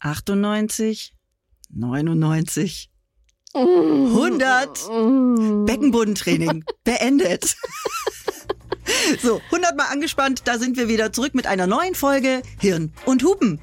98, 0.00 1.14
99, 1.70 2.90
100. 3.54 5.66
Beckenbodentraining 5.66 6.64
beendet. 6.84 7.56
So, 9.20 9.40
100 9.46 9.76
Mal 9.76 9.84
angespannt, 9.84 10.42
da 10.46 10.58
sind 10.58 10.78
wir 10.78 10.88
wieder 10.88 11.12
zurück 11.12 11.34
mit 11.34 11.46
einer 11.46 11.66
neuen 11.66 11.94
Folge 11.94 12.42
Hirn 12.58 12.94
und 13.04 13.22
Hupen. 13.22 13.60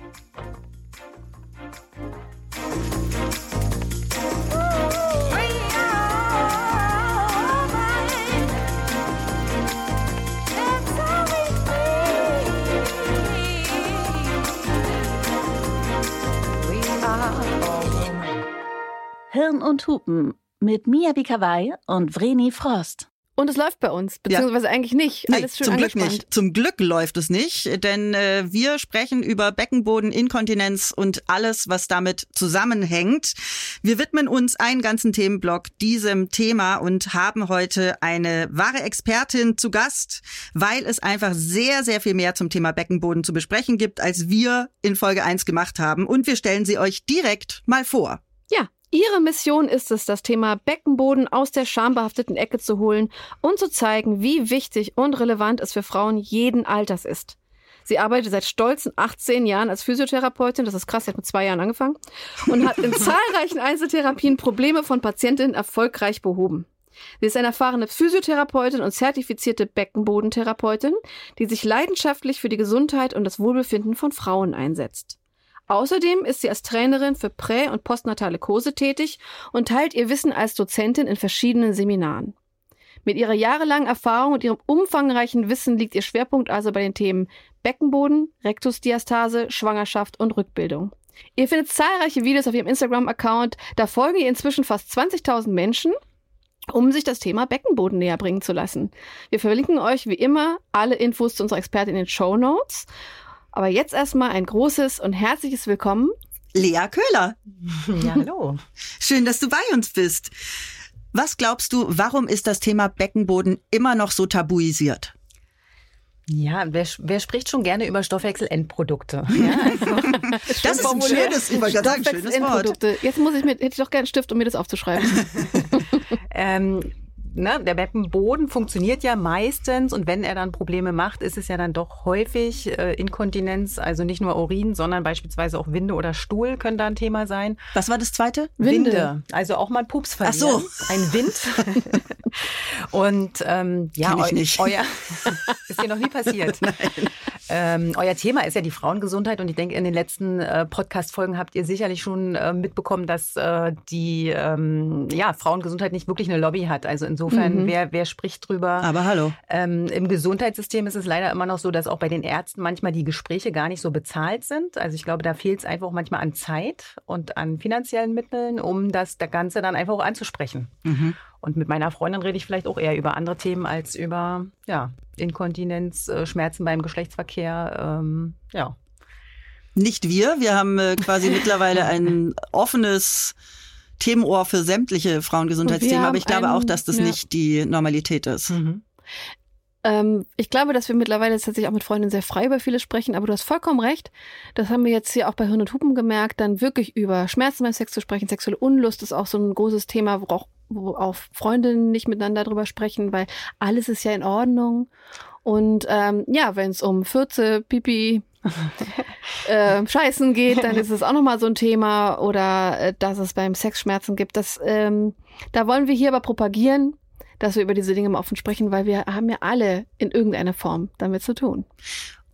Hirn 19.46 19.62
und 19.62 19.86
Hupen 19.86 20.34
mit 20.60 20.88
Mia 20.88 21.14
Bikawai 21.14 21.74
und 21.86 22.16
Vreni 22.16 22.52
Frost. 22.52 23.12
Und 23.36 23.48
es 23.48 23.58
läuft 23.58 23.80
bei 23.80 23.92
uns, 23.92 24.18
beziehungsweise 24.18 24.66
ja. 24.66 24.72
eigentlich 24.72 24.94
nicht. 24.94 25.30
Nee, 25.30 25.36
Alles 25.36 25.58
schön 25.58 25.66
zum 25.66 25.78
Glück 25.78 25.96
nicht. 25.96 26.34
Zum 26.34 26.54
Glück 26.54 26.80
läuft 26.80 27.18
es 27.18 27.30
nicht, 27.30 27.84
denn 27.84 28.16
äh, 28.16 28.46
wir 28.48 28.80
sprechen 28.80 29.22
über 29.22 29.52
Beckenbodeninkontinenz 29.52 30.94
und 30.96 31.22
alles, 31.28 31.68
was 31.68 31.88
damit 31.88 32.28
zusammenhängt. 32.34 33.34
Wir 33.84 34.00
widmen 34.00 34.28
uns 34.28 34.56
einen 34.56 34.82
ganzen 34.82 35.14
Themenblock 35.14 35.68
diesem 35.80 36.30
Thema 36.30 36.78
und 36.78 37.14
haben 37.14 37.48
heute 37.48 38.02
eine 38.02 38.48
wahre 38.52 38.82
Expertin 38.82 39.60
zu 39.60 39.70
Gast, 39.70 40.22
weil 40.56 40.86
es 40.86 41.00
einfach 41.00 41.34
sehr, 41.36 41.84
sehr 41.84 42.02
viel 42.02 42.16
mehr 42.16 42.34
zum 42.34 42.50
Thema 42.50 42.72
Beckenboden 42.72 43.24
zu 43.24 43.34
besprechen 43.34 43.78
gibt, 43.78 44.00
als 44.02 44.28
wir 44.28 44.70
in 44.82 44.96
Folge 44.96 45.24
1 45.24 45.46
gemacht 45.46 45.78
haben. 45.78 46.08
Und 46.08 46.26
wir 46.26 46.36
stellen 46.36 46.66
sie 46.66 46.80
euch 46.80 47.06
direkt 47.06 47.62
mal 47.68 47.86
vor. 47.86 48.22
Ja, 48.50 48.70
Ihre 48.96 49.20
Mission 49.20 49.68
ist 49.68 49.92
es, 49.92 50.06
das 50.06 50.24
Thema 50.24 50.56
Beckenboden 50.56 51.28
aus 51.28 51.52
der 51.52 51.66
schambehafteten 51.66 52.38
Ecke 52.38 52.60
zu 52.60 52.80
holen 52.80 53.10
und 53.42 53.60
zu 53.60 53.70
zeigen, 53.70 54.22
wie 54.22 54.50
wichtig 54.50 54.94
und 54.96 55.20
relevant 55.20 55.60
es 55.60 55.74
für 55.74 55.84
Frauen 55.84 56.18
jeden 56.18 56.66
Alters 56.66 57.04
ist. 57.04 57.38
Sie 57.84 58.00
arbeitet 58.00 58.32
seit 58.32 58.46
stolzen 58.46 58.94
18 58.96 59.48
Jahren 59.48 59.70
als 59.70 59.84
Physiotherapeutin, 59.84 60.64
das 60.64 60.76
ist 60.76 60.88
krass, 60.88 61.04
sie 61.04 61.12
hat 61.12 61.18
mit 61.18 61.26
zwei 61.26 61.44
Jahren 61.44 61.60
angefangen, 61.60 61.98
und 62.48 62.66
hat 62.66 62.78
in 62.78 62.94
zahlreichen 62.94 63.60
Einzeltherapien 63.60 64.38
Probleme 64.38 64.82
von 64.82 65.02
Patientinnen 65.02 65.56
erfolgreich 65.56 66.22
behoben. 66.22 66.66
Sie 67.20 67.26
ist 67.26 67.36
eine 67.36 67.48
erfahrene 67.48 67.88
Physiotherapeutin 67.88 68.80
und 68.80 68.92
zertifizierte 68.92 69.66
Beckenbodentherapeutin, 69.66 70.94
die 71.38 71.48
sich 71.48 71.66
leidenschaftlich 71.66 72.40
für 72.40 72.48
die 72.48 72.56
Gesundheit 72.56 73.14
und 73.14 73.26
das 73.26 73.42
Wohlbefinden 73.42 73.96
von 73.96 74.14
Frauen 74.14 74.54
einsetzt. 74.54 75.20
Außerdem 75.68 76.26
ist 76.26 76.42
sie 76.42 76.50
als 76.50 76.62
Trainerin 76.62 77.16
für 77.16 77.30
Prä- 77.30 77.70
und 77.70 77.84
postnatale 77.84 78.38
Kurse 78.38 78.76
tätig 78.76 79.20
und 79.52 79.68
teilt 79.68 79.94
ihr 79.94 80.10
Wissen 80.10 80.32
als 80.32 80.54
Dozentin 80.54 81.08
in 81.08 81.16
verschiedenen 81.16 81.74
Seminaren. 81.74 82.36
Mit 83.04 83.18
ihrer 83.18 83.34
jahrelangen 83.34 83.88
Erfahrung 83.88 84.34
und 84.34 84.44
ihrem 84.44 84.58
umfangreichen 84.66 85.50
Wissen 85.50 85.78
liegt 85.78 85.96
ihr 85.96 86.02
Schwerpunkt 86.02 86.50
also 86.50 86.72
bei 86.72 86.82
den 86.82 86.96
Themen 86.96 87.28
Beckenboden, 87.62 88.34
Rektusdiastase, 88.44 89.50
Schwangerschaft 89.50 90.20
und 90.20 90.36
Rückbildung. 90.38 90.92
Ihr 91.36 91.48
findet 91.48 91.70
zahlreiche 91.70 92.24
Videos 92.24 92.48
auf 92.48 92.54
ihrem 92.54 92.68
Instagram-Account. 92.68 93.58
Da 93.76 93.88
folgen 93.88 94.20
ihr 94.20 94.28
inzwischen 94.28 94.64
fast 94.64 94.92
20.000 94.98 95.50
Menschen, 95.50 95.94
um 96.72 96.92
sich 96.92 97.04
das 97.04 97.20
Thema 97.20 97.46
Beckenboden 97.46 98.00
näher 98.00 98.18
bringen 98.18 98.42
zu 98.42 98.54
lassen. 98.54 98.92
Wir 99.30 99.40
verlinken 99.40 99.78
euch 99.78 100.08
wie 100.08 100.16
immer 100.16 100.58
alle 100.72 100.96
Infos 100.96 101.36
zu 101.36 101.44
unserer 101.44 101.60
Expertin 101.60 101.96
in 101.96 102.02
den 102.02 102.08
Show 102.08 102.38
Notes. 102.38 102.86
Aber 103.56 103.68
jetzt 103.68 103.94
erstmal 103.94 104.32
ein 104.32 104.46
großes 104.46 105.00
und 105.00 105.14
herzliches 105.14 105.66
Willkommen. 105.66 106.10
Lea 106.54 106.88
Köhler. 106.92 107.36
Ja, 108.04 108.16
hallo. 108.16 108.58
Schön, 109.00 109.24
dass 109.24 109.40
du 109.40 109.48
bei 109.48 109.58
uns 109.74 109.94
bist. 109.94 110.30
Was 111.14 111.38
glaubst 111.38 111.72
du, 111.72 111.86
warum 111.88 112.28
ist 112.28 112.48
das 112.48 112.60
Thema 112.60 112.90
Beckenboden 112.90 113.60
immer 113.72 113.96
noch 113.96 114.12
so 114.12 114.26
tabuisiert? 114.26 115.14
Ja, 116.28 116.66
wer, 116.68 116.86
wer 116.98 117.20
spricht 117.22 117.50
schon 117.50 117.64
gerne 117.64 117.88
über 117.88 118.04
Stoffwechselendprodukte? 118.04 119.26
Ja, 119.36 119.58
also, 119.64 119.86
das 120.64 120.80
ist 120.80 120.86
ein 120.86 121.02
schönes, 121.02 121.48
sagen, 121.48 122.04
schönes 122.04 122.40
Wort. 122.42 122.78
Jetzt 123.04 123.18
muss 123.20 123.36
ich 123.36 123.46
mit, 123.46 123.62
hätte 123.62 123.68
ich 123.68 123.78
doch 123.78 123.90
gerne 123.90 124.02
einen 124.02 124.08
Stift, 124.08 124.34
um 124.34 124.38
mir 124.38 124.46
das 124.46 124.56
aufzuschreiben. 124.56 125.08
ähm, 126.32 126.82
ne, 127.36 127.60
der 127.64 127.76
Beckenboden 127.76 128.48
funktioniert 128.48 129.04
ja 129.04 129.16
meistens 129.16 129.94
und 129.94 130.08
wenn 130.08 130.24
er 130.24 130.36
dann 130.36 130.52
Probleme 130.52 130.92
macht, 130.92 131.22
ist 131.22 131.38
es 131.38 131.48
ja 131.48 131.58
dann 131.58 131.74
doch 131.74 132.06
häufig 132.06 132.78
äh, 132.78 132.94
Inkontinenz, 132.94 133.78
also 133.80 134.04
nicht 134.04 134.22
nur 134.22 134.36
Urin, 134.36 134.76
sondern 134.76 135.04
beispielsweise 135.04 135.60
auch 135.60 135.68
Winde 135.68 135.94
oder 135.94 136.14
Stuhl 136.14 136.58
können 136.58 136.78
da 136.78 136.88
ein 136.88 136.96
Thema 136.96 137.28
sein. 137.28 137.58
Was 137.74 137.90
war 137.90 137.98
das 137.98 138.12
zweite? 138.12 138.50
Winde. 138.58 138.92
Winde. 138.92 139.24
Also 139.32 139.56
auch 139.56 139.70
mal 139.70 139.86
Pups 139.86 140.16
verlieren. 140.16 140.50
Ach 140.56 140.62
so. 140.62 140.94
Ein 140.94 141.14
Wind. 141.14 141.34
und 142.92 143.44
ähm, 143.46 143.92
ja, 143.96 144.16
eu 144.16 144.32
nicht. 144.34 144.60
euer 144.60 144.84
ist 145.68 145.82
dir 145.82 145.88
noch 145.88 145.98
nie 145.98 146.08
passiert. 146.08 146.58
Nein. 146.62 146.76
Ähm, 147.48 147.94
euer 147.96 148.16
Thema 148.16 148.46
ist 148.46 148.56
ja 148.56 148.62
die 148.62 148.72
Frauengesundheit 148.72 149.40
und 149.40 149.48
ich 149.50 149.56
denke, 149.56 149.76
in 149.76 149.84
den 149.84 149.94
letzten 149.94 150.40
äh, 150.40 150.66
Podcast-Folgen 150.66 151.38
habt 151.38 151.56
ihr 151.56 151.64
sicherlich 151.64 152.02
schon 152.02 152.34
äh, 152.34 152.54
mitbekommen, 152.54 153.06
dass 153.06 153.36
äh, 153.36 153.74
die 153.90 154.30
ähm, 154.30 155.08
ja, 155.12 155.34
Frauengesundheit 155.34 155.92
nicht 155.92 156.08
wirklich 156.08 156.28
eine 156.28 156.40
Lobby 156.40 156.64
hat. 156.64 156.88
Also 156.88 157.06
insofern, 157.06 157.25
mhm. 157.30 157.68
wer, 157.68 157.92
wer 157.92 158.06
spricht 158.06 158.48
drüber? 158.48 158.84
Aber 158.84 159.06
hallo. 159.06 159.32
Ähm, 159.50 159.88
Im 159.88 160.08
Gesundheitssystem 160.08 160.88
ist 160.88 160.96
es 160.96 161.06
leider 161.06 161.32
immer 161.32 161.46
noch 161.46 161.60
so, 161.60 161.72
dass 161.72 161.88
auch 161.88 162.00
bei 162.00 162.10
den 162.10 162.24
Ärzten 162.24 162.62
manchmal 162.62 162.92
die 162.92 163.04
Gespräche 163.04 163.52
gar 163.52 163.70
nicht 163.70 163.82
so 163.82 163.92
bezahlt 163.92 164.44
sind. 164.44 164.78
Also 164.78 164.96
ich 164.96 165.04
glaube, 165.04 165.24
da 165.24 165.34
fehlt 165.34 165.60
es 165.60 165.66
einfach 165.66 165.88
auch 165.88 165.92
manchmal 165.92 166.22
an 166.22 166.34
Zeit 166.34 166.96
und 167.06 167.38
an 167.38 167.60
finanziellen 167.60 168.14
Mitteln, 168.14 168.60
um 168.60 168.92
das, 168.92 169.18
das 169.18 169.32
Ganze 169.32 169.62
dann 169.62 169.76
einfach 169.76 169.94
auch 169.94 170.04
anzusprechen. 170.04 170.68
Mhm. 170.84 171.14
Und 171.42 171.58
mit 171.58 171.68
meiner 171.68 171.92
Freundin 171.92 172.22
rede 172.22 172.38
ich 172.38 172.46
vielleicht 172.46 172.68
auch 172.68 172.78
eher 172.78 172.98
über 172.98 173.16
andere 173.16 173.36
Themen 173.36 173.66
als 173.66 173.96
über 173.96 174.46
ja, 174.66 174.92
Inkontinenz, 175.18 176.08
äh, 176.08 176.26
Schmerzen 176.26 176.66
beim 176.66 176.82
Geschlechtsverkehr. 176.82 178.00
Ähm, 178.02 178.34
ja. 178.52 178.76
Nicht 179.76 180.10
wir. 180.10 180.38
Wir 180.40 180.56
haben 180.56 180.80
äh, 180.80 180.96
quasi 180.96 181.30
mittlerweile 181.32 181.86
ein 181.86 182.34
offenes 182.52 183.36
Themenohr 184.00 184.46
für 184.46 184.64
sämtliche 184.64 185.22
Frauengesundheitsthemen, 185.22 186.06
aber 186.06 186.18
ich 186.18 186.26
glaube 186.26 186.48
einen, 186.48 186.58
auch, 186.58 186.64
dass 186.64 186.84
das 186.84 186.98
ja. 186.98 187.04
nicht 187.04 187.34
die 187.34 187.66
Normalität 187.66 188.28
ist. 188.28 188.50
Mhm. 188.52 188.82
Ähm, 189.86 190.26
ich 190.36 190.50
glaube, 190.50 190.74
dass 190.74 190.88
wir 190.88 190.96
mittlerweile 190.96 191.36
tatsächlich 191.36 191.68
auch 191.68 191.72
mit 191.72 191.84
Freundinnen 191.84 192.10
sehr 192.10 192.24
frei 192.24 192.46
über 192.46 192.60
vieles 192.60 192.82
sprechen, 192.82 193.14
aber 193.14 193.28
du 193.28 193.34
hast 193.34 193.44
vollkommen 193.44 193.80
recht. 193.80 194.12
Das 194.56 194.70
haben 194.70 194.84
wir 194.84 194.92
jetzt 194.92 195.12
hier 195.12 195.30
auch 195.30 195.36
bei 195.36 195.46
Hirn 195.46 195.62
und 195.62 195.72
Hupen 195.74 195.94
gemerkt, 195.94 196.40
dann 196.40 196.60
wirklich 196.60 196.96
über 196.98 197.28
Schmerzen 197.28 197.64
beim 197.64 197.74
Sex 197.74 197.92
zu 197.92 198.02
sprechen. 198.02 198.28
Sexuelle 198.28 198.58
Unlust 198.58 199.04
ist 199.04 199.14
auch 199.14 199.28
so 199.28 199.38
ein 199.38 199.54
großes 199.54 199.86
Thema, 199.86 200.22
wo 200.22 200.26
auch, 200.34 200.48
wo 200.70 200.96
auch 200.96 201.16
Freundinnen 201.32 201.92
nicht 201.92 202.08
miteinander 202.08 202.44
drüber 202.44 202.66
sprechen, 202.66 203.14
weil 203.14 203.28
alles 203.60 203.88
ist 203.88 204.04
ja 204.04 204.14
in 204.14 204.24
Ordnung. 204.24 204.90
Und 205.44 205.86
ähm, 205.88 206.24
ja, 206.26 206.56
wenn 206.56 206.72
es 206.72 206.82
um 206.82 207.06
Fürze, 207.06 207.62
Pipi, 207.62 208.24
äh, 209.48 209.86
Scheißen 209.86 210.34
geht, 210.34 210.64
dann 210.64 210.76
ist 210.76 210.90
es 210.90 211.04
auch 211.04 211.14
nochmal 211.14 211.40
so 211.40 211.46
ein 211.46 211.56
Thema. 211.56 212.20
Oder 212.20 212.80
äh, 212.80 212.94
dass 212.98 213.18
es 213.18 213.34
beim 213.34 213.56
Sex 213.56 213.80
Schmerzen 213.80 214.16
gibt. 214.16 214.38
Das, 214.38 214.60
ähm, 214.64 215.14
da 215.52 215.68
wollen 215.68 215.88
wir 215.88 215.96
hier 215.96 216.10
aber 216.10 216.22
propagieren, 216.22 216.96
dass 217.40 217.56
wir 217.56 217.64
über 217.64 217.74
diese 217.74 217.94
Dinge 217.94 218.10
mal 218.10 218.20
offen 218.20 218.38
sprechen, 218.38 218.72
weil 218.72 218.86
wir 218.86 219.06
haben 219.06 219.30
ja 219.30 219.38
alle 219.42 219.86
in 219.98 220.12
irgendeiner 220.12 220.54
Form 220.54 220.90
damit 220.98 221.24
zu 221.24 221.34
tun. 221.34 221.66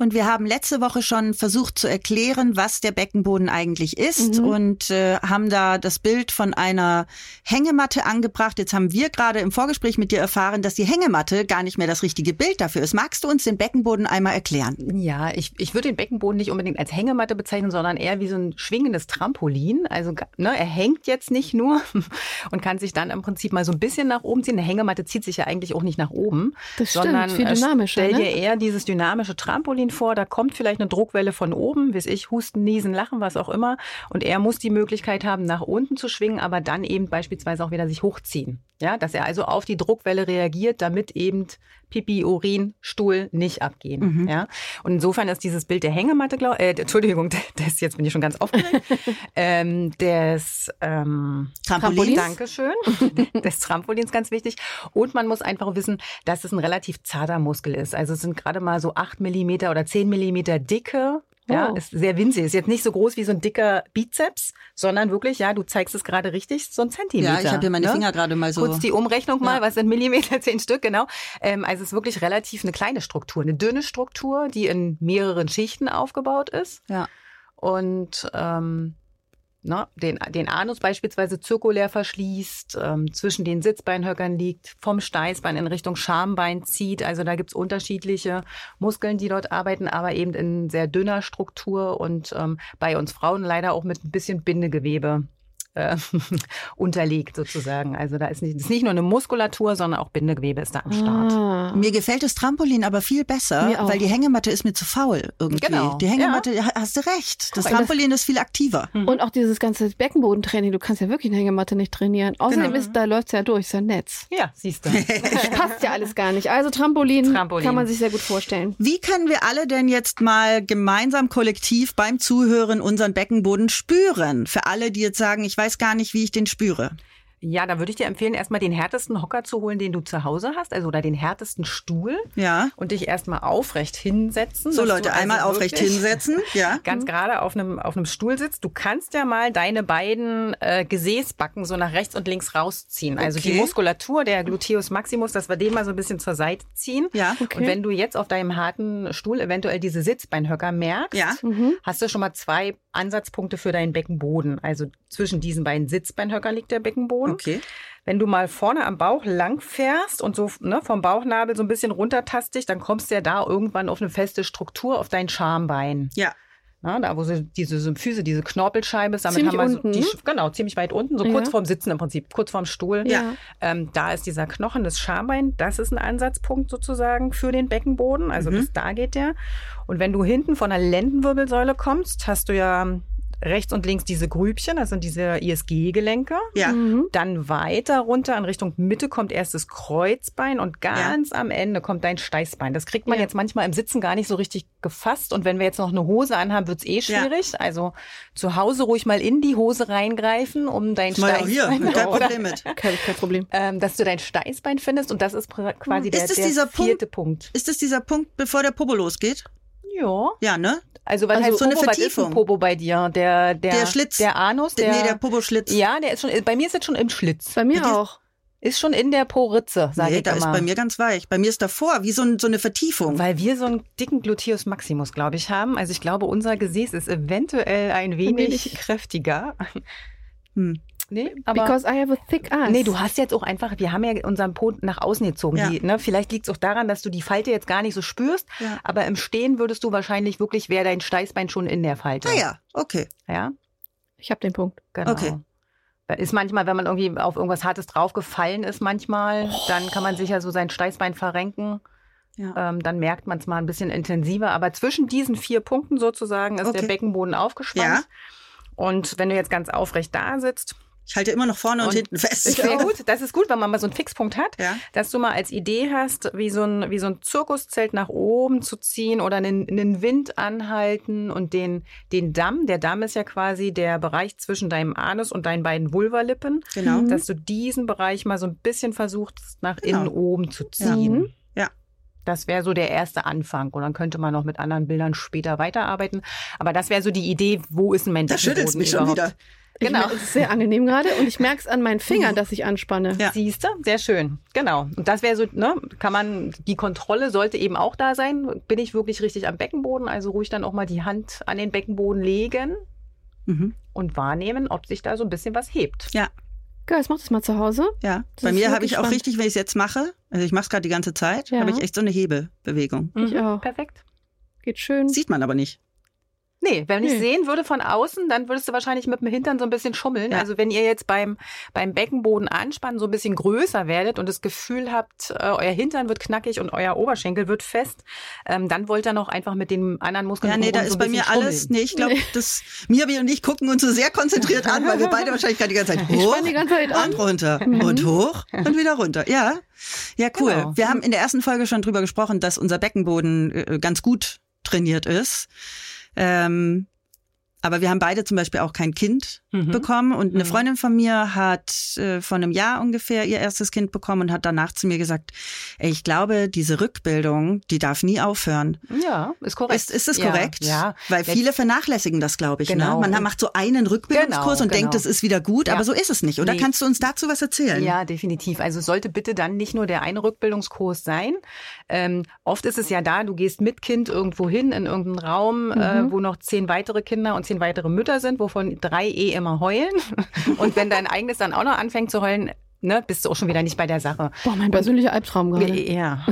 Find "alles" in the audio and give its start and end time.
115.91-116.15, 331.29-331.61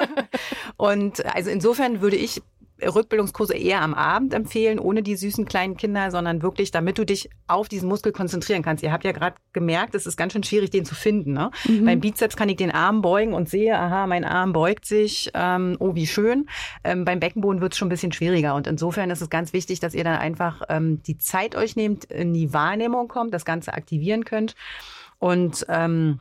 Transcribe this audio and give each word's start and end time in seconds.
und 0.76 1.24
also 1.34 1.50
insofern 1.50 2.00
würde 2.00 2.16
ich 2.16 2.42
Rückbildungskurse 2.82 3.54
eher 3.54 3.82
am 3.82 3.94
Abend 3.94 4.34
empfehlen, 4.34 4.78
ohne 4.78 5.02
die 5.02 5.16
süßen 5.16 5.46
kleinen 5.46 5.76
Kinder, 5.76 6.10
sondern 6.10 6.42
wirklich, 6.42 6.70
damit 6.70 6.98
du 6.98 7.04
dich 7.04 7.30
auf 7.46 7.68
diesen 7.68 7.88
Muskel 7.88 8.12
konzentrieren 8.12 8.62
kannst. 8.62 8.82
Ihr 8.82 8.92
habt 8.92 9.04
ja 9.04 9.12
gerade 9.12 9.36
gemerkt, 9.52 9.94
es 9.94 10.06
ist 10.06 10.16
ganz 10.16 10.32
schön 10.32 10.42
schwierig, 10.42 10.70
den 10.70 10.84
zu 10.84 10.94
finden. 10.94 11.32
Ne? 11.32 11.50
Mhm. 11.66 11.84
Beim 11.84 12.00
Bizeps 12.00 12.36
kann 12.36 12.48
ich 12.48 12.56
den 12.56 12.70
Arm 12.70 13.02
beugen 13.02 13.34
und 13.34 13.48
sehe, 13.48 13.78
aha, 13.78 14.06
mein 14.06 14.24
Arm 14.24 14.52
beugt 14.52 14.84
sich, 14.84 15.30
ähm, 15.34 15.76
oh, 15.80 15.94
wie 15.94 16.06
schön. 16.06 16.48
Ähm, 16.84 17.04
beim 17.04 17.20
Beckenboden 17.20 17.60
wird 17.60 17.72
es 17.72 17.78
schon 17.78 17.86
ein 17.86 17.90
bisschen 17.90 18.12
schwieriger. 18.12 18.54
Und 18.54 18.66
insofern 18.66 19.10
ist 19.10 19.20
es 19.20 19.30
ganz 19.30 19.52
wichtig, 19.52 19.80
dass 19.80 19.94
ihr 19.94 20.04
dann 20.04 20.18
einfach 20.18 20.62
ähm, 20.68 21.02
die 21.02 21.18
Zeit 21.18 21.56
euch 21.56 21.76
nehmt, 21.76 22.04
in 22.04 22.32
die 22.32 22.52
Wahrnehmung 22.52 23.08
kommt, 23.08 23.34
das 23.34 23.44
Ganze 23.44 23.74
aktivieren 23.74 24.24
könnt. 24.24 24.54
Und 25.18 25.66
ähm, 25.68 26.20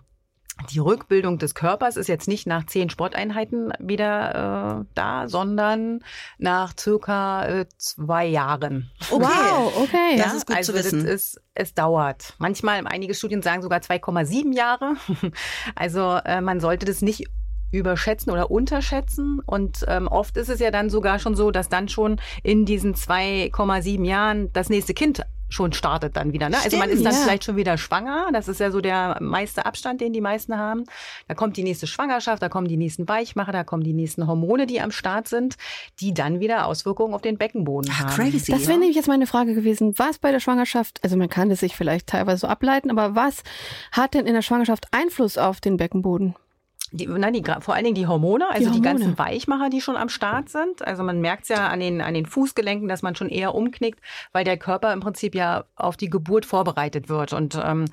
die 0.71 0.79
Rückbildung 0.79 1.37
des 1.37 1.55
Körpers 1.55 1.97
ist 1.97 2.07
jetzt 2.07 2.27
nicht 2.27 2.47
nach 2.47 2.65
zehn 2.65 2.89
Sporteinheiten 2.89 3.71
wieder 3.79 4.81
äh, 4.81 4.85
da, 4.95 5.27
sondern 5.27 5.99
nach 6.37 6.73
circa 6.77 7.45
äh, 7.45 7.65
zwei 7.77 8.25
Jahren. 8.25 8.91
Okay. 9.09 9.23
Wow, 9.23 9.73
okay. 9.83 10.17
Das 10.17 10.33
ist 10.33 10.47
gut 10.47 10.57
also 10.57 10.73
zu 10.73 10.77
wissen. 10.77 11.03
Das 11.03 11.13
ist, 11.13 11.41
es 11.53 11.73
dauert. 11.73 12.33
Manchmal, 12.37 12.85
einige 12.87 13.13
Studien 13.13 13.41
sagen 13.41 13.61
sogar 13.61 13.79
2,7 13.79 14.55
Jahre. 14.55 14.95
Also 15.75 16.19
äh, 16.25 16.41
man 16.41 16.59
sollte 16.59 16.85
das 16.85 17.01
nicht 17.01 17.27
überschätzen 17.71 18.31
oder 18.31 18.49
unterschätzen. 18.49 19.41
Und 19.45 19.85
ähm, 19.87 20.07
oft 20.07 20.37
ist 20.37 20.49
es 20.49 20.59
ja 20.59 20.71
dann 20.71 20.89
sogar 20.89 21.19
schon 21.19 21.35
so, 21.35 21.51
dass 21.51 21.69
dann 21.69 21.89
schon 21.89 22.19
in 22.43 22.65
diesen 22.65 22.95
2,7 22.95 24.05
Jahren 24.05 24.51
das 24.53 24.69
nächste 24.69 24.93
Kind 24.93 25.23
schon 25.49 25.73
startet 25.73 26.15
dann 26.17 26.33
wieder. 26.33 26.49
Ne? 26.49 26.57
Also 26.63 26.77
man 26.77 26.87
Stimmt, 26.87 26.99
ist 26.99 27.05
dann 27.05 27.13
ja. 27.13 27.19
vielleicht 27.21 27.43
schon 27.45 27.55
wieder 27.55 27.77
schwanger. 27.77 28.27
Das 28.33 28.47
ist 28.47 28.59
ja 28.59 28.71
so 28.71 28.81
der 28.81 29.17
meiste 29.21 29.65
Abstand, 29.65 30.01
den 30.01 30.13
die 30.13 30.21
meisten 30.21 30.57
haben. 30.57 30.83
Da 31.27 31.35
kommt 31.35 31.57
die 31.57 31.63
nächste 31.63 31.87
Schwangerschaft, 31.87 32.41
da 32.41 32.49
kommen 32.49 32.67
die 32.67 32.77
nächsten 32.77 33.07
Weichmacher, 33.07 33.51
da 33.51 33.63
kommen 33.63 33.83
die 33.83 33.93
nächsten 33.93 34.27
Hormone, 34.27 34.65
die 34.65 34.81
am 34.81 34.91
Start 34.91 35.27
sind, 35.27 35.55
die 35.99 36.13
dann 36.13 36.39
wieder 36.39 36.65
Auswirkungen 36.65 37.13
auf 37.13 37.21
den 37.21 37.37
Beckenboden 37.37 37.91
Ach, 37.93 37.99
haben. 38.01 38.09
crazy. 38.09 38.51
Das 38.51 38.67
wäre 38.67 38.79
nämlich 38.79 38.95
jetzt 38.95 39.07
meine 39.07 39.27
Frage 39.27 39.53
gewesen. 39.53 39.93
Was 39.97 40.19
bei 40.19 40.31
der 40.31 40.39
Schwangerschaft, 40.39 40.99
also 41.03 41.15
man 41.17 41.29
kann 41.29 41.49
es 41.51 41.61
sich 41.61 41.75
vielleicht 41.75 42.07
teilweise 42.07 42.41
so 42.41 42.47
ableiten, 42.47 42.91
aber 42.91 43.15
was 43.15 43.43
hat 43.91 44.13
denn 44.13 44.25
in 44.25 44.33
der 44.33 44.41
Schwangerschaft 44.41 44.87
Einfluss 44.91 45.37
auf 45.37 45.61
den 45.61 45.77
Beckenboden? 45.77 46.35
Die, 46.91 47.05
nein, 47.05 47.33
die, 47.33 47.43
vor 47.59 47.73
allen 47.75 47.83
Dingen 47.83 47.95
die 47.95 48.07
Hormone, 48.07 48.49
also 48.49 48.59
die, 48.59 48.77
Hormone. 48.77 48.81
ganzen 48.81 49.17
Weichmacher, 49.17 49.69
die 49.69 49.81
schon 49.81 49.97
am 49.97 50.09
Start 50.09 50.49
sind. 50.49 50.85
Also 50.85 51.03
man 51.03 51.19
merkt 51.19 51.43
es 51.43 51.49
ja 51.49 51.67
an 51.67 51.79
den, 51.79 52.01
an 52.01 52.13
den 52.13 52.25
Fußgelenken, 52.25 52.87
dass 52.87 53.01
man 53.01 53.15
schon 53.15 53.29
eher 53.29 53.55
umknickt, 53.55 53.99
weil 54.31 54.43
der 54.43 54.57
Körper 54.57 54.93
im 54.93 55.01
Prinzip 55.01 55.35
ja 55.35 55.65
auf 55.75 55.97
die 55.97 56.09
Geburt 56.09 56.45
vorbereitet 56.45 57.09
wird. 57.09 57.33
Und 57.33 57.59
ähm, 57.61 57.85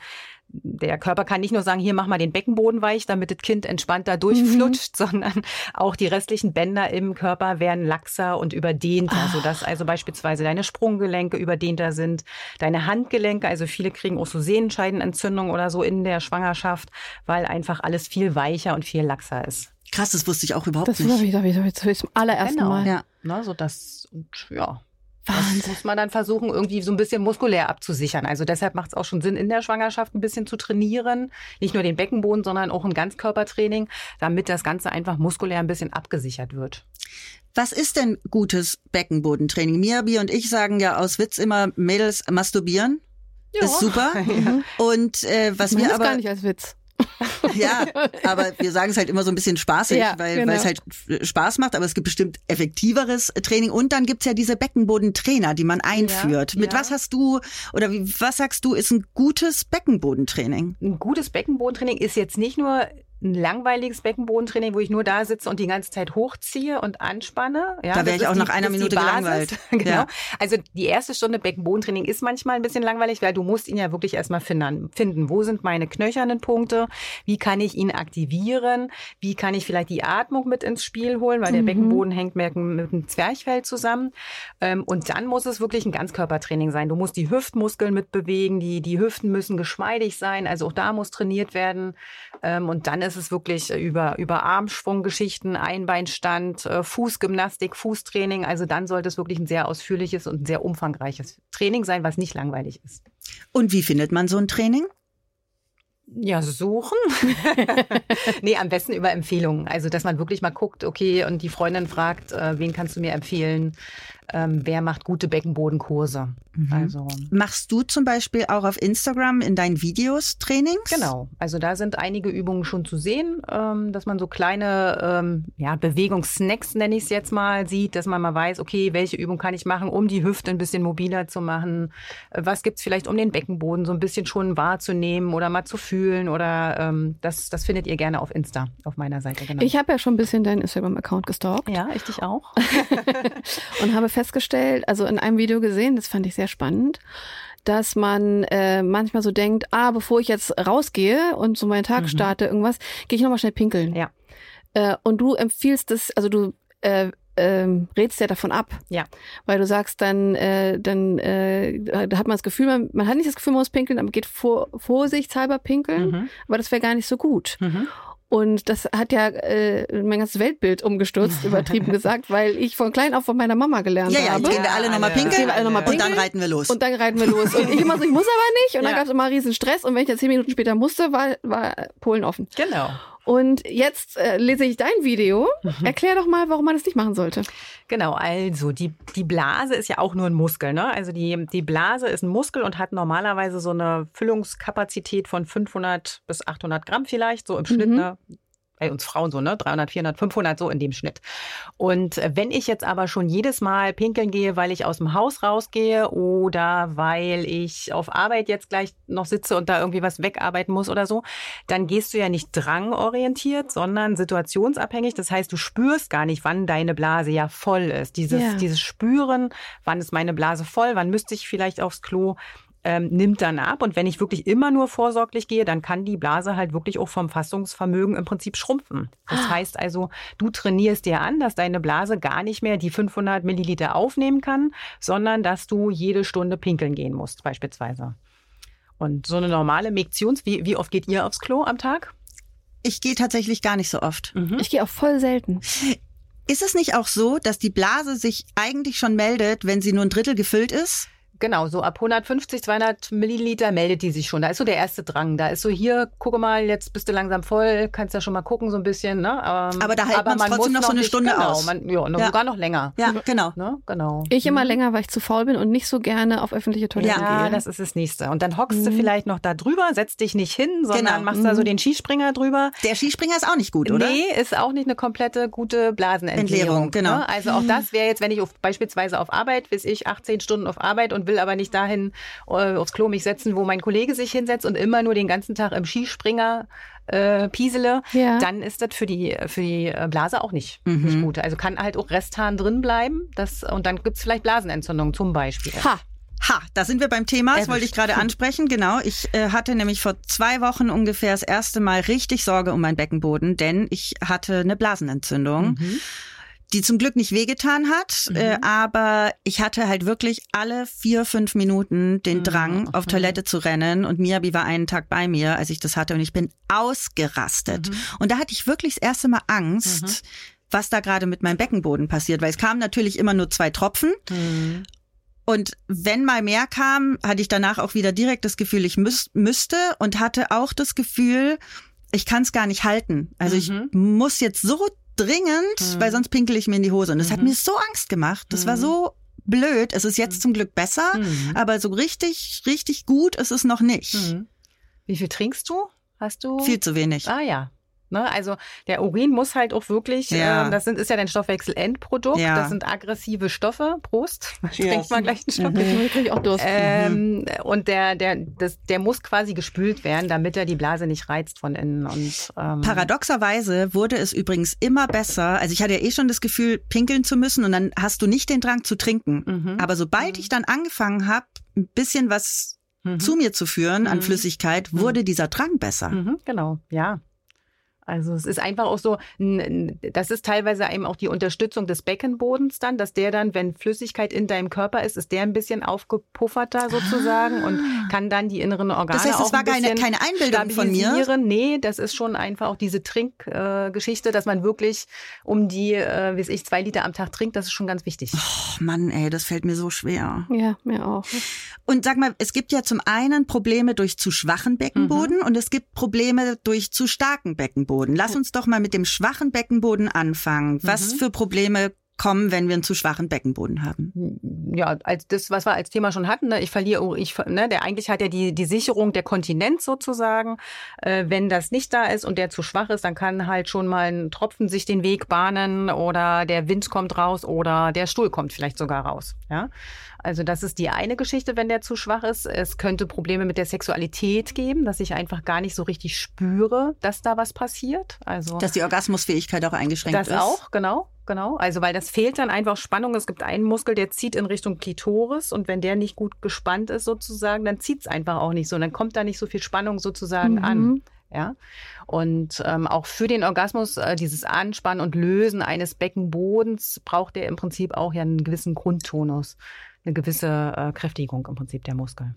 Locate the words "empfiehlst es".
155.34-156.10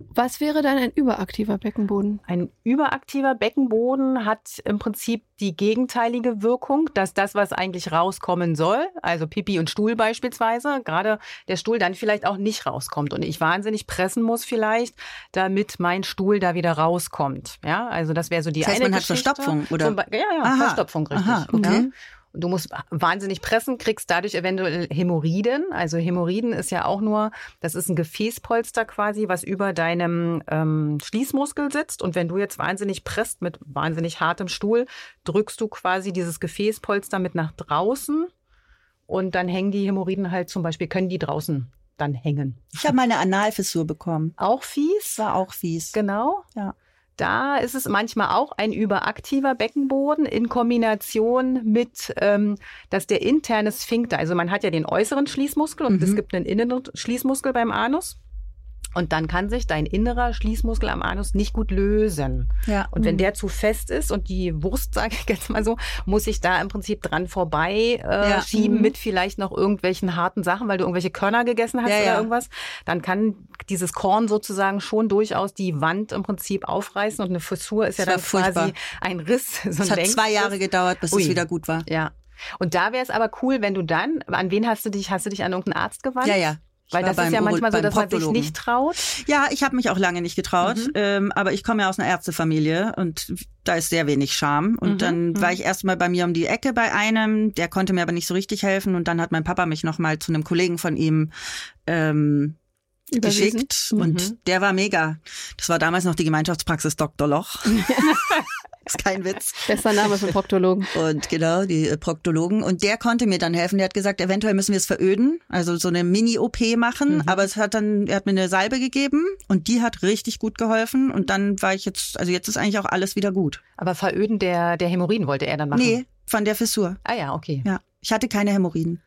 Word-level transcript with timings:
Was 0.00 0.40
wäre 0.40 0.62
dann 0.62 0.78
ein 0.78 0.90
überaktiver 0.90 1.58
Beckenboden? 1.58 2.20
Ein 2.26 2.50
überaktiver 2.62 3.34
Beckenboden 3.34 4.24
hat 4.24 4.60
im 4.64 4.78
Prinzip 4.78 5.24
die 5.40 5.56
gegenteilige 5.56 6.42
Wirkung, 6.42 6.90
dass 6.94 7.14
das, 7.14 7.34
was 7.34 7.52
eigentlich 7.52 7.92
rauskommen 7.92 8.54
soll, 8.56 8.86
also 9.02 9.26
Pipi 9.26 9.58
und 9.58 9.70
Stuhl 9.70 9.96
beispielsweise, 9.96 10.82
gerade 10.84 11.18
der 11.48 11.56
Stuhl 11.56 11.78
dann 11.78 11.94
vielleicht 11.94 12.26
auch 12.26 12.36
nicht 12.36 12.66
rauskommt 12.66 13.12
und 13.12 13.24
ich 13.24 13.40
wahnsinnig 13.40 13.86
pressen 13.86 14.22
muss 14.22 14.44
vielleicht, 14.44 14.94
damit 15.32 15.76
mein 15.78 16.02
Stuhl 16.02 16.40
da 16.40 16.54
wieder 16.54 16.72
rauskommt. 16.72 17.58
Ja, 17.64 17.88
also 17.88 18.12
das 18.12 18.30
wäre 18.30 18.42
so 18.42 18.50
die 18.50 18.60
das 18.60 18.70
heißt, 18.70 18.80
eine 18.80 18.90
man 18.90 18.98
Geschichte. 19.00 19.30
hat 19.30 19.36
Verstopfung, 19.36 19.66
oder? 19.70 19.86
Zum 19.86 19.96
ja, 19.96 20.18
ja, 20.18 20.42
Aha. 20.42 20.56
Verstopfung, 20.56 21.06
richtig. 21.06 21.28
Aha, 21.28 21.46
okay. 21.52 21.82
Ja. 21.84 21.90
Und 22.32 22.42
Du 22.42 22.48
musst 22.48 22.70
wahnsinnig 22.90 23.40
pressen, 23.40 23.78
kriegst 23.78 24.10
dadurch 24.10 24.34
eventuell 24.34 24.88
Hämorrhoiden. 24.90 25.72
Also 25.72 25.98
Hämorrhoiden 25.98 26.52
ist 26.52 26.70
ja 26.70 26.84
auch 26.84 27.00
nur, 27.00 27.30
das 27.60 27.74
ist 27.74 27.88
ein 27.88 27.96
Gefäßpolster 27.96 28.84
quasi, 28.84 29.28
was 29.28 29.42
über 29.42 29.72
deinem 29.72 30.42
ähm, 30.48 30.98
Schließmuskel 31.02 31.72
sitzt. 31.72 32.02
Und 32.02 32.14
wenn 32.14 32.28
du 32.28 32.38
jetzt 32.38 32.58
wahnsinnig 32.58 33.04
presst 33.04 33.42
mit 33.42 33.58
wahnsinnig 33.64 34.20
hartem 34.20 34.48
Stuhl, 34.48 34.86
drückst 35.24 35.60
du 35.60 35.68
quasi 35.68 36.12
dieses 36.12 36.40
Gefäßpolster 36.40 37.18
mit 37.18 37.34
nach 37.34 37.52
draußen. 37.52 38.26
Und 39.06 39.34
dann 39.34 39.48
hängen 39.48 39.70
die 39.70 39.86
Hämorrhoiden 39.86 40.30
halt 40.30 40.50
zum 40.50 40.62
Beispiel, 40.62 40.86
können 40.86 41.08
die 41.08 41.18
draußen 41.18 41.72
dann 41.96 42.14
hängen. 42.14 42.58
Ich 42.72 42.84
habe 42.84 42.96
mal 42.96 43.02
eine 43.02 43.18
Analfissur 43.18 43.86
bekommen. 43.86 44.32
Auch 44.36 44.62
fies. 44.62 45.18
War 45.18 45.34
auch 45.34 45.52
fies. 45.52 45.92
Genau. 45.92 46.44
Ja. 46.54 46.74
Da 47.18 47.58
ist 47.58 47.74
es 47.74 47.88
manchmal 47.88 48.28
auch 48.28 48.52
ein 48.52 48.72
überaktiver 48.72 49.54
Beckenboden 49.54 50.24
in 50.24 50.48
Kombination 50.48 51.60
mit, 51.64 52.14
ähm, 52.20 52.56
dass 52.90 53.06
der 53.06 53.22
interne 53.22 53.72
Sphinkter, 53.72 54.18
also 54.18 54.34
man 54.34 54.50
hat 54.50 54.62
ja 54.64 54.70
den 54.70 54.86
äußeren 54.86 55.26
Schließmuskel 55.26 55.84
und 55.84 55.96
Mhm. 55.96 56.02
es 56.02 56.14
gibt 56.14 56.32
einen 56.32 56.46
inneren 56.46 56.84
Schließmuskel 56.94 57.52
beim 57.52 57.72
Anus. 57.72 58.18
Und 58.94 59.12
dann 59.12 59.28
kann 59.28 59.50
sich 59.50 59.66
dein 59.66 59.84
innerer 59.84 60.32
Schließmuskel 60.32 60.88
am 60.88 61.02
Anus 61.02 61.34
nicht 61.34 61.52
gut 61.52 61.70
lösen. 61.70 62.48
Ja. 62.66 62.86
Und 62.90 63.04
wenn 63.04 63.18
der 63.18 63.34
zu 63.34 63.46
fest 63.46 63.90
ist 63.90 64.10
und 64.10 64.28
die 64.30 64.62
Wurst, 64.62 64.94
sage 64.94 65.14
ich 65.14 65.28
jetzt 65.28 65.50
mal 65.50 65.62
so, 65.62 65.76
muss 66.06 66.26
ich 66.26 66.40
da 66.40 66.58
im 66.60 66.68
Prinzip 66.68 67.02
dran 67.02 67.28
vorbei 67.28 68.00
äh, 68.02 68.30
Ja. 68.30 68.42
schieben 68.42 68.76
Mhm. 68.76 68.82
mit 68.82 68.96
vielleicht 68.98 69.38
noch 69.38 69.52
irgendwelchen 69.52 70.16
harten 70.16 70.42
Sachen, 70.42 70.68
weil 70.68 70.78
du 70.78 70.84
irgendwelche 70.84 71.10
Körner 71.10 71.44
gegessen 71.44 71.80
hast 71.82 71.90
Ja, 71.90 71.96
oder 71.96 72.04
ja. 72.06 72.16
irgendwas. 72.16 72.48
Dann 72.86 73.02
kann 73.02 73.34
dieses 73.68 73.92
Korn 73.92 74.26
sozusagen 74.26 74.80
schon 74.80 75.08
durchaus 75.10 75.52
die 75.52 75.80
Wand 75.82 76.10
im 76.12 76.22
Prinzip 76.22 76.66
aufreißen 76.66 77.22
und 77.22 77.30
eine 77.30 77.40
Fissur 77.40 77.86
ist 77.86 77.98
ja 77.98 78.06
Das 78.06 78.14
dann 78.30 78.40
war 78.42 78.52
quasi 78.52 78.60
furchtbar. 78.72 78.82
ein 79.02 79.20
Riss. 79.20 79.60
So 79.64 79.68
Es 79.82 79.90
hat 79.90 79.96
Längsriss. 79.98 80.14
zwei 80.14 80.32
Jahre 80.32 80.58
gedauert, 80.58 80.98
bis 81.00 81.12
Ui. 81.12 81.22
es 81.22 81.28
wieder 81.28 81.44
gut 81.44 81.68
war. 81.68 81.82
Ja. 81.88 82.12
Und 82.58 82.74
da 82.74 82.92
wäre 82.92 83.02
es 83.02 83.10
aber 83.10 83.30
cool, 83.42 83.58
wenn 83.60 83.74
du 83.74 83.82
dann, 83.82 84.20
an 84.28 84.50
wen 84.50 84.66
hast 84.66 84.84
du 84.86 84.90
dich, 84.90 85.10
hast 85.10 85.26
du 85.26 85.30
dich 85.30 85.44
an 85.44 85.52
irgendeinen 85.52 85.82
Arzt 85.82 86.02
gewandt? 86.02 86.26
Ja, 86.28 86.36
ja. 86.36 86.56
Weil 86.90 87.04
das 87.04 87.18
ist 87.18 87.32
ja 87.32 87.40
manchmal 87.42 87.70
so, 87.72 87.80
dass 87.80 87.94
man 87.94 88.08
sich 88.08 88.26
nicht 88.28 88.56
traut. 88.56 88.96
Ja, 89.26 89.46
ich 89.50 89.62
habe 89.62 89.76
mich 89.76 89.90
auch 89.90 89.98
lange 89.98 90.22
nicht 90.22 90.36
getraut, 90.36 90.76
Mhm. 90.76 90.90
ähm, 90.94 91.32
aber 91.32 91.52
ich 91.52 91.62
komme 91.62 91.82
ja 91.82 91.88
aus 91.90 91.98
einer 91.98 92.08
Ärztefamilie 92.08 92.94
und 92.96 93.32
da 93.64 93.74
ist 93.74 93.90
sehr 93.90 94.06
wenig 94.06 94.32
Scham. 94.34 94.78
Und 94.80 94.92
Mhm, 94.94 94.98
dann 94.98 95.28
mhm. 95.30 95.40
war 95.42 95.52
ich 95.52 95.60
erst 95.64 95.84
mal 95.84 95.96
bei 95.96 96.08
mir 96.08 96.24
um 96.24 96.32
die 96.32 96.46
Ecke 96.46 96.72
bei 96.72 96.92
einem, 96.94 97.54
der 97.54 97.68
konnte 97.68 97.92
mir 97.92 98.02
aber 98.02 98.12
nicht 98.12 98.26
so 98.26 98.34
richtig 98.34 98.62
helfen. 98.62 98.94
Und 98.94 99.06
dann 99.06 99.20
hat 99.20 99.32
mein 99.32 99.44
Papa 99.44 99.66
mich 99.66 99.84
noch 99.84 99.98
mal 99.98 100.18
zu 100.18 100.32
einem 100.32 100.44
Kollegen 100.44 100.78
von 100.78 100.96
ihm 100.96 101.30
ähm, 101.86 102.56
geschickt 103.10 103.90
Mhm. 103.92 104.00
und 104.00 104.46
der 104.46 104.60
war 104.60 104.72
mega. 104.72 105.16
Das 105.56 105.68
war 105.68 105.78
damals 105.78 106.04
noch 106.04 106.14
die 106.14 106.24
Gemeinschaftspraxis 106.24 106.96
Dr. 106.96 107.28
Loch. 107.28 107.56
ist 108.88 109.04
kein 109.04 109.24
Witz. 109.24 109.54
Bester 109.66 109.92
Name 109.92 110.18
für 110.18 110.26
einen 110.26 110.32
Proktologen. 110.32 110.86
Und 110.94 111.28
genau, 111.28 111.64
die 111.64 111.88
äh, 111.88 111.96
Proktologen. 111.96 112.62
Und 112.62 112.82
der 112.82 112.96
konnte 112.96 113.26
mir 113.26 113.38
dann 113.38 113.54
helfen. 113.54 113.78
Der 113.78 113.86
hat 113.86 113.94
gesagt, 113.94 114.20
eventuell 114.20 114.54
müssen 114.54 114.72
wir 114.72 114.78
es 114.78 114.86
veröden, 114.86 115.40
also 115.48 115.76
so 115.76 115.88
eine 115.88 116.04
Mini-OP 116.04 116.76
machen. 116.76 117.16
Mhm. 117.16 117.22
Aber 117.26 117.44
es 117.44 117.56
hat 117.56 117.74
dann, 117.74 118.06
er 118.06 118.16
hat 118.16 118.26
mir 118.26 118.32
eine 118.32 118.48
Salbe 118.48 118.80
gegeben 118.80 119.24
und 119.48 119.68
die 119.68 119.82
hat 119.82 120.02
richtig 120.02 120.38
gut 120.38 120.58
geholfen. 120.58 121.10
Und 121.10 121.30
dann 121.30 121.60
war 121.62 121.74
ich 121.74 121.84
jetzt, 121.84 122.18
also 122.18 122.32
jetzt 122.32 122.48
ist 122.48 122.56
eigentlich 122.56 122.78
auch 122.78 122.86
alles 122.86 123.16
wieder 123.16 123.32
gut. 123.32 123.62
Aber 123.76 123.94
Veröden 123.94 124.38
der, 124.38 124.76
der 124.76 124.88
Hämorrhoiden 124.88 125.26
wollte 125.26 125.46
er 125.46 125.56
dann 125.56 125.68
machen. 125.68 125.82
Nee, 125.82 126.06
von 126.26 126.44
der 126.44 126.54
Fissur. 126.54 126.96
Ah 127.04 127.14
ja, 127.14 127.34
okay. 127.34 127.62
Ja. 127.66 127.80
Ich 128.00 128.12
hatte 128.12 128.28
keine 128.28 128.52
Hämorrhoiden. 128.52 129.02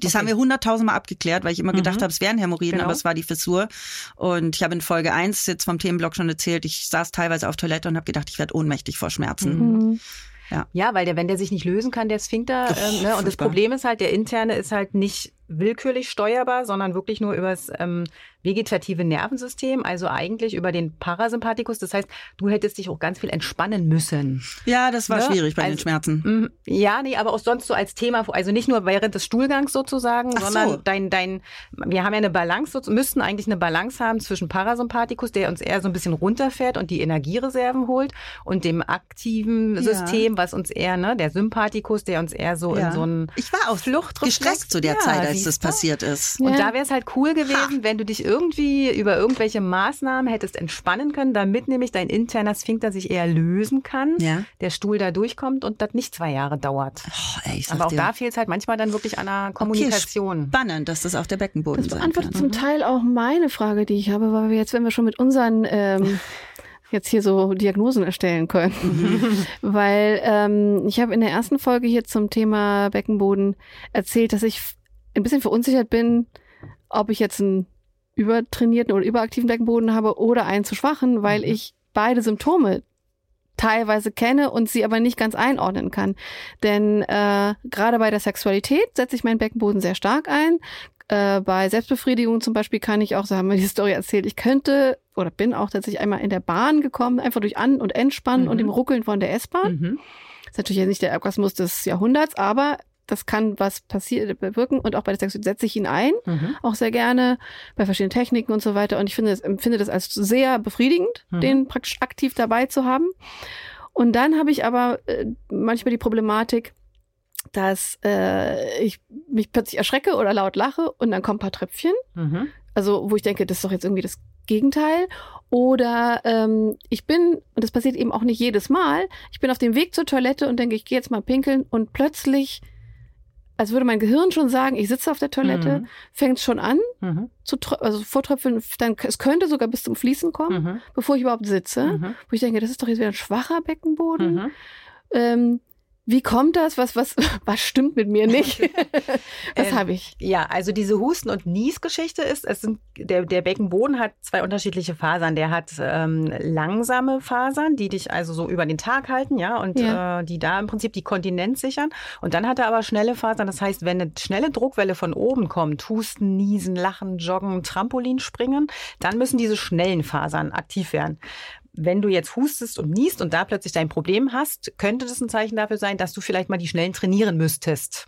Das 0.00 0.14
haben 0.14 0.28
wir 0.28 0.36
hunderttausendmal 0.36 0.94
abgeklärt, 0.94 1.42
weil 1.44 1.52
ich 1.52 1.58
immer 1.58 1.72
gedacht 1.72 1.96
Mhm. 1.96 2.02
habe, 2.02 2.12
es 2.12 2.20
wären 2.20 2.38
Hämorrhoiden, 2.38 2.72
Genau. 2.72 2.84
aber 2.84 2.92
es 2.92 3.04
war 3.04 3.14
die 3.14 3.22
Fissur. 3.24 3.68
Und 4.14 4.54
ich 4.56 4.62
habe 4.62 4.74
in 4.74 4.80
Folge 4.80 5.12
eins 5.12 5.46
jetzt 5.46 5.64
vom 5.64 5.78
Themenblock 5.78 6.14
schon 6.14 6.28
erzählt, 6.28 6.64
ich 6.64 6.88
saß 6.88 7.10
teilweise 7.10 7.48
auf 7.48 7.56
Toilette 7.56 7.88
und 7.88 7.96
habe 7.96 8.04
gedacht, 8.04 8.30
ich 8.30 8.38
werde 8.38 8.54
ohnmächtig 8.54 8.96
vor 8.98 9.10
Schmerzen. 9.10 9.90
Mhm. 9.90 10.00
Ja, 10.72 10.94
weil 10.94 11.04
der, 11.04 11.16
wenn 11.16 11.26
der 11.26 11.36
sich 11.38 11.50
nicht 11.50 11.64
lösen 11.64 11.90
kann, 11.90 12.08
der 12.08 12.20
Sphinkter, 12.20 12.68
ähm, 12.68 13.02
ne, 13.02 13.16
und 13.16 13.26
das. 13.26 13.36
Problem 13.36 13.72
ist 13.72 13.84
halt, 13.84 14.00
der 14.00 14.12
interne 14.12 14.54
ist 14.54 14.70
halt 14.70 14.94
nicht 14.94 15.32
willkürlich 15.48 16.08
steuerbar, 16.08 16.64
sondern 16.64 16.94
wirklich 16.94 17.20
nur 17.20 17.32
übers 17.34 17.68
ähm, 17.80 18.04
vegetative 18.46 19.04
Nervensystem, 19.04 19.84
also 19.84 20.08
eigentlich 20.08 20.54
über 20.54 20.72
den 20.72 20.96
Parasympathikus. 20.98 21.78
Das 21.78 21.92
heißt, 21.92 22.08
du 22.38 22.48
hättest 22.48 22.78
dich 22.78 22.88
auch 22.88 22.98
ganz 22.98 23.18
viel 23.18 23.28
entspannen 23.28 23.88
müssen. 23.88 24.42
Ja, 24.64 24.90
das 24.90 25.10
war 25.10 25.18
Ne? 25.18 25.24
schwierig 25.26 25.54
bei 25.54 25.62
den 25.64 25.72
Also- 25.72 25.82
Schmerzen. 25.82 26.22
Mhm. 26.24 26.50
Ja, 26.64 27.02
nee, 27.02 27.16
aber 27.16 27.32
auch 27.34 27.38
sonst 27.38 27.66
so 27.66 27.74
als 27.74 27.94
Thema, 27.94 28.24
also 28.32 28.52
nicht 28.52 28.68
nur 28.68 28.86
während 28.86 29.14
des 29.14 29.24
Stuhlgangs 29.24 29.72
sozusagen, 29.72 30.32
Ach 30.36 30.42
sondern 30.42 30.68
so. 30.70 30.76
dein, 30.76 31.10
dein, 31.10 31.42
wir 31.72 32.04
haben 32.04 32.12
ja 32.14 32.18
eine 32.18 32.30
Balance, 32.30 32.80
müssten 32.88 33.20
eigentlich 33.20 33.46
eine 33.46 33.56
Balance 33.56 34.02
haben 34.02 34.20
zwischen 34.20 34.48
Parasympathikus, 34.48 35.32
der 35.32 35.48
uns 35.48 35.60
eher 35.60 35.80
so 35.82 35.88
ein 35.88 35.92
bisschen 35.92 36.12
runterfährt 36.12 36.76
und 36.78 36.90
die 36.90 37.00
Energiereserven 37.00 37.88
holt, 37.88 38.12
und 38.44 38.64
dem 38.64 38.80
aktiven 38.82 39.74
Ja. 39.74 39.82
System, 39.82 40.36
was 40.38 40.54
uns 40.54 40.70
eher, 40.70 40.96
ne, 40.96 41.16
der 41.16 41.30
Sympathikus, 41.30 42.04
der 42.04 42.20
uns 42.20 42.32
eher 42.32 42.56
so 42.56 42.76
Ja. 42.76 42.86
in 42.88 42.92
so 42.92 43.02
einen 43.02 43.32
Ich 43.34 43.52
war 43.52 43.60
Fluchtreflex- 43.76 44.24
gestresst 44.24 44.70
zu 44.70 44.80
der 44.80 44.94
Ja, 44.94 45.00
Zeit, 45.00 45.26
als 45.26 45.42
das 45.42 45.58
passiert 45.58 46.02
ist. 46.02 46.40
Und 46.40 46.56
da 46.58 46.72
wäre 46.72 46.84
es 46.84 46.90
halt 46.90 47.04
cool 47.16 47.34
gewesen, 47.34 47.82
wenn 47.82 47.98
du 47.98 48.04
dich 48.04 48.24
irgendwie 48.24 48.35
über 48.40 49.16
irgendwelche 49.16 49.60
Maßnahmen 49.60 50.30
hättest 50.30 50.56
entspannen 50.56 51.12
können, 51.12 51.32
damit 51.32 51.68
nämlich 51.68 51.92
dein 51.92 52.08
interner 52.08 52.54
Sphinkter 52.54 52.92
sich 52.92 53.10
eher 53.10 53.26
lösen 53.26 53.82
kann, 53.82 54.16
Ja. 54.18 54.44
der 54.60 54.70
Stuhl 54.70 54.98
da 54.98 55.10
durchkommt 55.10 55.64
und 55.64 55.80
das 55.82 55.94
nicht 55.94 56.14
zwei 56.14 56.32
Jahre 56.32 56.58
dauert. 56.58 57.02
Oh, 57.08 57.40
ey, 57.50 57.64
Aber 57.70 57.86
auch 57.86 57.90
dir. 57.90 57.96
da 57.96 58.12
fehlt 58.12 58.32
es 58.32 58.36
halt 58.36 58.48
manchmal 58.48 58.76
dann 58.76 58.92
wirklich 58.92 59.18
an 59.18 59.26
der 59.26 59.50
Kommunikation. 59.54 60.48
Spannend, 60.52 60.88
dass 60.88 61.02
das 61.02 61.14
auch 61.14 61.26
der 61.26 61.36
Beckenboden 61.36 61.82
Das 61.84 61.90
sein 61.92 61.98
beantwortet 62.00 62.32
kann. 62.32 62.40
zum 62.40 62.52
Teil 62.52 62.82
auch 62.82 63.02
meine 63.02 63.48
Frage, 63.48 63.86
die 63.86 63.94
ich 63.94 64.10
habe, 64.10 64.32
weil 64.32 64.50
wir 64.50 64.56
jetzt, 64.56 64.72
wenn 64.72 64.84
wir 64.84 64.90
schon 64.90 65.04
mit 65.04 65.18
unseren 65.18 65.66
ähm, 65.68 66.18
jetzt 66.90 67.08
hier 67.08 67.22
so 67.22 67.52
Diagnosen 67.54 68.04
erstellen 68.04 68.46
können. 68.46 68.72
Weil 69.60 70.20
ähm, 70.22 70.86
ich 70.86 71.00
habe 71.00 71.12
in 71.14 71.20
der 71.20 71.30
ersten 71.30 71.58
Folge 71.58 71.88
hier 71.88 72.04
zum 72.04 72.30
Thema 72.30 72.90
Beckenboden 72.90 73.56
erzählt, 73.92 74.32
dass 74.32 74.44
ich 74.44 74.60
ein 75.16 75.24
bisschen 75.24 75.40
verunsichert 75.40 75.90
bin, 75.90 76.26
ob 76.88 77.10
ich 77.10 77.18
jetzt 77.18 77.40
einen 77.40 77.66
übertrainierten 78.16 78.92
oder 78.92 79.04
überaktiven 79.04 79.46
Beckenboden 79.46 79.94
habe 79.94 80.18
oder 80.18 80.44
einen 80.46 80.64
zu 80.64 80.74
schwachen, 80.74 81.22
weil 81.22 81.40
Mhm. 81.40 81.44
ich 81.52 81.74
beide 81.94 82.22
Symptome 82.22 82.82
teilweise 83.56 84.10
kenne 84.10 84.50
und 84.50 84.68
sie 84.68 84.84
aber 84.84 85.00
nicht 85.00 85.16
ganz 85.16 85.34
einordnen 85.34 85.90
kann. 85.90 86.14
Denn 86.62 87.02
äh, 87.02 87.54
gerade 87.64 87.98
bei 87.98 88.10
der 88.10 88.20
Sexualität 88.20 88.88
setze 88.96 89.16
ich 89.16 89.24
meinen 89.24 89.38
Beckenboden 89.38 89.80
sehr 89.80 89.94
stark 89.94 90.28
ein. 90.28 90.58
Äh, 91.08 91.40
bei 91.40 91.68
Selbstbefriedigung 91.68 92.40
zum 92.40 92.52
Beispiel 92.52 92.80
kann 92.80 93.00
ich 93.00 93.16
auch, 93.16 93.24
so 93.26 93.36
haben 93.36 93.48
wir 93.48 93.56
die 93.56 93.62
Story 93.66 93.92
erzählt, 93.92 94.26
ich 94.26 94.36
könnte 94.36 94.98
oder 95.14 95.30
bin 95.30 95.54
auch 95.54 95.70
tatsächlich 95.70 96.00
einmal 96.00 96.20
in 96.20 96.28
der 96.30 96.40
Bahn 96.40 96.80
gekommen, 96.82 97.20
einfach 97.20 97.40
durch 97.40 97.56
An- 97.56 97.80
und 97.80 97.94
Entspannen 97.94 98.44
Mhm. 98.46 98.50
und 98.50 98.58
dem 98.58 98.68
Ruckeln 98.68 99.04
von 99.04 99.20
der 99.20 99.32
S-Bahn. 99.32 99.78
Mhm. 99.80 99.98
ist 100.50 100.58
natürlich 100.58 100.78
jetzt 100.78 100.88
nicht 100.88 101.02
der 101.02 101.12
Orgasmus 101.12 101.54
des 101.54 101.84
Jahrhunderts, 101.86 102.34
aber 102.36 102.76
das 103.06 103.26
kann 103.26 103.58
was 103.58 103.80
passieren, 103.82 104.36
bewirken 104.36 104.78
und 104.80 104.96
auch 104.96 105.02
bei 105.02 105.12
der 105.12 105.18
Sexualität 105.20 105.44
setze 105.44 105.66
ich 105.66 105.76
ihn 105.76 105.86
ein, 105.86 106.12
Mhm. 106.24 106.56
auch 106.62 106.74
sehr 106.74 106.90
gerne 106.90 107.38
bei 107.76 107.84
verschiedenen 107.84 108.10
Techniken 108.10 108.52
und 108.52 108.62
so 108.62 108.74
weiter 108.74 108.98
und 108.98 109.06
ich 109.08 109.14
finde 109.14 109.30
das, 109.30 109.40
empfinde 109.40 109.78
das 109.78 109.88
als 109.88 110.12
sehr 110.12 110.58
befriedigend, 110.58 111.26
Mhm. 111.30 111.40
den 111.40 111.68
praktisch 111.68 111.96
aktiv 112.00 112.34
dabei 112.34 112.66
zu 112.66 112.84
haben. 112.84 113.08
Und 113.92 114.12
dann 114.12 114.38
habe 114.38 114.50
ich 114.50 114.64
aber 114.64 114.98
äh, 115.06 115.26
manchmal 115.50 115.90
die 115.90 115.98
Problematik, 115.98 116.74
dass 117.52 117.98
äh, 118.04 118.82
ich 118.82 118.98
mich 119.30 119.52
plötzlich 119.52 119.78
erschrecke 119.78 120.16
oder 120.16 120.34
laut 120.34 120.56
lache 120.56 120.90
und 120.98 121.10
dann 121.12 121.22
kommen 121.22 121.36
ein 121.36 121.40
paar 121.40 121.52
Tröpfchen 121.52 121.92
Mhm. 122.14 122.48
also 122.74 123.10
wo 123.10 123.16
ich 123.16 123.22
denke, 123.22 123.46
das 123.46 123.58
ist 123.58 123.64
doch 123.64 123.70
jetzt 123.72 123.84
irgendwie 123.84 124.02
das 124.02 124.18
Gegenteil. 124.46 125.08
Oder 125.50 126.20
ähm, 126.24 126.76
ich 126.90 127.04
bin, 127.06 127.34
und 127.54 127.64
das 127.64 127.70
passiert 127.70 127.94
eben 127.96 128.10
auch 128.12 128.22
nicht 128.22 128.38
jedes 128.40 128.68
Mal, 128.68 129.06
ich 129.32 129.38
bin 129.40 129.50
auf 129.50 129.58
dem 129.58 129.74
Weg 129.74 129.94
zur 129.94 130.04
Toilette 130.04 130.48
und 130.48 130.58
denke, 130.58 130.74
ich 130.74 130.84
gehe 130.84 130.98
jetzt 130.98 131.10
mal 131.10 131.22
pinkeln 131.22 131.64
und 131.70 131.92
plötzlich, 131.92 132.60
als 133.56 133.72
würde 133.72 133.84
mein 133.86 133.98
Gehirn 133.98 134.30
schon 134.32 134.48
sagen, 134.48 134.76
ich 134.76 134.88
sitze 134.88 135.10
auf 135.10 135.18
der 135.18 135.30
Toilette, 135.30 135.80
Mhm. 135.80 135.86
fängt 136.12 136.38
es 136.38 136.44
schon 136.44 136.58
an 136.58 136.78
Mhm. 137.00 137.30
zu 137.44 137.56
also 137.80 138.02
vortröpfeln, 138.02 138.62
dann 138.78 138.96
es 139.02 139.18
könnte 139.18 139.48
sogar 139.48 139.68
bis 139.68 139.82
zum 139.82 139.96
Fließen 139.96 140.32
kommen, 140.32 140.62
Mhm. 140.62 140.80
bevor 140.94 141.16
ich 141.16 141.22
überhaupt 141.22 141.46
sitze. 141.46 141.84
Mhm. 141.84 142.14
Wo 142.28 142.32
ich 142.32 142.40
denke, 142.40 142.60
das 142.60 142.70
ist 142.70 142.82
doch 142.82 142.88
jetzt 142.88 142.98
wieder 142.98 143.08
ein 143.08 143.14
schwacher 143.14 143.60
Beckenboden. 143.62 144.34
Mhm. 144.34 144.50
Ähm, 145.12 145.60
Wie 146.08 146.22
kommt 146.22 146.54
das? 146.54 146.78
Was, 146.78 146.94
was, 146.94 147.16
was 147.44 147.60
stimmt 147.60 147.96
mit 147.96 148.08
mir 148.08 148.28
nicht? 148.28 148.60
was 149.56 149.68
Ähm, 149.70 149.74
habe 149.78 149.92
ich? 149.92 150.14
Ja, 150.20 150.46
also 150.46 150.70
diese 150.70 151.00
Husten- 151.00 151.30
und 151.30 151.46
Niesgeschichte 151.46 152.22
ist, 152.22 152.44
es 152.44 152.60
sind, 152.60 152.78
der, 152.96 153.26
der 153.26 153.42
Beckenboden 153.42 153.98
hat 153.98 154.12
zwei 154.20 154.44
unterschiedliche 154.44 154.94
Fasern. 154.94 155.34
Der 155.34 155.50
hat 155.50 155.72
ähm, 155.80 156.32
langsame 156.38 157.20
Fasern, 157.20 157.74
die 157.74 157.88
dich 157.88 158.12
also 158.12 158.32
so 158.32 158.48
über 158.48 158.64
den 158.64 158.78
Tag 158.78 159.08
halten, 159.08 159.38
ja, 159.38 159.60
und 159.60 159.80
Ja. 159.80 160.20
Äh, 160.20 160.24
die 160.24 160.38
da 160.38 160.60
im 160.60 160.68
Prinzip 160.68 160.92
die 160.92 161.02
Kontinenz 161.02 161.60
sichern. 161.60 161.90
Und 162.20 162.34
dann 162.34 162.46
hat 162.46 162.60
er 162.60 162.68
aber 162.68 162.82
schnelle 162.84 163.16
Fasern. 163.16 163.48
Das 163.48 163.60
heißt, 163.60 163.84
wenn 163.84 164.00
eine 164.00 164.12
schnelle 164.16 164.50
Druckwelle 164.50 164.94
von 164.94 165.12
oben 165.12 165.48
kommt, 165.48 165.88
Husten, 165.88 166.36
Niesen, 166.36 166.76
Lachen, 166.76 167.18
Joggen, 167.18 167.64
Trampolin 167.64 168.20
springen, 168.20 168.68
dann 169.00 169.18
müssen 169.18 169.38
diese 169.38 169.56
schnellen 169.56 170.04
Fasern 170.04 170.52
aktiv 170.52 170.92
werden. 170.92 171.18
Wenn 171.76 172.02
du 172.02 172.08
jetzt 172.08 172.36
hustest 172.36 172.78
und 172.78 172.90
niest 172.90 173.20
und 173.22 173.32
da 173.32 173.44
plötzlich 173.44 173.72
dein 173.72 173.88
Problem 173.88 174.32
hast, 174.32 174.72
könnte 174.78 175.06
das 175.06 175.20
ein 175.20 175.28
Zeichen 175.28 175.56
dafür 175.56 175.78
sein, 175.78 175.96
dass 175.96 176.12
du 176.12 176.20
vielleicht 176.20 176.48
mal 176.48 176.56
die 176.58 176.68
Schnellen 176.68 176.92
trainieren 176.92 177.36
müsstest. 177.36 178.06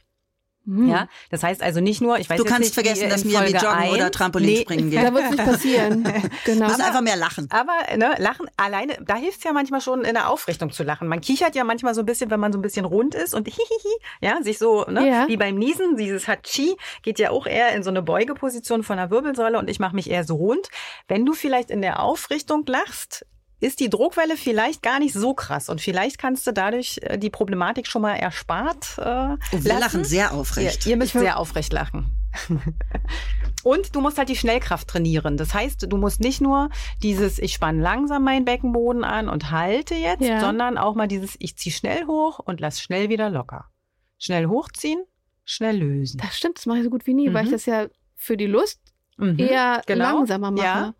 Hm. 0.66 0.86
Ja, 0.88 1.08
das 1.30 1.42
heißt 1.42 1.62
also 1.62 1.80
nicht 1.80 2.02
nur, 2.02 2.18
ich 2.18 2.28
weiß 2.28 2.36
Du 2.36 2.42
jetzt 2.42 2.52
kannst 2.52 2.64
nicht, 2.66 2.74
vergessen, 2.74 3.08
dass 3.08 3.24
mir 3.24 3.40
wie 3.46 3.52
Joggen 3.52 3.90
oder 3.90 4.06
eins- 4.06 4.10
Trampolinspringen 4.16 4.90
geht. 4.90 5.02
Da 5.02 5.14
wird 5.14 5.24
es 5.24 5.30
nicht 5.30 5.44
passieren. 5.44 6.02
genau. 6.44 6.60
Wir 6.60 6.66
müssen 6.68 6.82
einfach 6.82 7.00
mehr 7.00 7.16
lachen. 7.16 7.46
Aber 7.50 7.72
ne, 7.96 8.14
Lachen 8.18 8.50
alleine, 8.58 8.98
da 9.02 9.16
hilft 9.16 9.38
es 9.38 9.44
ja 9.44 9.54
manchmal 9.54 9.80
schon 9.80 10.02
in 10.04 10.12
der 10.12 10.28
Aufrichtung 10.28 10.70
zu 10.70 10.82
lachen. 10.82 11.08
Man 11.08 11.22
kichert 11.22 11.54
ja 11.54 11.64
manchmal 11.64 11.94
so 11.94 12.00
ein 12.02 12.06
bisschen, 12.06 12.30
wenn 12.30 12.40
man 12.40 12.52
so 12.52 12.58
ein 12.58 12.62
bisschen 12.62 12.84
rund 12.84 13.14
ist 13.14 13.34
und 13.34 13.46
hihihi, 13.48 13.96
ja, 14.20 14.42
sich 14.42 14.58
so, 14.58 14.84
ne, 14.84 15.08
Ja. 15.08 15.28
wie 15.28 15.38
beim 15.38 15.54
Niesen, 15.54 15.96
dieses 15.96 16.28
Hachi 16.28 16.76
geht 17.02 17.18
ja 17.18 17.30
auch 17.30 17.46
eher 17.46 17.72
in 17.74 17.82
so 17.82 17.88
eine 17.88 18.02
Beugeposition 18.02 18.82
von 18.82 18.98
der 18.98 19.10
Wirbelsäule 19.10 19.58
und 19.58 19.70
ich 19.70 19.78
mache 19.78 19.94
mich 19.94 20.10
eher 20.10 20.24
so 20.24 20.34
rund. 20.36 20.68
Wenn 21.06 21.24
du 21.24 21.32
vielleicht 21.32 21.70
in 21.70 21.80
der 21.80 22.02
Aufrichtung 22.02 22.66
lachst, 22.66 23.24
ist 23.60 23.80
die 23.80 23.90
Druckwelle 23.90 24.36
vielleicht 24.36 24.82
gar 24.82 24.98
nicht 25.00 25.14
so 25.14 25.34
krass 25.34 25.68
und 25.68 25.80
vielleicht 25.80 26.18
kannst 26.18 26.46
du 26.46 26.52
dadurch 26.52 26.98
äh, 27.02 27.18
die 27.18 27.30
Problematik 27.30 27.86
schon 27.86 28.02
mal 28.02 28.14
erspart 28.14 28.96
äh, 28.98 29.00
Oh, 29.02 29.04
wir 29.50 29.58
lassen. 29.62 29.80
lachen 29.80 30.04
sehr 30.04 30.32
aufrecht. 30.32 30.86
Ihr, 30.86 30.90
ihr 30.92 30.96
müsst 30.96 31.12
sehr 31.12 31.38
aufrecht 31.38 31.72
lachen. 31.72 32.14
Und 33.64 33.94
du 33.96 34.00
musst 34.00 34.18
halt 34.18 34.28
die 34.28 34.36
Schnellkraft 34.36 34.88
trainieren. 34.88 35.36
Das 35.36 35.52
heißt, 35.54 35.86
du 35.90 35.96
musst 35.96 36.20
nicht 36.20 36.40
nur 36.40 36.70
dieses, 37.02 37.38
ich 37.38 37.54
spanne 37.54 37.82
langsam 37.82 38.22
meinen 38.24 38.44
Beckenboden 38.44 39.02
an 39.04 39.28
und 39.28 39.50
halte 39.50 39.94
jetzt, 39.94 40.22
Ja. 40.22 40.40
sondern 40.40 40.78
auch 40.78 40.94
mal 40.94 41.08
dieses, 41.08 41.34
ich 41.38 41.56
ziehe 41.56 41.74
schnell 41.74 42.06
hoch 42.06 42.38
und 42.38 42.60
lass 42.60 42.80
schnell 42.80 43.08
wieder 43.08 43.30
locker. 43.30 43.66
Schnell 44.18 44.46
hochziehen, 44.46 45.02
schnell 45.44 45.78
lösen. 45.78 46.18
Das 46.22 46.36
stimmt, 46.36 46.58
das 46.58 46.66
mache 46.66 46.78
ich 46.78 46.84
so 46.84 46.90
gut 46.90 47.06
wie 47.06 47.14
nie, 47.14 47.32
weil 47.34 47.44
ich 47.44 47.50
Mhm. 47.50 47.54
das 47.54 47.66
ja 47.66 47.86
für 48.14 48.36
die 48.36 48.46
Lust 48.46 48.80
Mhm. 49.16 49.38
eher 49.38 49.82
genau. 49.86 50.04
langsamer 50.18 50.50
mache. 50.52 50.64
Ja. 50.64 50.94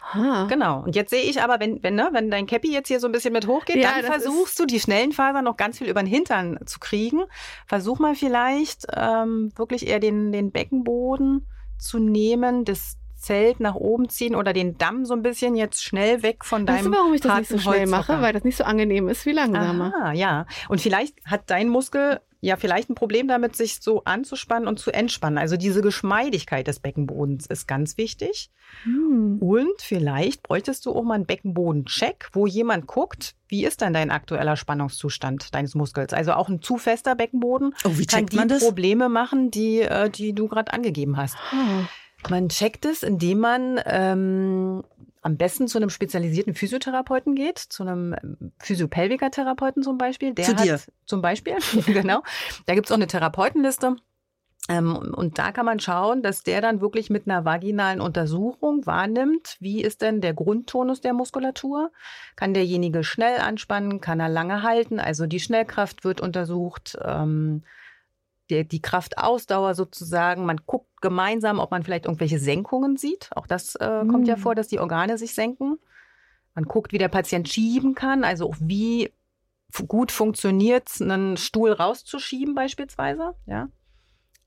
Ah. 0.00 0.46
Genau. 0.48 0.82
Und 0.82 0.96
jetzt 0.96 1.10
sehe 1.10 1.22
ich 1.22 1.42
aber, 1.42 1.60
wenn, 1.60 1.82
wenn, 1.82 1.94
ne, 1.94 2.08
wenn 2.12 2.30
dein 2.30 2.46
Cappy 2.46 2.72
jetzt 2.72 2.88
hier 2.88 3.00
so 3.00 3.06
ein 3.06 3.12
bisschen 3.12 3.32
mit 3.32 3.46
hochgeht, 3.46 3.76
Ja, 3.76 4.00
dann 4.00 4.04
versuchst 4.04 4.58
du 4.58 4.66
die 4.66 4.80
schnellen 4.80 5.12
Fasern 5.12 5.44
noch 5.44 5.56
ganz 5.56 5.78
viel 5.78 5.88
über 5.88 6.02
den 6.02 6.06
Hintern 6.06 6.58
zu 6.66 6.78
kriegen. 6.78 7.24
Versuch 7.66 7.98
mal 7.98 8.14
vielleicht 8.14 8.86
ähm, 8.94 9.52
wirklich 9.56 9.86
eher 9.86 10.00
den, 10.00 10.32
den 10.32 10.50
Beckenboden 10.50 11.46
zu 11.78 11.98
nehmen, 11.98 12.64
das 12.64 12.97
Zelt 13.18 13.60
nach 13.60 13.74
oben 13.74 14.08
ziehen 14.08 14.34
oder 14.34 14.52
den 14.52 14.78
Damm 14.78 15.04
so 15.04 15.14
ein 15.14 15.22
bisschen 15.22 15.56
jetzt 15.56 15.82
schnell 15.82 16.22
weg 16.22 16.44
von 16.44 16.66
Weißt 16.66 16.84
deinem 16.84 16.92
du, 16.92 16.98
warum 16.98 17.14
ich 17.14 17.20
das 17.20 17.38
nicht 17.38 17.48
so 17.50 17.58
schnell 17.58 17.80
Holzhocker. 17.80 18.12
mache? 18.14 18.22
Weil 18.22 18.32
das 18.32 18.44
nicht 18.44 18.56
so 18.56 18.64
angenehm 18.64 19.08
ist 19.08 19.26
wie 19.26 19.32
langsamer. 19.32 19.92
Aha, 19.94 20.12
ja. 20.12 20.46
Und 20.68 20.80
vielleicht 20.80 21.14
hat 21.26 21.42
dein 21.50 21.68
Muskel 21.68 22.20
ja 22.40 22.56
vielleicht 22.56 22.88
ein 22.88 22.94
Problem 22.94 23.26
damit, 23.26 23.56
sich 23.56 23.80
so 23.80 24.04
anzuspannen 24.04 24.68
und 24.68 24.78
zu 24.78 24.92
entspannen. 24.92 25.38
Also 25.38 25.56
diese 25.56 25.82
Geschmeidigkeit 25.82 26.68
des 26.68 26.78
Beckenbodens 26.78 27.46
ist 27.46 27.66
ganz 27.66 27.96
wichtig. 27.98 28.50
Hm. 28.84 29.38
Und 29.40 29.82
vielleicht 29.82 30.44
bräuchtest 30.44 30.86
du 30.86 30.94
auch 30.94 31.02
mal 31.02 31.14
einen 31.14 31.26
Beckenbodencheck, 31.26 32.28
wo 32.32 32.46
jemand 32.46 32.86
guckt, 32.86 33.34
wie 33.48 33.64
ist 33.64 33.80
denn 33.80 33.92
dein 33.92 34.12
aktueller 34.12 34.56
Spannungszustand 34.56 35.52
deines 35.52 35.74
Muskels? 35.74 36.12
Also 36.12 36.34
auch 36.34 36.48
ein 36.48 36.62
zu 36.62 36.78
fester 36.78 37.16
Beckenboden 37.16 37.74
Oh, 37.84 37.90
wie 37.94 38.06
kann 38.06 38.20
checkt 38.20 38.32
die 38.32 38.36
man 38.36 38.48
das? 38.48 38.62
Probleme 38.64 39.08
machen, 39.08 39.50
die, 39.50 39.80
äh, 39.80 40.08
die 40.08 40.32
du 40.32 40.46
gerade 40.46 40.72
angegeben 40.72 41.16
hast. 41.16 41.36
Ah. 41.50 41.88
Man 42.28 42.48
checkt 42.48 42.84
es, 42.84 43.02
indem 43.02 43.38
man 43.38 43.80
ähm, 43.84 44.82
am 45.22 45.36
besten 45.36 45.68
zu 45.68 45.78
einem 45.78 45.90
spezialisierten 45.90 46.54
Physiotherapeuten 46.54 47.34
geht, 47.34 47.58
zu 47.58 47.82
einem 47.82 48.14
ähm, 48.22 48.52
Physiopelviker-Therapeuten 48.58 49.82
zum 49.82 49.98
Beispiel. 49.98 50.34
Der 50.34 50.44
Zu 50.44 50.56
hat, 50.56 50.64
dir. 50.64 50.80
Zum 51.06 51.22
Beispiel, 51.22 51.56
genau. 51.86 52.22
Da 52.66 52.74
gibt's 52.74 52.90
auch 52.90 52.96
eine 52.96 53.06
Therapeutenliste. 53.06 53.96
Ähm, 54.68 54.96
und 54.96 55.38
da 55.38 55.52
kann 55.52 55.64
man 55.64 55.80
schauen, 55.80 56.22
dass 56.22 56.42
der 56.42 56.60
dann 56.60 56.80
wirklich 56.80 57.08
mit 57.08 57.26
einer 57.26 57.44
vaginalen 57.44 58.00
Untersuchung 58.00 58.84
wahrnimmt, 58.86 59.56
wie 59.60 59.82
ist 59.82 60.02
denn 60.02 60.20
der 60.20 60.34
Grundtonus 60.34 61.00
der 61.00 61.14
Muskulatur? 61.14 61.90
Kann 62.36 62.52
derjenige 62.52 63.02
schnell 63.02 63.38
anspannen? 63.38 64.00
Kann 64.00 64.20
er 64.20 64.28
lange 64.28 64.62
halten? 64.62 65.00
Also 65.00 65.26
die 65.26 65.40
Schnellkraft 65.40 66.04
wird 66.04 66.20
untersucht. 66.20 66.98
Ähm, 67.02 67.62
die, 68.50 68.66
die 68.66 68.82
Kraftausdauer 68.82 69.74
sozusagen. 69.74 70.46
Man 70.46 70.60
guckt 70.66 71.00
gemeinsam, 71.00 71.58
ob 71.58 71.70
man 71.70 71.82
vielleicht 71.82 72.06
irgendwelche 72.06 72.38
Senkungen 72.38 72.96
sieht. 72.96 73.30
Auch 73.34 73.46
das 73.46 73.74
äh, 73.76 74.04
kommt 74.10 74.26
ja 74.28 74.36
Mm. 74.36 74.40
vor, 74.40 74.54
dass 74.54 74.68
die 74.68 74.78
Organe 74.78 75.18
sich 75.18 75.34
senken. 75.34 75.78
Man 76.54 76.64
guckt, 76.64 76.92
wie 76.92 76.98
der 76.98 77.08
Patient 77.08 77.48
schieben 77.48 77.94
kann, 77.94 78.24
also 78.24 78.48
auch 78.48 78.56
wie 78.58 79.12
gut 79.86 80.10
funktioniert 80.10 80.88
es, 80.88 81.00
einen 81.00 81.36
Stuhl 81.36 81.72
rauszuschieben 81.72 82.54
beispielsweise. 82.54 83.34
Ja. 83.46 83.68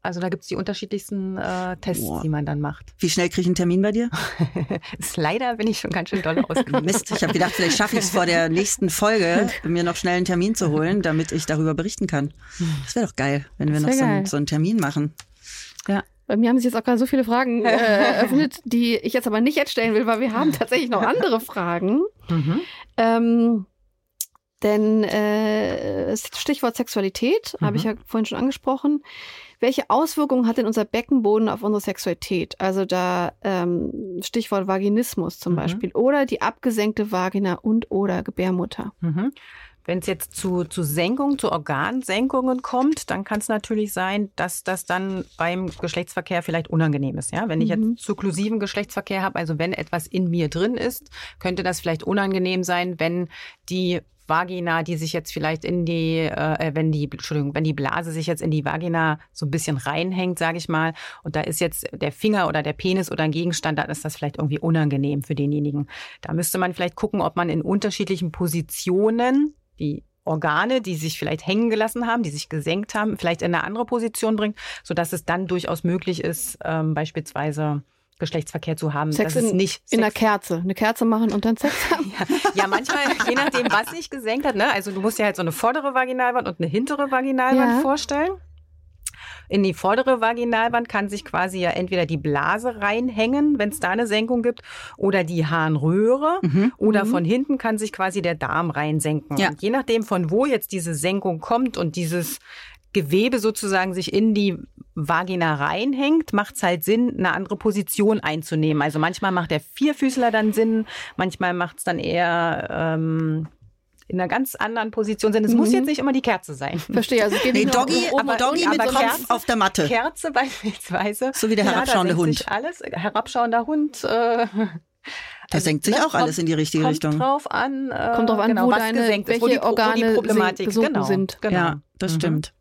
Also 0.04 0.20
da 0.20 0.30
gibt's 0.30 0.48
die 0.48 0.56
unterschiedlichsten 0.56 1.38
äh, 1.38 1.78
Tests, 1.78 2.04
Boah. 2.04 2.22
die 2.24 2.30
man 2.30 2.44
dann 2.46 2.60
macht. 2.60 2.94
Wie 2.98 3.10
schnell 3.10 3.30
kriege 3.30 3.42
ich 3.42 3.48
einen 3.48 3.56
Termin 3.56 3.82
bei 3.84 3.92
dir? 3.92 4.10
Ist 4.98 5.16
leider 5.16 5.56
bin 5.58 5.68
ich 5.68 5.80
schon 5.80 5.92
ganz 5.92 6.10
schön 6.10 6.22
doll 6.24 6.44
ausgegangen. 6.50 6.86
Mist, 6.86 7.12
ich 7.12 7.22
habe 7.22 7.34
gedacht, 7.34 7.52
vielleicht 7.52 7.78
schaffe 7.78 7.98
ich 7.98 8.04
es 8.06 8.10
vor 8.10 8.26
der 8.26 8.50
nächsten 8.50 8.90
Folge, 8.90 9.50
mir 9.64 9.84
noch 9.84 9.96
schnell 9.96 10.16
einen 10.18 10.26
Termin 10.26 10.56
zu 10.56 10.72
holen, 10.72 11.02
damit 11.04 11.32
ich 11.32 11.46
darüber 11.46 11.76
berichten 11.76 12.08
kann. 12.08 12.34
Das 12.84 12.96
wäre 12.96 13.06
doch 13.06 13.16
geil, 13.16 13.46
wenn 13.60 13.72
wir 13.72 13.80
noch 13.80 13.92
so, 13.92 14.04
einen- 14.04 14.26
so 14.26 14.38
einen 14.38 14.48
Termin 14.48 14.78
machen. 14.78 15.14
Bei 16.28 16.38
mir 16.38 16.48
haben 16.50 16.58
sich 16.58 16.66
jetzt 16.66 16.76
auch 16.76 16.84
gerade 16.84 16.98
so 16.98 17.06
viele 17.06 17.26
Fragen 17.26 17.66
äh, 17.66 17.70
eröffnet, 18.16 18.62
die 18.64 18.96
ich 18.96 19.12
jetzt 19.14 19.28
aber 19.28 19.42
nicht 19.42 19.58
jetzt 19.58 19.72
stellen 19.72 19.94
will, 19.94 20.06
weil 20.08 20.22
wir 20.22 20.32
haben 20.34 20.52
tatsächlich 20.54 20.90
noch 20.90 21.02
andere 21.02 21.42
Fragen. 21.42 22.00
Mhm. 22.30 22.62
Ähm, 22.96 23.66
denn 24.64 25.04
äh, 25.04 26.16
Stichwort 26.16 26.76
Sexualität 26.78 27.58
habe 27.62 27.76
ich 27.78 27.84
Mhm. 27.84 27.90
ja 27.92 27.96
vorhin 28.06 28.26
schon 28.26 28.38
angesprochen. 28.38 29.04
Welche 29.62 29.89
Auswirkungen 29.89 30.47
hat 30.47 30.58
denn 30.58 30.65
unser 30.65 30.86
Beckenboden 30.86 31.47
auf 31.47 31.62
unsere 31.62 31.82
Sexualität? 31.82 32.60
Also 32.60 32.84
da 32.84 33.34
ähm, 33.43 34.19
Stichwort 34.21 34.67
Vaginismus 34.67 35.39
zum 35.39 35.54
Mhm. 35.54 35.58
Beispiel 35.58 35.91
oder 35.93 36.26
die 36.26 36.41
abgesenkte 36.41 37.12
Vagina 37.12 37.54
und 37.54 37.91
oder 37.91 38.24
Gebärmutter. 38.24 38.91
Mhm. 39.02 39.32
Wenn 39.86 40.00
es 40.00 40.08
jetzt 40.08 40.36
zu, 40.36 40.63
zu 40.63 40.84
Senkungen, 40.84 41.39
zu 41.39 41.52
Organsenkungen 41.52 42.62
kommt, 42.62 43.10
dann 43.10 43.24
kann 43.24 43.39
es 43.39 43.47
natürlich 43.47 43.93
sein, 43.93 44.32
dass 44.36 44.63
das 44.63 44.86
dann 44.86 45.26
beim 45.38 45.69
Geschlechtsverkehr 45.80 46.43
vielleicht 46.43 46.69
unangenehm 46.69 47.17
ist. 47.17 47.32
Ja? 47.32 47.47
Wenn 47.47 47.62
ich 47.62 47.76
Mhm. 47.76 47.91
jetzt 47.93 48.04
zuklusiven 48.04 48.60
Geschlechtsverkehr 48.60 49.21
habe, 49.21 49.38
also 49.38 49.60
wenn 49.60 49.74
etwas 49.74 50.08
in 50.08 50.30
mir 50.30 50.50
drin 50.50 50.76
ist, 50.76 51.10
könnte 51.39 51.63
das 51.63 51.80
vielleicht 51.82 52.04
unangenehm 52.04 52.63
sein, 52.63 53.00
wenn 53.00 53.30
die 53.69 54.02
Vagina, 54.32 54.82
die 54.82 54.96
sich 54.96 55.12
jetzt 55.12 55.34
vielleicht 55.34 55.65
in 55.65 55.86
die, 55.86 56.20
äh, 56.20 56.72
wenn 56.74 56.94
die, 56.94 57.04
Entschuldigung, 57.04 57.54
wenn 57.54 57.65
die 57.65 57.74
Blase 57.74 58.13
sich 58.13 58.28
jetzt 58.28 58.41
in 58.41 58.50
die 58.50 58.63
Vagina 58.63 59.20
so 59.34 59.46
ein 59.46 59.52
bisschen 59.52 59.76
reinhängt, 59.76 60.39
sage 60.39 60.58
ich 60.58 60.70
mal, 60.70 60.94
und 61.24 61.36
da 61.36 61.41
ist 61.41 61.60
jetzt 61.60 61.86
der 61.94 62.13
Finger 62.13 62.48
oder 62.48 62.63
der 62.63 62.72
Penis 62.72 63.12
oder 63.12 63.26
ein 63.26 63.32
Gegenstand, 63.32 63.78
dann 63.78 63.89
ist 63.89 64.06
das 64.06 64.15
vielleicht 64.15 64.38
irgendwie 64.38 64.60
unangenehm 64.60 65.22
für 65.22 65.36
denjenigen. 65.36 65.89
Da 66.22 66.32
müsste 66.32 66.58
man 66.58 66.74
vielleicht 66.74 66.96
gucken, 66.96 67.20
ob 67.22 67.36
man 67.36 67.50
in 67.50 67.62
unterschiedlichen 67.62 68.32
Positionen 68.32 69.54
die 69.80 70.06
Organe, 70.24 70.82
die 70.82 70.96
sich 70.96 71.20
vielleicht 71.20 71.46
hängen 71.46 71.70
gelassen 71.70 72.08
haben, 72.08 72.24
die 72.24 72.30
sich 72.30 72.48
gesenkt 72.48 72.96
haben, 72.96 73.17
vielleicht 73.17 73.41
in 73.41 73.54
eine 73.54 73.65
andere 73.65 73.86
Position 73.86 74.38
bringt, 74.38 74.58
sodass 74.82 75.12
es 75.12 75.26
dann 75.26 75.48
durchaus 75.48 75.84
möglich 75.84 76.24
ist, 76.24 76.58
ähm, 76.63 76.94
beispielsweise 76.94 77.84
Geschlechtsverkehr 78.21 78.77
zu 78.77 78.93
haben. 78.93 79.12
Sex 79.12 79.34
dass 79.34 79.43
es 79.43 79.51
in- 79.51 79.57
nicht 79.57 79.84
In 79.91 79.99
der 79.99 80.07
Sex- 80.12 80.19
Kerze. 80.19 80.62
Eine 80.63 80.73
Kerze 80.73 81.03
machen 81.03 81.34
und 81.34 81.43
dann 81.43 81.57
Sex 81.57 81.73
haben. 81.91 82.10
ja, 82.17 82.25
ja, 82.55 82.67
manchmal, 82.67 83.03
je 83.27 83.36
nachdem, 83.36 83.67
was 83.69 83.89
sich 83.89 84.10
gesenkt 84.10 84.45
hat. 84.45 84.55
Ne? 84.55 84.71
Also 84.71 84.91
du 84.91 85.01
musst 85.01 85.19
dir 85.19 85.25
halt 85.25 85.36
so 85.36 85.41
eine 85.41 85.51
vordere 85.51 85.93
Vaginalwand 85.93 86.47
und 86.47 86.60
eine 86.62 86.69
hintere 86.69 87.12
Vaginalwand 87.12 87.71
Ja. 87.77 87.79
vorstellen. 87.81 88.29
In 89.49 89.63
die 89.63 89.73
vordere 89.73 90.21
Vaginalwand 90.21 90.88
kann 90.88 91.10
sich 91.10 91.25
quasi 91.25 91.60
ja 91.60 91.71
entweder 91.71 92.05
die 92.05 92.15
Blase 92.15 92.79
reinhängen, 92.81 93.60
wenn 93.60 93.67
es 93.69 93.81
da 93.81 93.89
eine 93.89 94.07
Senkung 94.07 94.43
gibt, 94.43 94.62
oder 94.95 95.25
die 95.25 95.45
Harnröhre. 95.45 96.39
Mhm. 96.41 96.71
Oder 96.77 97.03
Mhm. 97.03 97.10
von 97.10 97.25
hinten 97.25 97.57
kann 97.57 97.77
sich 97.77 97.91
quasi 97.91 98.21
der 98.21 98.36
Darm 98.36 98.69
reinsenken. 98.69 99.36
Ja. 99.36 99.49
Und 99.49 99.62
je 99.62 99.69
nachdem, 99.69 100.03
von 100.03 100.31
wo 100.31 100.45
jetzt 100.45 100.71
diese 100.71 100.95
Senkung 100.95 101.39
kommt 101.41 101.77
und 101.77 101.97
dieses 101.97 102.39
Gewebe 102.93 103.39
sozusagen 103.39 103.93
sich 103.93 104.13
in 104.13 104.34
die 104.34 104.58
Vagina 104.95 105.56
reinhängt, 105.56 106.34
macht 106.34 106.56
es 106.56 106.63
halt 106.63 106.84
Sinn, 106.84 107.15
eine 107.17 107.34
andere 107.34 107.56
Position 107.56 108.19
einzunehmen. 108.19 108.82
Also 108.82 108.99
manchmal 108.99 109.32
macht 109.32 109.51
der 109.51 109.62
Vierfüßler 109.62 110.32
dann 110.32 110.51
Sinn, 110.54 110.86
manchmal 111.15 111.54
macht 111.54 111.77
es 111.80 111.84
dann 111.86 111.99
eher 111.99 112.67
ähm, 112.69 113.47
in 114.08 114.19
einer 114.19 114.27
ganz 114.27 114.56
anderen 114.56 114.91
Position 114.91 115.32
Sinn. 115.32 115.45
Es 115.45 115.51
Mhm. 115.54 115.58
muss 115.58 115.71
jetzt 115.71 115.86
nicht 115.86 115.99
immer 115.99 116.12
die 116.12 116.21
Kerze 116.21 116.54
sein. 116.54 116.80
Verstehe. 116.80 117.23
Also 117.23 117.38
Nee, 117.45 117.54
nicht 117.54 117.65
nur 117.73 117.86
Doggy, 117.86 118.08
um 118.12 118.19
oben 118.19 118.30
aber 118.30 118.38
Doggy 118.38 118.58
unten, 118.65 118.69
mit 118.71 118.80
aber 118.82 118.91
Kopf 118.91 119.01
Kerze- 119.01 119.30
auf 119.34 119.45
der 119.45 119.56
Matte. 119.56 119.88
Kerze 119.88 120.32
beispielsweise. 120.32 121.32
So 121.34 121.49
wie 121.49 121.56
der 121.56 121.63
Ja, 121.63 121.71
da 121.71 121.75
herabschauende 121.77 122.13
senkt 122.15 122.21
Hund. 122.27 122.38
sich 122.39 122.49
Alles, 122.49 122.82
herabschauender 122.91 123.65
Hund. 123.67 124.04
Äh, 124.04 124.47
Das 125.49 125.63
senkt 125.63 125.86
sich 125.86 125.95
ne, 125.95 126.06
auch 126.06 126.13
alles 126.13 126.38
in 126.38 126.45
die 126.45 126.54
richtige 126.54 126.84
kommt 126.84 126.93
Richtung. 126.95 127.17
Drauf 127.17 127.49
an, 127.49 127.89
äh, 127.91 128.12
Kommt 128.15 128.30
drauf 128.30 128.39
an, 128.39 128.49
genau, 128.49 128.67
wo 128.67 128.71
was 128.71 128.77
deine- 128.80 128.99
gesenkt 128.99 129.30
ist, 129.30 129.41
wo 129.41 129.45
welche 129.45 129.56
die, 129.56 129.60
Pro- 129.62 129.69
wo 129.71 129.75
die 129.75 129.82
Organe 129.82 130.13
Problematik 130.13 130.65
gesunken 130.67 130.93
genau, 130.93 131.06
sind. 131.06 131.38
Genau. 131.41 131.56
Ja, 131.56 131.82
das 131.97 132.12
Mhm. 132.13 132.17
stimmt. 132.19 132.54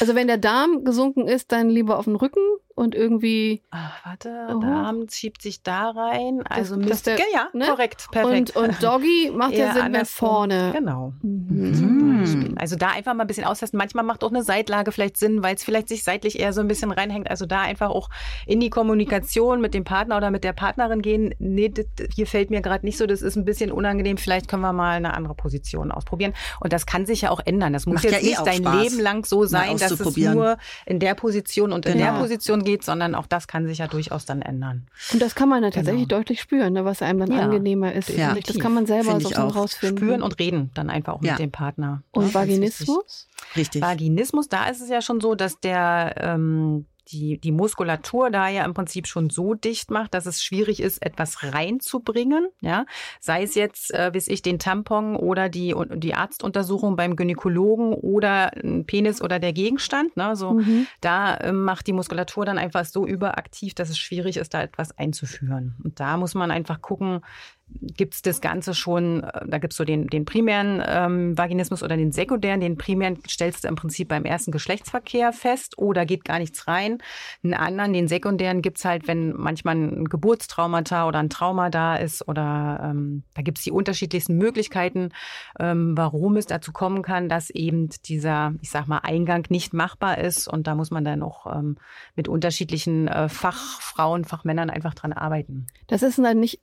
Also 0.00 0.14
wenn 0.14 0.28
der 0.28 0.38
Darm 0.38 0.84
gesunken 0.84 1.26
ist, 1.26 1.50
dann 1.52 1.68
lieber 1.68 1.98
auf 1.98 2.04
den 2.04 2.16
Rücken 2.16 2.42
und 2.78 2.94
irgendwie 2.94 3.62
Ah, 3.70 3.90
warte, 4.04 4.30
Oh. 4.54 4.60
Darm 4.60 5.06
schiebt 5.10 5.42
sich 5.42 5.62
da 5.62 5.90
rein. 5.90 6.42
Also 6.48 6.76
dass 6.76 6.86
müsste, 6.88 7.16
der- 7.16 7.24
ja, 7.32 7.48
ne? 7.52 7.66
korrekt, 7.66 8.06
perfekt. 8.10 8.56
und, 8.56 8.68
und 8.68 8.82
Doggy 8.82 9.30
macht 9.34 9.52
ja 9.52 9.74
Sinn, 9.74 9.92
wenn 9.92 10.04
vorne. 10.06 10.70
Genau. 10.74 11.12
Mhm. 11.22 11.74
Zum 11.74 12.18
Beispiel. 12.20 12.54
Also 12.58 12.76
da 12.76 12.88
einfach 12.88 13.14
mal 13.14 13.24
ein 13.24 13.26
bisschen 13.26 13.44
austesten. 13.44 13.76
Manchmal 13.78 14.04
macht 14.04 14.24
auch 14.24 14.30
eine 14.30 14.42
Seitlage 14.42 14.92
vielleicht 14.92 15.16
Sinn, 15.16 15.42
weil 15.42 15.54
es 15.54 15.64
vielleicht 15.64 15.88
sich 15.88 16.02
seitlich 16.04 16.38
eher 16.40 16.52
so 16.52 16.60
ein 16.60 16.68
bisschen 16.68 16.90
reinhängt. 16.90 17.30
Also 17.30 17.46
da 17.46 17.60
einfach 17.62 17.90
auch 17.90 18.08
in 18.46 18.60
die 18.60 18.70
Kommunikation 18.70 19.60
mit 19.60 19.74
dem 19.74 19.84
Partner 19.84 20.16
oder 20.16 20.30
mit 20.30 20.44
der 20.44 20.52
Partnerin 20.52 21.02
gehen. 21.02 21.34
Nee, 21.38 21.68
das, 21.68 21.86
hier 22.14 22.26
fällt 22.26 22.50
mir 22.50 22.60
gerade 22.60 22.84
nicht 22.84 22.96
so, 22.98 23.06
das 23.06 23.22
ist 23.22 23.36
ein 23.36 23.44
bisschen 23.44 23.70
unangenehm. 23.72 24.16
Vielleicht 24.16 24.48
können 24.48 24.62
wir 24.62 24.72
mal 24.72 24.96
eine 24.96 25.14
andere 25.14 25.34
Position 25.34 25.90
ausprobieren. 25.92 26.32
Und 26.60 26.72
das 26.72 26.86
kann 26.86 27.06
sich 27.06 27.22
ja 27.22 27.30
auch 27.30 27.40
ändern. 27.44 27.72
Das 27.72 27.86
muss 27.86 27.96
Macht 27.96 28.04
jetzt 28.04 28.14
ja 28.14 28.20
eh 28.20 28.30
nicht 28.30 28.46
dein 28.46 28.62
Spaß, 28.62 28.82
Leben 28.82 29.00
lang 29.00 29.24
so 29.24 29.44
sein, 29.44 29.76
dass 29.78 29.92
es 29.92 30.16
nur 30.16 30.56
in 30.86 30.98
der 31.00 31.14
Position 31.14 31.72
und 31.72 31.86
in 31.86 31.92
Genau. 31.94 32.12
der 32.12 32.20
Position 32.20 32.64
geht, 32.68 32.84
sondern 32.84 33.14
auch 33.14 33.26
das 33.26 33.48
kann 33.48 33.66
sich 33.66 33.78
ja 33.78 33.86
durchaus 33.86 34.26
dann 34.26 34.42
ändern. 34.42 34.86
Und 35.12 35.22
das 35.22 35.34
kann 35.34 35.48
man 35.48 35.62
dann 35.62 35.72
tatsächlich 35.72 36.06
Genau. 36.06 36.18
deutlich 36.18 36.40
spüren, 36.40 36.74
ne, 36.74 36.84
was 36.84 37.00
einem 37.00 37.20
dann 37.20 37.32
Ja, 37.32 37.38
angenehmer 37.44 37.92
ist. 37.94 38.10
Ja. 38.10 38.34
Das 38.46 38.58
kann 38.58 38.74
man 38.74 38.84
selber 38.86 39.18
so 39.20 39.28
rausfinden. 39.30 39.96
Spüren 39.98 40.22
und 40.22 40.38
reden 40.38 40.70
dann 40.74 40.90
einfach 40.90 41.14
auch 41.14 41.22
Ja. 41.22 41.32
mit 41.32 41.40
dem 41.40 41.50
Partner. 41.50 42.02
und 42.12 42.26
Ja. 42.28 42.34
Vaginismus? 42.34 43.26
Richtig. 43.56 43.80
Vaginismus, 43.80 44.48
da 44.48 44.68
ist 44.68 44.80
es 44.82 44.88
ja 44.90 45.00
schon 45.00 45.20
so, 45.20 45.34
dass 45.34 45.60
der 45.60 46.14
ähm, 46.18 46.84
die, 47.12 47.38
die 47.38 47.52
Muskulatur 47.52 48.30
da 48.30 48.48
ja 48.48 48.64
im 48.64 48.74
Prinzip 48.74 49.06
schon 49.06 49.30
so 49.30 49.54
dicht 49.54 49.90
macht, 49.90 50.14
dass 50.14 50.26
es 50.26 50.42
schwierig 50.42 50.80
ist, 50.80 51.02
etwas 51.02 51.42
reinzubringen. 51.42 52.48
Ja? 52.60 52.84
Sei 53.20 53.42
es 53.42 53.54
jetzt, 53.54 53.94
äh, 53.94 54.12
wie 54.12 54.18
ich, 54.18 54.42
den 54.42 54.58
Tampon 54.58 55.16
oder 55.16 55.48
die, 55.48 55.74
die 55.94 56.14
Arztuntersuchung 56.14 56.96
beim 56.96 57.16
Gynäkologen 57.16 57.94
oder 57.94 58.52
ein 58.56 58.84
Penis 58.84 59.22
oder 59.22 59.38
der 59.38 59.52
Gegenstand. 59.52 60.16
Ne? 60.16 60.36
So, 60.36 60.58
Mhm. 60.58 60.86
Da 61.00 61.38
ähm, 61.40 61.62
macht 61.64 61.86
die 61.86 61.92
Muskulatur 61.92 62.44
dann 62.44 62.58
einfach 62.58 62.84
so 62.84 63.06
überaktiv, 63.06 63.74
dass 63.74 63.90
es 63.90 63.98
schwierig 63.98 64.36
ist, 64.36 64.54
da 64.54 64.62
etwas 64.62 64.96
einzuführen. 64.98 65.76
Und 65.82 66.00
da 66.00 66.16
muss 66.16 66.34
man 66.34 66.50
einfach 66.50 66.80
gucken, 66.80 67.20
gibt 67.80 68.14
es 68.14 68.22
das 68.22 68.40
Ganze 68.40 68.74
schon, 68.74 69.22
äh, 69.24 69.46
da 69.46 69.58
gibt 69.58 69.72
es 69.72 69.76
so 69.76 69.84
den, 69.84 70.06
den 70.06 70.24
primären 70.24 70.82
ähm, 70.86 71.36
Vaginismus 71.36 71.82
oder 71.82 71.96
den 71.96 72.12
sekundären. 72.12 72.60
Den 72.60 72.76
primären 72.76 73.18
stellst 73.28 73.64
du 73.64 73.68
im 73.68 73.76
Prinzip 73.76 74.08
beim 74.08 74.24
ersten 74.24 74.52
Geschlechtsverkehr 74.52 75.32
fest 75.32 75.78
oder 75.78 76.06
geht 76.06 76.24
gar 76.24 76.38
nichts 76.38 76.66
rein. 76.66 76.98
Einen 77.42 77.54
anderen, 77.54 77.92
den 77.92 78.08
sekundären 78.08 78.62
gibt's 78.62 78.84
halt, 78.84 79.06
wenn 79.08 79.32
manchmal 79.34 79.76
ein 79.76 80.04
Geburtstraumata 80.06 81.06
oder 81.06 81.18
ein 81.18 81.30
Trauma 81.30 81.70
da 81.70 81.96
ist 81.96 82.26
oder 82.26 82.80
ähm, 82.82 83.24
da 83.34 83.42
gibt's 83.42 83.62
die 83.62 83.72
unterschiedlichsten 83.72 84.36
Möglichkeiten, 84.36 85.10
ähm, 85.58 85.96
warum 85.96 86.36
es 86.36 86.46
dazu 86.46 86.72
kommen 86.72 87.02
kann, 87.02 87.28
dass 87.28 87.50
eben 87.50 87.88
dieser, 88.06 88.54
ich 88.60 88.70
sag 88.70 88.86
mal, 88.86 88.98
Eingang 88.98 89.46
nicht 89.48 89.72
machbar 89.72 90.18
ist 90.18 90.48
und 90.48 90.66
da 90.66 90.74
muss 90.74 90.90
man 90.90 91.04
dann 91.04 91.22
auch 91.22 91.46
ähm, 91.46 91.76
mit 92.16 92.28
unterschiedlichen 92.28 93.08
äh, 93.08 93.28
Fachfrauen, 93.28 94.24
Fachmännern 94.24 94.70
einfach 94.70 94.94
dran 94.94 95.12
arbeiten. 95.12 95.66
Das 95.86 96.02
ist 96.02 96.18
dann 96.18 96.40
nicht 96.40 96.60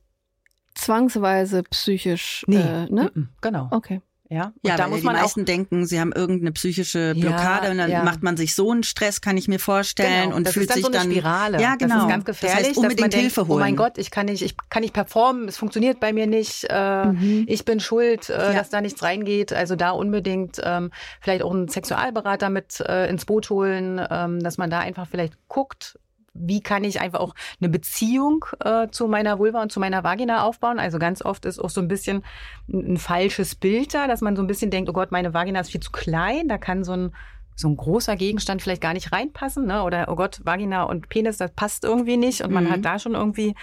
zwangsweise 0.86 1.64
psychisch. 1.64 2.46
Äh, 2.48 2.52
ne? 2.54 3.12
mm, 3.14 3.20
mm, 3.20 3.30
genau. 3.42 3.68
Okay. 3.72 4.02
Ja, 4.28 4.46
und 4.46 4.54
Ja, 4.64 4.76
da 4.76 4.88
muss 4.88 5.02
die 5.02 5.06
man 5.06 5.16
auch 5.18 5.22
meisten 5.22 5.46
denken, 5.46 5.86
sie 5.86 6.00
haben 6.00 6.12
irgendeine 6.12 6.52
psychische 6.52 7.14
Ja, 7.16 7.28
Blockade 7.30 7.70
und 7.70 7.78
dann 7.78 7.92
ja. 7.92 8.02
macht 8.04 8.24
man 8.24 8.38
sich 8.38 8.56
so 8.56 8.72
einen 8.72 8.82
Stress, 8.82 9.22
kann 9.22 9.38
ich 9.38 9.48
mir 9.48 9.60
vorstellen, 9.60 10.24
Genau, 10.26 10.36
und 10.36 10.48
das 10.48 10.54
fühlt 10.56 10.64
ist 10.64 10.70
dann 10.72 10.76
sich 10.78 10.86
so 10.86 10.92
eine 10.92 10.98
dann 10.98 11.12
Spirale. 11.12 11.62
Ja, 11.62 11.76
genau. 11.76 11.94
Das 11.96 12.04
ist 12.06 12.10
ganz 12.10 12.26
gefährlich, 12.26 12.58
Das 12.60 12.68
heißt, 12.70 12.78
unbedingt 12.78 13.00
dass 13.00 13.04
man 13.04 13.10
denkt, 13.12 13.22
Hilfe 13.36 13.48
holen. 13.48 13.58
oh 13.58 13.60
mein 13.64 13.76
Gott, 13.76 14.00
ich 14.00 14.10
kann 14.10 14.26
nicht, 14.26 14.42
ich 14.42 14.56
kann 14.72 14.82
nicht 14.82 14.96
performen, 14.96 15.48
es 15.48 15.58
funktioniert 15.58 16.00
bei 16.00 16.12
mir 16.12 16.26
nicht, 16.26 16.66
äh, 16.70 17.06
Mhm. 17.06 17.44
ich 17.48 17.66
bin 17.66 17.80
schuld, 17.80 18.30
äh, 18.32 18.34
Ja. 18.48 18.54
dass 18.54 18.72
da 18.72 18.82
nichts 18.82 19.04
reingeht. 19.04 19.54
Also 19.54 19.76
da 19.76 19.92
unbedingt 19.92 20.60
ähm, 20.64 20.90
vielleicht 21.22 21.44
auch 21.44 21.54
einen 21.54 21.68
Sexualberater 21.68 22.50
mit 22.50 22.80
äh, 22.80 23.08
ins 23.08 23.26
Boot 23.26 23.52
holen, 23.52 24.02
ähm, 24.10 24.40
dass 24.42 24.58
man 24.58 24.72
da 24.72 24.80
einfach 24.80 25.08
vielleicht 25.08 25.36
guckt, 25.48 26.00
wie 26.38 26.62
kann 26.62 26.84
ich 26.84 27.00
einfach 27.02 27.22
auch 27.22 27.34
eine 27.62 27.70
Beziehung 27.70 28.46
äh, 28.64 28.90
zu 28.90 29.08
meiner 29.08 29.40
Vulva 29.40 29.62
und 29.62 29.72
zu 29.72 29.80
meiner 29.80 30.04
Vagina 30.04 30.44
aufbauen? 30.44 30.80
Also 30.80 31.00
ganz 31.00 31.24
oft 31.24 31.46
ist 31.46 31.60
auch 31.60 31.70
so 31.70 31.80
ein 31.82 31.88
bisschen 31.88 32.24
ein, 32.68 32.98
falsches 32.98 33.56
Bild 33.56 33.94
da, 33.94 34.06
dass 34.08 34.22
man 34.22 34.36
so 34.36 34.44
ein 34.44 34.48
bisschen 34.48 34.70
denkt, 34.70 34.90
oh 34.90 34.94
Gott, 34.94 35.12
meine 35.12 35.34
Vagina 35.34 35.62
ist 35.62 35.72
viel 35.72 35.82
zu 35.82 35.92
klein, 35.92 36.48
da 36.48 36.58
kann 36.58 36.84
so 36.84 36.92
ein 36.94 37.16
so 37.58 37.70
ein 37.70 37.78
großer 37.78 38.18
Gegenstand 38.18 38.62
vielleicht 38.62 38.82
gar 38.82 38.92
nicht 38.92 39.14
reinpassen, 39.14 39.66
ne? 39.66 39.84
Oder 39.84 40.08
oh 40.10 40.16
Gott, 40.18 40.42
Vagina 40.44 40.84
und 40.84 41.08
Penis, 41.08 41.38
das 41.38 41.52
passt 41.54 41.86
irgendwie 41.86 42.18
nicht 42.18 42.42
und 42.42 42.52
man 42.52 42.66
Mhm. 42.66 42.70
hat 42.70 42.84
da 42.84 43.00
schon 43.00 43.14
irgendwie 43.16 43.56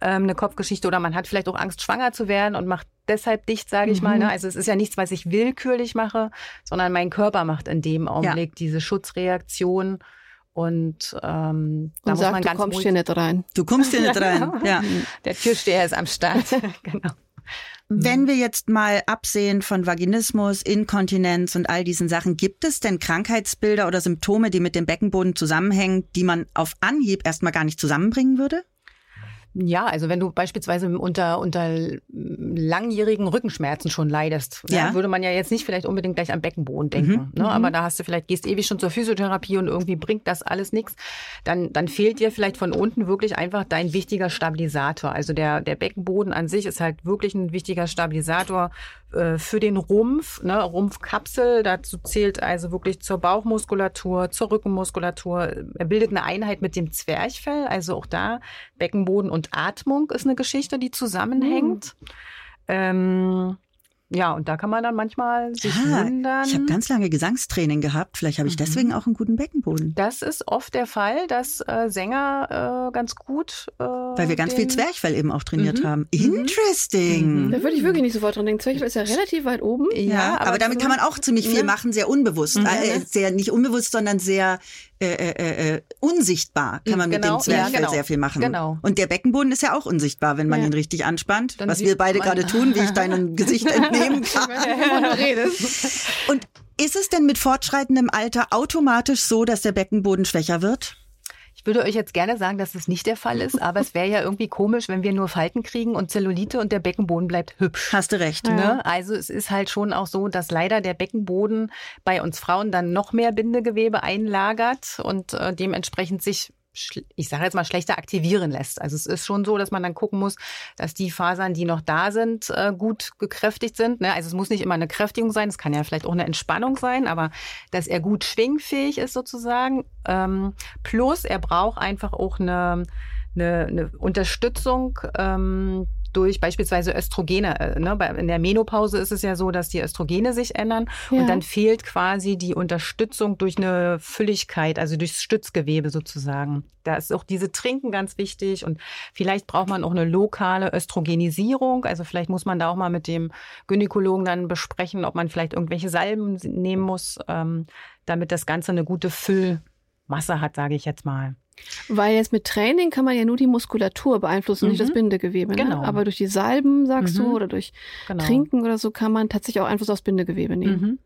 ähm, 0.00 0.24
eine 0.24 0.34
Kopfgeschichte 0.34 0.88
oder 0.88 0.98
man 0.98 1.14
hat 1.14 1.28
vielleicht 1.28 1.48
auch 1.48 1.54
Angst, 1.54 1.80
schwanger 1.80 2.10
zu 2.10 2.26
werden 2.26 2.56
und 2.56 2.66
macht 2.66 2.88
deshalb 3.06 3.46
dicht, 3.46 3.70
sage 3.70 3.92
ich 3.92 4.02
Mhm. 4.02 4.08
mal. 4.08 4.18
Ne? 4.18 4.28
Also 4.28 4.48
es 4.48 4.56
ist 4.56 4.66
ja 4.66 4.74
nichts, 4.74 4.96
was 4.96 5.12
ich 5.12 5.30
willkürlich 5.30 5.94
mache, 5.94 6.32
sondern 6.64 6.90
mein 6.90 7.08
Körper 7.08 7.44
macht 7.44 7.68
in 7.68 7.82
dem 7.82 8.08
Augenblick 8.08 8.56
diese 8.56 8.80
Schutzreaktion 8.80 10.00
und 10.56 11.14
ähm, 11.22 11.92
da 12.02 12.12
Und 12.12 12.12
muss 12.12 12.18
sagt, 12.18 12.32
man 12.32 12.42
du 12.42 12.48
ganz 12.48 12.58
kommst 12.58 12.76
ruhig 12.76 12.82
hier 12.84 12.92
nicht 12.92 13.14
rein. 13.14 13.44
Du 13.54 13.64
kommst 13.66 13.90
hier 13.90 14.00
nicht 14.00 14.18
rein. 14.18 14.52
Ja. 14.64 14.82
der 15.24 15.34
Türsteher 15.34 15.84
ist 15.84 15.92
am 15.92 16.06
Start. 16.06 16.46
genau. 16.82 17.10
Wenn 17.88 18.26
wir 18.26 18.36
jetzt 18.36 18.70
mal 18.70 19.02
absehen 19.06 19.60
von 19.60 19.86
Vaginismus, 19.86 20.62
Inkontinenz 20.62 21.54
und 21.56 21.68
all 21.68 21.84
diesen 21.84 22.08
Sachen, 22.08 22.38
gibt 22.38 22.64
es 22.64 22.80
denn 22.80 22.98
Krankheitsbilder 22.98 23.86
oder 23.86 24.00
Symptome, 24.00 24.50
die 24.50 24.60
mit 24.60 24.74
dem 24.74 24.86
Beckenboden 24.86 25.36
zusammenhängen, 25.36 26.08
die 26.16 26.24
man 26.24 26.46
auf 26.54 26.72
Anhieb 26.80 27.26
erstmal 27.26 27.52
gar 27.52 27.64
nicht 27.64 27.78
zusammenbringen 27.78 28.38
würde? 28.38 28.64
Ja, 29.58 29.86
also 29.86 30.08
wenn 30.10 30.20
du 30.20 30.30
beispielsweise 30.32 30.98
unter, 30.98 31.38
unter 31.38 31.70
langjährigen 32.10 33.26
Rückenschmerzen 33.26 33.90
schon 33.90 34.08
leidest, 34.08 34.64
Ja. 34.68 34.88
ja. 34.88 34.94
würde 34.94 35.08
man 35.08 35.22
ja 35.22 35.30
jetzt 35.30 35.50
nicht 35.50 35.64
vielleicht 35.64 35.86
unbedingt 35.86 36.16
gleich 36.16 36.32
am 36.32 36.40
Beckenboden 36.40 36.90
denken. 36.90 37.12
Mhm, 37.34 37.42
Ne? 37.42 37.48
Aber 37.48 37.70
da 37.70 37.82
hast 37.82 37.98
du 37.98 38.04
vielleicht, 38.04 38.28
gehst 38.28 38.46
ewig 38.46 38.66
schon 38.66 38.78
zur 38.78 38.90
Physiotherapie 38.90 39.56
und 39.56 39.66
irgendwie 39.68 39.96
bringt 39.96 40.26
das 40.26 40.42
alles 40.42 40.72
nichts. 40.72 40.94
Dann, 41.44 41.72
dann 41.72 41.88
fehlt 41.88 42.20
dir 42.20 42.30
vielleicht 42.30 42.56
von 42.56 42.72
unten 42.72 43.06
wirklich 43.06 43.38
einfach 43.38 43.64
dein 43.64 43.92
wichtiger 43.92 44.30
Stabilisator. 44.30 45.12
Also 45.12 45.32
der, 45.32 45.60
der 45.60 45.76
Beckenboden 45.76 46.32
an 46.32 46.48
sich 46.48 46.66
ist 46.66 46.80
halt 46.80 47.04
wirklich 47.04 47.34
ein 47.34 47.52
wichtiger 47.52 47.86
Stabilisator 47.86 48.70
äh, 49.12 49.38
für 49.38 49.60
den 49.60 49.76
Rumpf, 49.76 50.42
ne? 50.42 50.60
Rumpfkapsel. 50.62 51.62
Dazu 51.62 51.98
zählt 51.98 52.42
also 52.42 52.72
wirklich 52.72 53.00
zur 53.00 53.18
Bauchmuskulatur, 53.18 54.30
zur 54.30 54.50
Rückenmuskulatur. 54.50 55.52
Er 55.78 55.84
bildet 55.84 56.10
eine 56.10 56.24
Einheit 56.24 56.62
mit 56.62 56.76
dem 56.76 56.92
Zwerchfell. 56.92 57.66
Also 57.68 57.96
auch 57.96 58.06
da 58.06 58.40
Beckenboden 58.78 59.30
und 59.30 59.45
Atmung 59.52 60.10
ist 60.10 60.24
eine 60.26 60.34
Geschichte, 60.36 60.78
die 60.78 60.90
zusammenhängt. 60.90 61.94
Ähm, 62.68 63.56
ja, 64.08 64.32
und 64.34 64.46
da 64.48 64.56
kann 64.56 64.70
man 64.70 64.84
dann 64.84 64.94
manchmal 64.94 65.52
sich 65.56 65.74
Ah, 65.74 66.04
wundern. 66.04 66.44
Ich 66.46 66.54
habe 66.54 66.66
ganz 66.66 66.88
lange 66.88 67.10
Gesangstraining 67.10 67.80
gehabt. 67.80 68.18
Vielleicht 68.18 68.38
habe 68.38 68.48
ich 68.48 68.54
Mhm. 68.54 68.58
deswegen 68.58 68.92
auch 68.92 69.06
einen 69.06 69.14
guten 69.16 69.34
Beckenboden. 69.34 69.94
das 69.96 70.22
ist 70.22 70.46
oft 70.46 70.74
der 70.74 70.86
Fall, 70.86 71.26
dass 71.26 71.60
äh, 71.66 71.88
Sänger 71.88 72.88
äh, 72.88 72.92
ganz 72.92 73.16
gut. 73.16 73.66
Äh, 73.80 73.82
Weil 73.84 74.28
wir 74.28 74.36
ganz 74.36 74.54
viel 74.54 74.68
Zwerchfell 74.68 75.16
eben 75.16 75.32
auch 75.32 75.42
trainiert 75.42 75.80
Mhm. 75.82 75.88
haben. 75.88 76.08
Mhm. 76.14 76.34
Interesting. 76.36 77.46
Mhm. 77.46 77.50
Da 77.50 77.62
würde 77.64 77.74
ich 77.76 77.82
wirklich 77.82 78.02
nicht 78.02 78.12
sofort 78.12 78.36
dran 78.36 78.46
denken. 78.46 78.62
Zwerchfell 78.62 78.86
ist 78.86 78.94
ja 78.94 79.02
relativ 79.02 79.44
weit 79.44 79.60
oben. 79.62 79.86
Ja, 79.92 80.38
aber, 80.40 80.58
damit 80.58 80.78
kann 80.78 80.88
man 80.90 81.00
auch 81.00 81.18
ziemlich 81.18 81.48
viel 81.48 81.58
ne? 81.58 81.64
machen, 81.64 81.92
sehr 81.92 82.08
unbewusst. 82.08 82.58
Mhm. 82.60 82.66
Äh, 82.66 83.00
sehr 83.00 83.32
nicht 83.32 83.50
unbewusst, 83.50 83.90
sondern 83.90 84.20
sehr 84.20 84.60
äh, 84.98 85.06
äh, 85.14 85.74
äh, 85.76 85.82
unsichtbar 86.00 86.80
kann 86.88 86.98
man 86.98 87.10
mit 87.10 87.20
Genau, 87.22 87.36
dem 87.36 87.42
Zwerchfell 87.42 87.72
ja, 87.74 87.78
genau. 87.80 87.90
sehr 87.92 88.04
viel 88.04 88.16
machen. 88.16 88.40
Genau. 88.40 88.78
Und 88.82 88.96
der 88.98 89.06
Beckenboden 89.06 89.52
ist 89.52 89.60
ja 89.62 89.74
auch 89.76 89.84
unsichtbar, 89.86 90.38
wenn 90.38 90.48
man 90.48 90.60
Ja. 90.60 90.66
ihn 90.66 90.72
richtig 90.72 91.04
anspannt, 91.04 91.60
Dann 91.60 91.68
was 91.68 91.80
wir 91.80 91.96
beide 91.98 92.18
man- 92.18 92.28
gerade 92.28 92.46
tun, 92.46 92.74
wie 92.74 92.80
ich 92.80 92.90
deinem 92.92 93.36
Gesicht 93.36 93.66
entnehmen 93.70 94.22
kann. 94.22 94.50
Und 96.28 96.46
ist 96.80 96.96
es 96.96 97.08
denn 97.08 97.26
mit 97.26 97.38
fortschreitendem 97.38 98.10
Alter 98.10 98.48
automatisch 98.50 99.20
so, 99.22 99.44
dass 99.44 99.62
der 99.62 99.72
Beckenboden 99.72 100.24
schwächer 100.24 100.62
wird? 100.62 100.96
Ich 101.66 101.74
würde 101.74 101.82
euch 101.82 101.96
jetzt 101.96 102.14
gerne 102.14 102.38
sagen, 102.38 102.58
dass 102.58 102.76
es 102.76 102.86
nicht 102.86 103.08
der 103.08 103.16
Fall 103.16 103.40
ist, 103.40 103.60
aber 103.60 103.80
es 103.80 103.92
wäre 103.92 104.06
ja 104.06 104.22
irgendwie 104.22 104.46
komisch, 104.46 104.88
wenn 104.88 105.02
wir 105.02 105.12
nur 105.12 105.26
Falten 105.26 105.64
kriegen 105.64 105.96
und 105.96 106.12
Zellulite 106.12 106.60
und 106.60 106.70
der 106.70 106.78
Beckenboden 106.78 107.26
bleibt 107.26 107.56
hübsch. 107.58 107.92
Hast 107.92 108.12
du 108.12 108.20
recht. 108.20 108.46
Ne? 108.46 108.86
Also 108.86 109.16
es 109.16 109.30
ist 109.30 109.50
halt 109.50 109.68
schon 109.68 109.92
auch 109.92 110.06
so, 110.06 110.28
dass 110.28 110.52
leider 110.52 110.80
der 110.80 110.94
Beckenboden 110.94 111.72
bei 112.04 112.22
uns 112.22 112.38
Frauen 112.38 112.70
dann 112.70 112.92
noch 112.92 113.12
mehr 113.12 113.32
Bindegewebe 113.32 114.04
einlagert 114.04 115.00
und 115.02 115.34
äh, 115.34 115.56
dementsprechend 115.56 116.22
sich 116.22 116.52
ich 117.16 117.28
sage 117.28 117.44
jetzt 117.44 117.54
mal, 117.54 117.64
schlechter 117.64 117.98
aktivieren 117.98 118.50
lässt. 118.50 118.80
Also 118.80 118.96
es 118.96 119.06
ist 119.06 119.26
schon 119.26 119.44
so, 119.44 119.58
dass 119.58 119.70
man 119.70 119.82
dann 119.82 119.94
gucken 119.94 120.18
muss, 120.18 120.36
dass 120.76 120.94
die 120.94 121.10
Fasern, 121.10 121.54
die 121.54 121.64
noch 121.64 121.80
da 121.80 122.12
sind, 122.12 122.50
äh, 122.50 122.72
gut 122.76 123.12
gekräftigt 123.18 123.76
sind. 123.76 124.00
Ne? 124.00 124.12
Also 124.12 124.28
es 124.28 124.34
muss 124.34 124.50
nicht 124.50 124.62
immer 124.62 124.74
eine 124.74 124.88
Kräftigung 124.88 125.32
sein, 125.32 125.48
es 125.48 125.58
kann 125.58 125.74
ja 125.74 125.84
vielleicht 125.84 126.06
auch 126.06 126.12
eine 126.12 126.26
Entspannung 126.26 126.76
sein, 126.76 127.06
aber 127.06 127.30
dass 127.70 127.86
er 127.86 128.00
gut 128.00 128.24
schwingfähig 128.24 128.98
ist 128.98 129.12
sozusagen. 129.12 129.84
Ähm, 130.06 130.54
plus 130.82 131.24
er 131.24 131.38
braucht 131.38 131.78
einfach 131.78 132.12
auch 132.12 132.38
eine, 132.38 132.84
eine, 133.34 133.66
eine 133.66 133.90
Unterstützung 133.98 134.98
ähm, 135.18 135.86
durch 136.16 136.40
beispielsweise 136.40 136.92
Östrogene. 136.94 137.60
Äh, 137.60 137.78
ne? 137.78 137.98
In 138.18 138.28
der 138.28 138.38
Menopause 138.38 138.98
ist 138.98 139.12
es 139.12 139.22
ja 139.22 139.36
so, 139.36 139.50
dass 139.50 139.68
die 139.68 139.80
Östrogene 139.80 140.32
sich 140.32 140.56
ändern 140.56 140.86
Ja. 141.10 141.20
und 141.20 141.28
dann 141.28 141.42
fehlt 141.42 141.84
quasi 141.84 142.36
die 142.36 142.54
Unterstützung 142.54 143.38
durch 143.38 143.58
eine 143.58 143.98
Fülligkeit, 144.00 144.78
also 144.78 144.96
durchs 144.96 145.22
Stützgewebe 145.22 145.90
sozusagen. 145.90 146.64
Da 146.84 146.94
ist 146.94 147.12
auch 147.12 147.24
diese 147.24 147.50
Trinken 147.50 147.90
ganz 147.90 148.16
wichtig 148.16 148.64
und 148.64 148.80
vielleicht 149.12 149.46
braucht 149.46 149.68
man 149.68 149.82
auch 149.84 149.90
eine 149.90 150.04
lokale 150.04 150.72
Östrogenisierung. 150.72 151.84
Also 151.84 152.04
vielleicht 152.04 152.30
muss 152.30 152.44
man 152.44 152.58
da 152.58 152.68
auch 152.70 152.76
mal 152.76 152.90
mit 152.90 153.06
dem 153.08 153.32
Gynäkologen 153.66 154.24
dann 154.24 154.48
besprechen, 154.48 155.04
ob 155.04 155.14
man 155.14 155.28
vielleicht 155.28 155.52
irgendwelche 155.52 155.88
Salben 155.88 156.36
nehmen 156.44 156.82
muss, 156.82 157.18
ähm, 157.28 157.66
damit 158.04 158.30
das 158.30 158.46
Ganze 158.46 158.72
eine 158.72 158.84
gute 158.84 159.10
Füllmasse 160.06 160.40
hat, 160.40 160.56
sage 160.56 160.74
ich 160.74 160.84
jetzt 160.84 161.04
mal. 161.04 161.34
Weil 161.88 162.14
jetzt 162.16 162.32
mit 162.32 162.44
Training 162.44 162.90
kann 162.90 163.04
man 163.04 163.16
ja 163.16 163.24
nur 163.24 163.36
die 163.36 163.46
Muskulatur 163.46 164.20
beeinflussen, 164.20 164.68
nicht 164.68 164.78
Mhm. 164.80 164.84
das 164.84 164.92
Bindegewebe. 164.92 165.52
Ne? 165.56 165.64
Genau. 165.64 165.82
Aber 165.82 166.04
durch 166.04 166.16
die 166.16 166.26
Salben, 166.26 166.86
sagst 166.86 167.18
Mhm. 167.18 167.22
du, 167.22 167.34
oder 167.34 167.48
durch 167.48 167.72
Genau. 168.06 168.22
Trinken 168.24 168.60
oder 168.62 168.76
so, 168.78 168.90
kann 168.90 169.10
man 169.12 169.28
tatsächlich 169.28 169.62
auch 169.62 169.66
Einfluss 169.66 169.88
aufs 169.90 170.02
Bindegewebe 170.02 170.56
nehmen. 170.56 170.80
Mhm. 170.80 170.98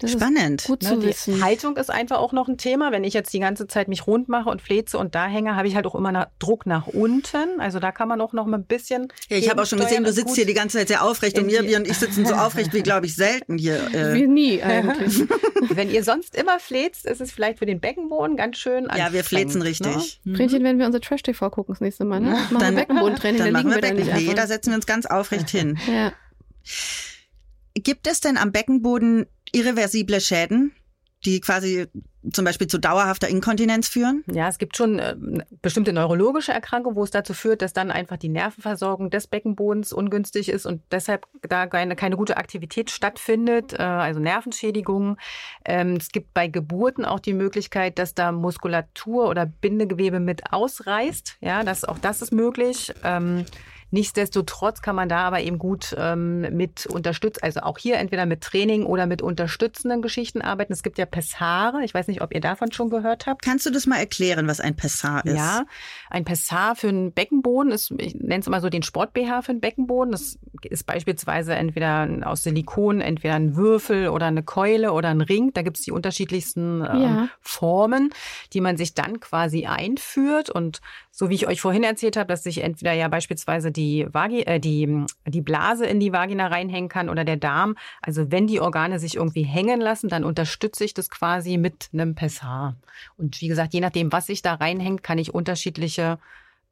Das 0.00 0.12
ist 0.12 0.20
Spannend. 0.20 0.62
gut 0.64 0.82
Ne, 0.84 0.88
zu 0.90 0.96
die 1.00 1.06
wissen. 1.08 1.42
Haltung 1.42 1.76
ist 1.76 1.90
einfach 1.90 2.18
auch 2.18 2.32
noch 2.32 2.46
ein 2.46 2.56
Thema. 2.56 2.92
Wenn 2.92 3.02
ich 3.02 3.14
jetzt 3.14 3.32
die 3.32 3.40
ganze 3.40 3.66
Zeit 3.66 3.88
mich 3.88 4.06
rund 4.06 4.28
mache 4.28 4.48
und 4.48 4.62
fleze 4.62 4.96
und 4.96 5.16
da 5.16 5.26
hänge, 5.26 5.56
habe 5.56 5.66
ich 5.66 5.74
halt 5.74 5.86
auch 5.86 5.96
immer 5.96 6.12
nach 6.12 6.28
Druck 6.38 6.66
nach 6.66 6.86
unten. 6.86 7.58
Also 7.60 7.80
da 7.80 7.90
kann 7.90 8.06
man 8.06 8.20
auch 8.20 8.32
noch 8.32 8.46
mal 8.46 8.58
ein 8.58 8.64
bisschen. 8.64 9.08
Ja, 9.28 9.36
ich 9.38 9.50
habe 9.50 9.60
auch 9.60 9.66
schon 9.66 9.80
gesehen, 9.80 10.04
du 10.04 10.12
sitzt 10.12 10.36
hier 10.36 10.46
die 10.46 10.54
ganze 10.54 10.78
Zeit 10.78 10.86
sehr 10.86 11.02
aufrecht 11.02 11.36
und 11.38 11.46
Mirbi 11.46 11.68
die- 11.70 11.74
und 11.74 11.88
ich 11.88 11.96
sitzen 11.98 12.24
so 12.26 12.34
aufrecht 12.34 12.72
wie, 12.74 12.82
glaube 12.82 13.06
ich, 13.06 13.16
selten 13.16 13.58
hier. 13.58 13.88
Wie 14.14 14.22
Äh, 14.22 14.26
nie 14.28 14.62
eigentlich. 14.62 15.24
Wenn 15.70 15.90
ihr 15.90 16.04
sonst 16.04 16.36
immer 16.36 16.60
flezt, 16.60 17.04
ist 17.04 17.20
es 17.20 17.32
vielleicht 17.32 17.58
für 17.58 17.66
den 17.66 17.80
Beckenboden 17.80 18.36
ganz 18.36 18.56
schön 18.58 18.86
ja, 18.96 19.12
wir 19.12 19.24
flezen 19.24 19.60
anstrengend, 19.62 19.96
richtig. 19.98 20.20
Ne? 20.24 20.36
Vrenchen, 20.36 20.62
wenn 20.62 20.78
wir 20.78 20.86
unser 20.86 21.00
Trash-TV 21.00 21.50
gucken 21.50 21.74
das 21.74 21.80
nächste 21.80 22.04
Mal, 22.04 22.20
ne? 22.20 22.30
Machen 22.30 22.50
wir 22.52 22.58
Dann- 22.60 22.74
Beckenbodentraining, 22.76 23.38
Dann 23.38 23.46
dann 23.46 23.52
machen 23.54 23.70
liegen 23.70 23.70
wir 23.70 23.76
wir 23.76 23.82
da 23.82 23.94
Becken. 23.94 24.04
nicht 24.06 24.14
Nee, 24.28 24.34
da 24.34 24.42
einfach. 24.42 24.46
setzen 24.54 24.70
wir 24.70 24.76
uns 24.76 24.86
ganz 24.86 25.06
aufrecht 25.06 25.50
hin. 25.50 25.76
Ja. 25.92 26.12
Gibt 27.74 28.06
es 28.08 28.20
denn 28.20 28.36
am 28.36 28.50
Beckenboden 28.52 29.26
irreversible 29.52 30.20
Schäden, 30.20 30.72
die 31.24 31.40
quasi 31.40 31.86
zum 32.32 32.44
Beispiel 32.44 32.66
zu 32.66 32.78
dauerhafter 32.78 33.28
Inkontinenz 33.28 33.88
führen? 33.88 34.24
Ja, 34.30 34.48
es 34.48 34.58
gibt 34.58 34.76
schon 34.76 34.98
äh, 34.98 35.16
bestimmte 35.62 35.92
neurologische 35.92 36.52
Erkrankungen, 36.52 36.96
wo 36.96 37.04
es 37.04 37.10
dazu 37.10 37.32
führt, 37.32 37.62
dass 37.62 37.72
dann 37.72 37.90
einfach 37.90 38.16
die 38.16 38.28
Nervenversorgung 38.28 39.10
des 39.10 39.26
Beckenbodens 39.26 39.92
ungünstig 39.92 40.48
ist 40.48 40.66
und 40.66 40.82
deshalb 40.90 41.26
da 41.42 41.66
keine, 41.66 41.96
keine 41.96 42.16
gute 42.16 42.36
Aktivität 42.36 42.90
stattfindet, 42.90 43.72
äh, 43.72 43.82
also 43.82 44.20
Nervenschädigungen. 44.20 45.16
Ähm, 45.64 45.96
es 45.96 46.10
gibt 46.10 46.34
bei 46.34 46.48
Geburten 46.48 47.04
auch 47.04 47.20
die 47.20 47.34
Möglichkeit, 47.34 47.98
dass 47.98 48.14
da 48.14 48.32
Muskulatur 48.32 49.28
oder 49.28 49.46
Bindegewebe 49.46 50.20
mit 50.20 50.52
ausreißt. 50.52 51.38
Ja, 51.40 51.62
das, 51.62 51.84
auch 51.84 51.98
das 51.98 52.22
ist 52.22 52.32
möglich. 52.32 52.92
Ähm, 53.04 53.44
Nichtsdestotrotz 53.90 54.82
kann 54.82 54.96
man 54.96 55.08
da 55.08 55.20
aber 55.20 55.40
eben 55.40 55.58
gut 55.58 55.94
ähm, 55.98 56.40
mit 56.54 56.86
unterstützt, 56.86 57.42
also 57.42 57.60
auch 57.60 57.78
hier 57.78 57.96
entweder 57.96 58.26
mit 58.26 58.42
Training 58.42 58.84
oder 58.84 59.06
mit 59.06 59.22
unterstützenden 59.22 60.02
Geschichten 60.02 60.42
arbeiten. 60.42 60.72
Es 60.72 60.82
gibt 60.82 60.98
ja 60.98 61.06
Pessare. 61.06 61.82
Ich 61.84 61.94
weiß 61.94 62.06
nicht, 62.08 62.20
ob 62.20 62.34
ihr 62.34 62.40
davon 62.40 62.70
schon 62.72 62.90
gehört 62.90 63.26
habt. 63.26 63.42
Kannst 63.42 63.64
du 63.66 63.70
das 63.70 63.86
mal 63.86 63.96
erklären, 63.98 64.46
was 64.46 64.60
ein 64.60 64.76
Pessar 64.76 65.24
ist? 65.24 65.36
Ja, 65.36 65.64
ein 66.10 66.24
Pessar 66.24 66.76
für 66.76 66.88
einen 66.88 67.12
Beckenboden 67.12 67.72
ist, 67.72 67.92
ich 67.98 68.14
nenne 68.14 68.40
es 68.40 68.46
immer 68.46 68.60
so 68.60 68.68
den 68.68 68.82
Sport-BH 68.82 69.42
für 69.42 69.52
einen 69.52 69.60
Beckenboden. 69.60 70.12
Das 70.12 70.38
ist 70.62 70.84
beispielsweise 70.84 71.54
entweder 71.54 72.08
aus 72.24 72.42
Silikon, 72.42 73.00
entweder 73.00 73.34
ein 73.34 73.56
Würfel 73.56 74.08
oder 74.08 74.26
eine 74.26 74.42
Keule 74.42 74.92
oder 74.92 75.08
ein 75.08 75.22
Ring. 75.22 75.52
Da 75.54 75.62
gibt 75.62 75.78
es 75.78 75.84
die 75.84 75.92
unterschiedlichsten 75.92 76.82
ähm, 76.82 77.02
Ja. 77.02 77.28
Formen, 77.40 78.10
die 78.52 78.60
man 78.60 78.76
sich 78.76 78.94
dann 78.94 79.20
quasi 79.20 79.66
einführt. 79.66 80.50
Und 80.50 80.80
so 81.10 81.30
wie 81.30 81.34
ich 81.34 81.46
euch 81.46 81.60
vorhin 81.60 81.84
erzählt 81.84 82.16
habe, 82.16 82.28
dass 82.28 82.42
sich 82.42 82.62
entweder 82.62 82.92
ja 82.92 83.08
beispielsweise 83.08 83.72
die, 83.78 84.06
Vagi 84.12 84.42
äh, 84.42 84.60
die, 84.60 85.06
die 85.26 85.40
Blase 85.40 85.86
in 85.86 86.00
die 86.00 86.12
Vagina 86.12 86.48
reinhängen 86.48 86.90
kann 86.90 87.08
oder 87.08 87.24
der 87.24 87.36
Darm. 87.36 87.76
Also 88.02 88.30
wenn 88.30 88.46
die 88.46 88.60
Organe 88.60 88.98
sich 88.98 89.16
irgendwie 89.16 89.44
hängen 89.44 89.80
lassen, 89.80 90.08
dann 90.08 90.24
unterstütze 90.24 90.84
ich 90.84 90.92
das 90.92 91.08
quasi 91.08 91.56
mit 91.56 91.88
einem 91.92 92.14
Pessar. 92.14 92.76
Und 93.16 93.40
wie 93.40 93.48
gesagt, 93.48 93.72
je 93.72 93.80
nachdem, 93.80 94.12
was 94.12 94.26
sich 94.26 94.42
da 94.42 94.54
reinhängt, 94.54 95.02
kann 95.02 95.18
ich 95.18 95.32
unterschiedliche 95.32 96.18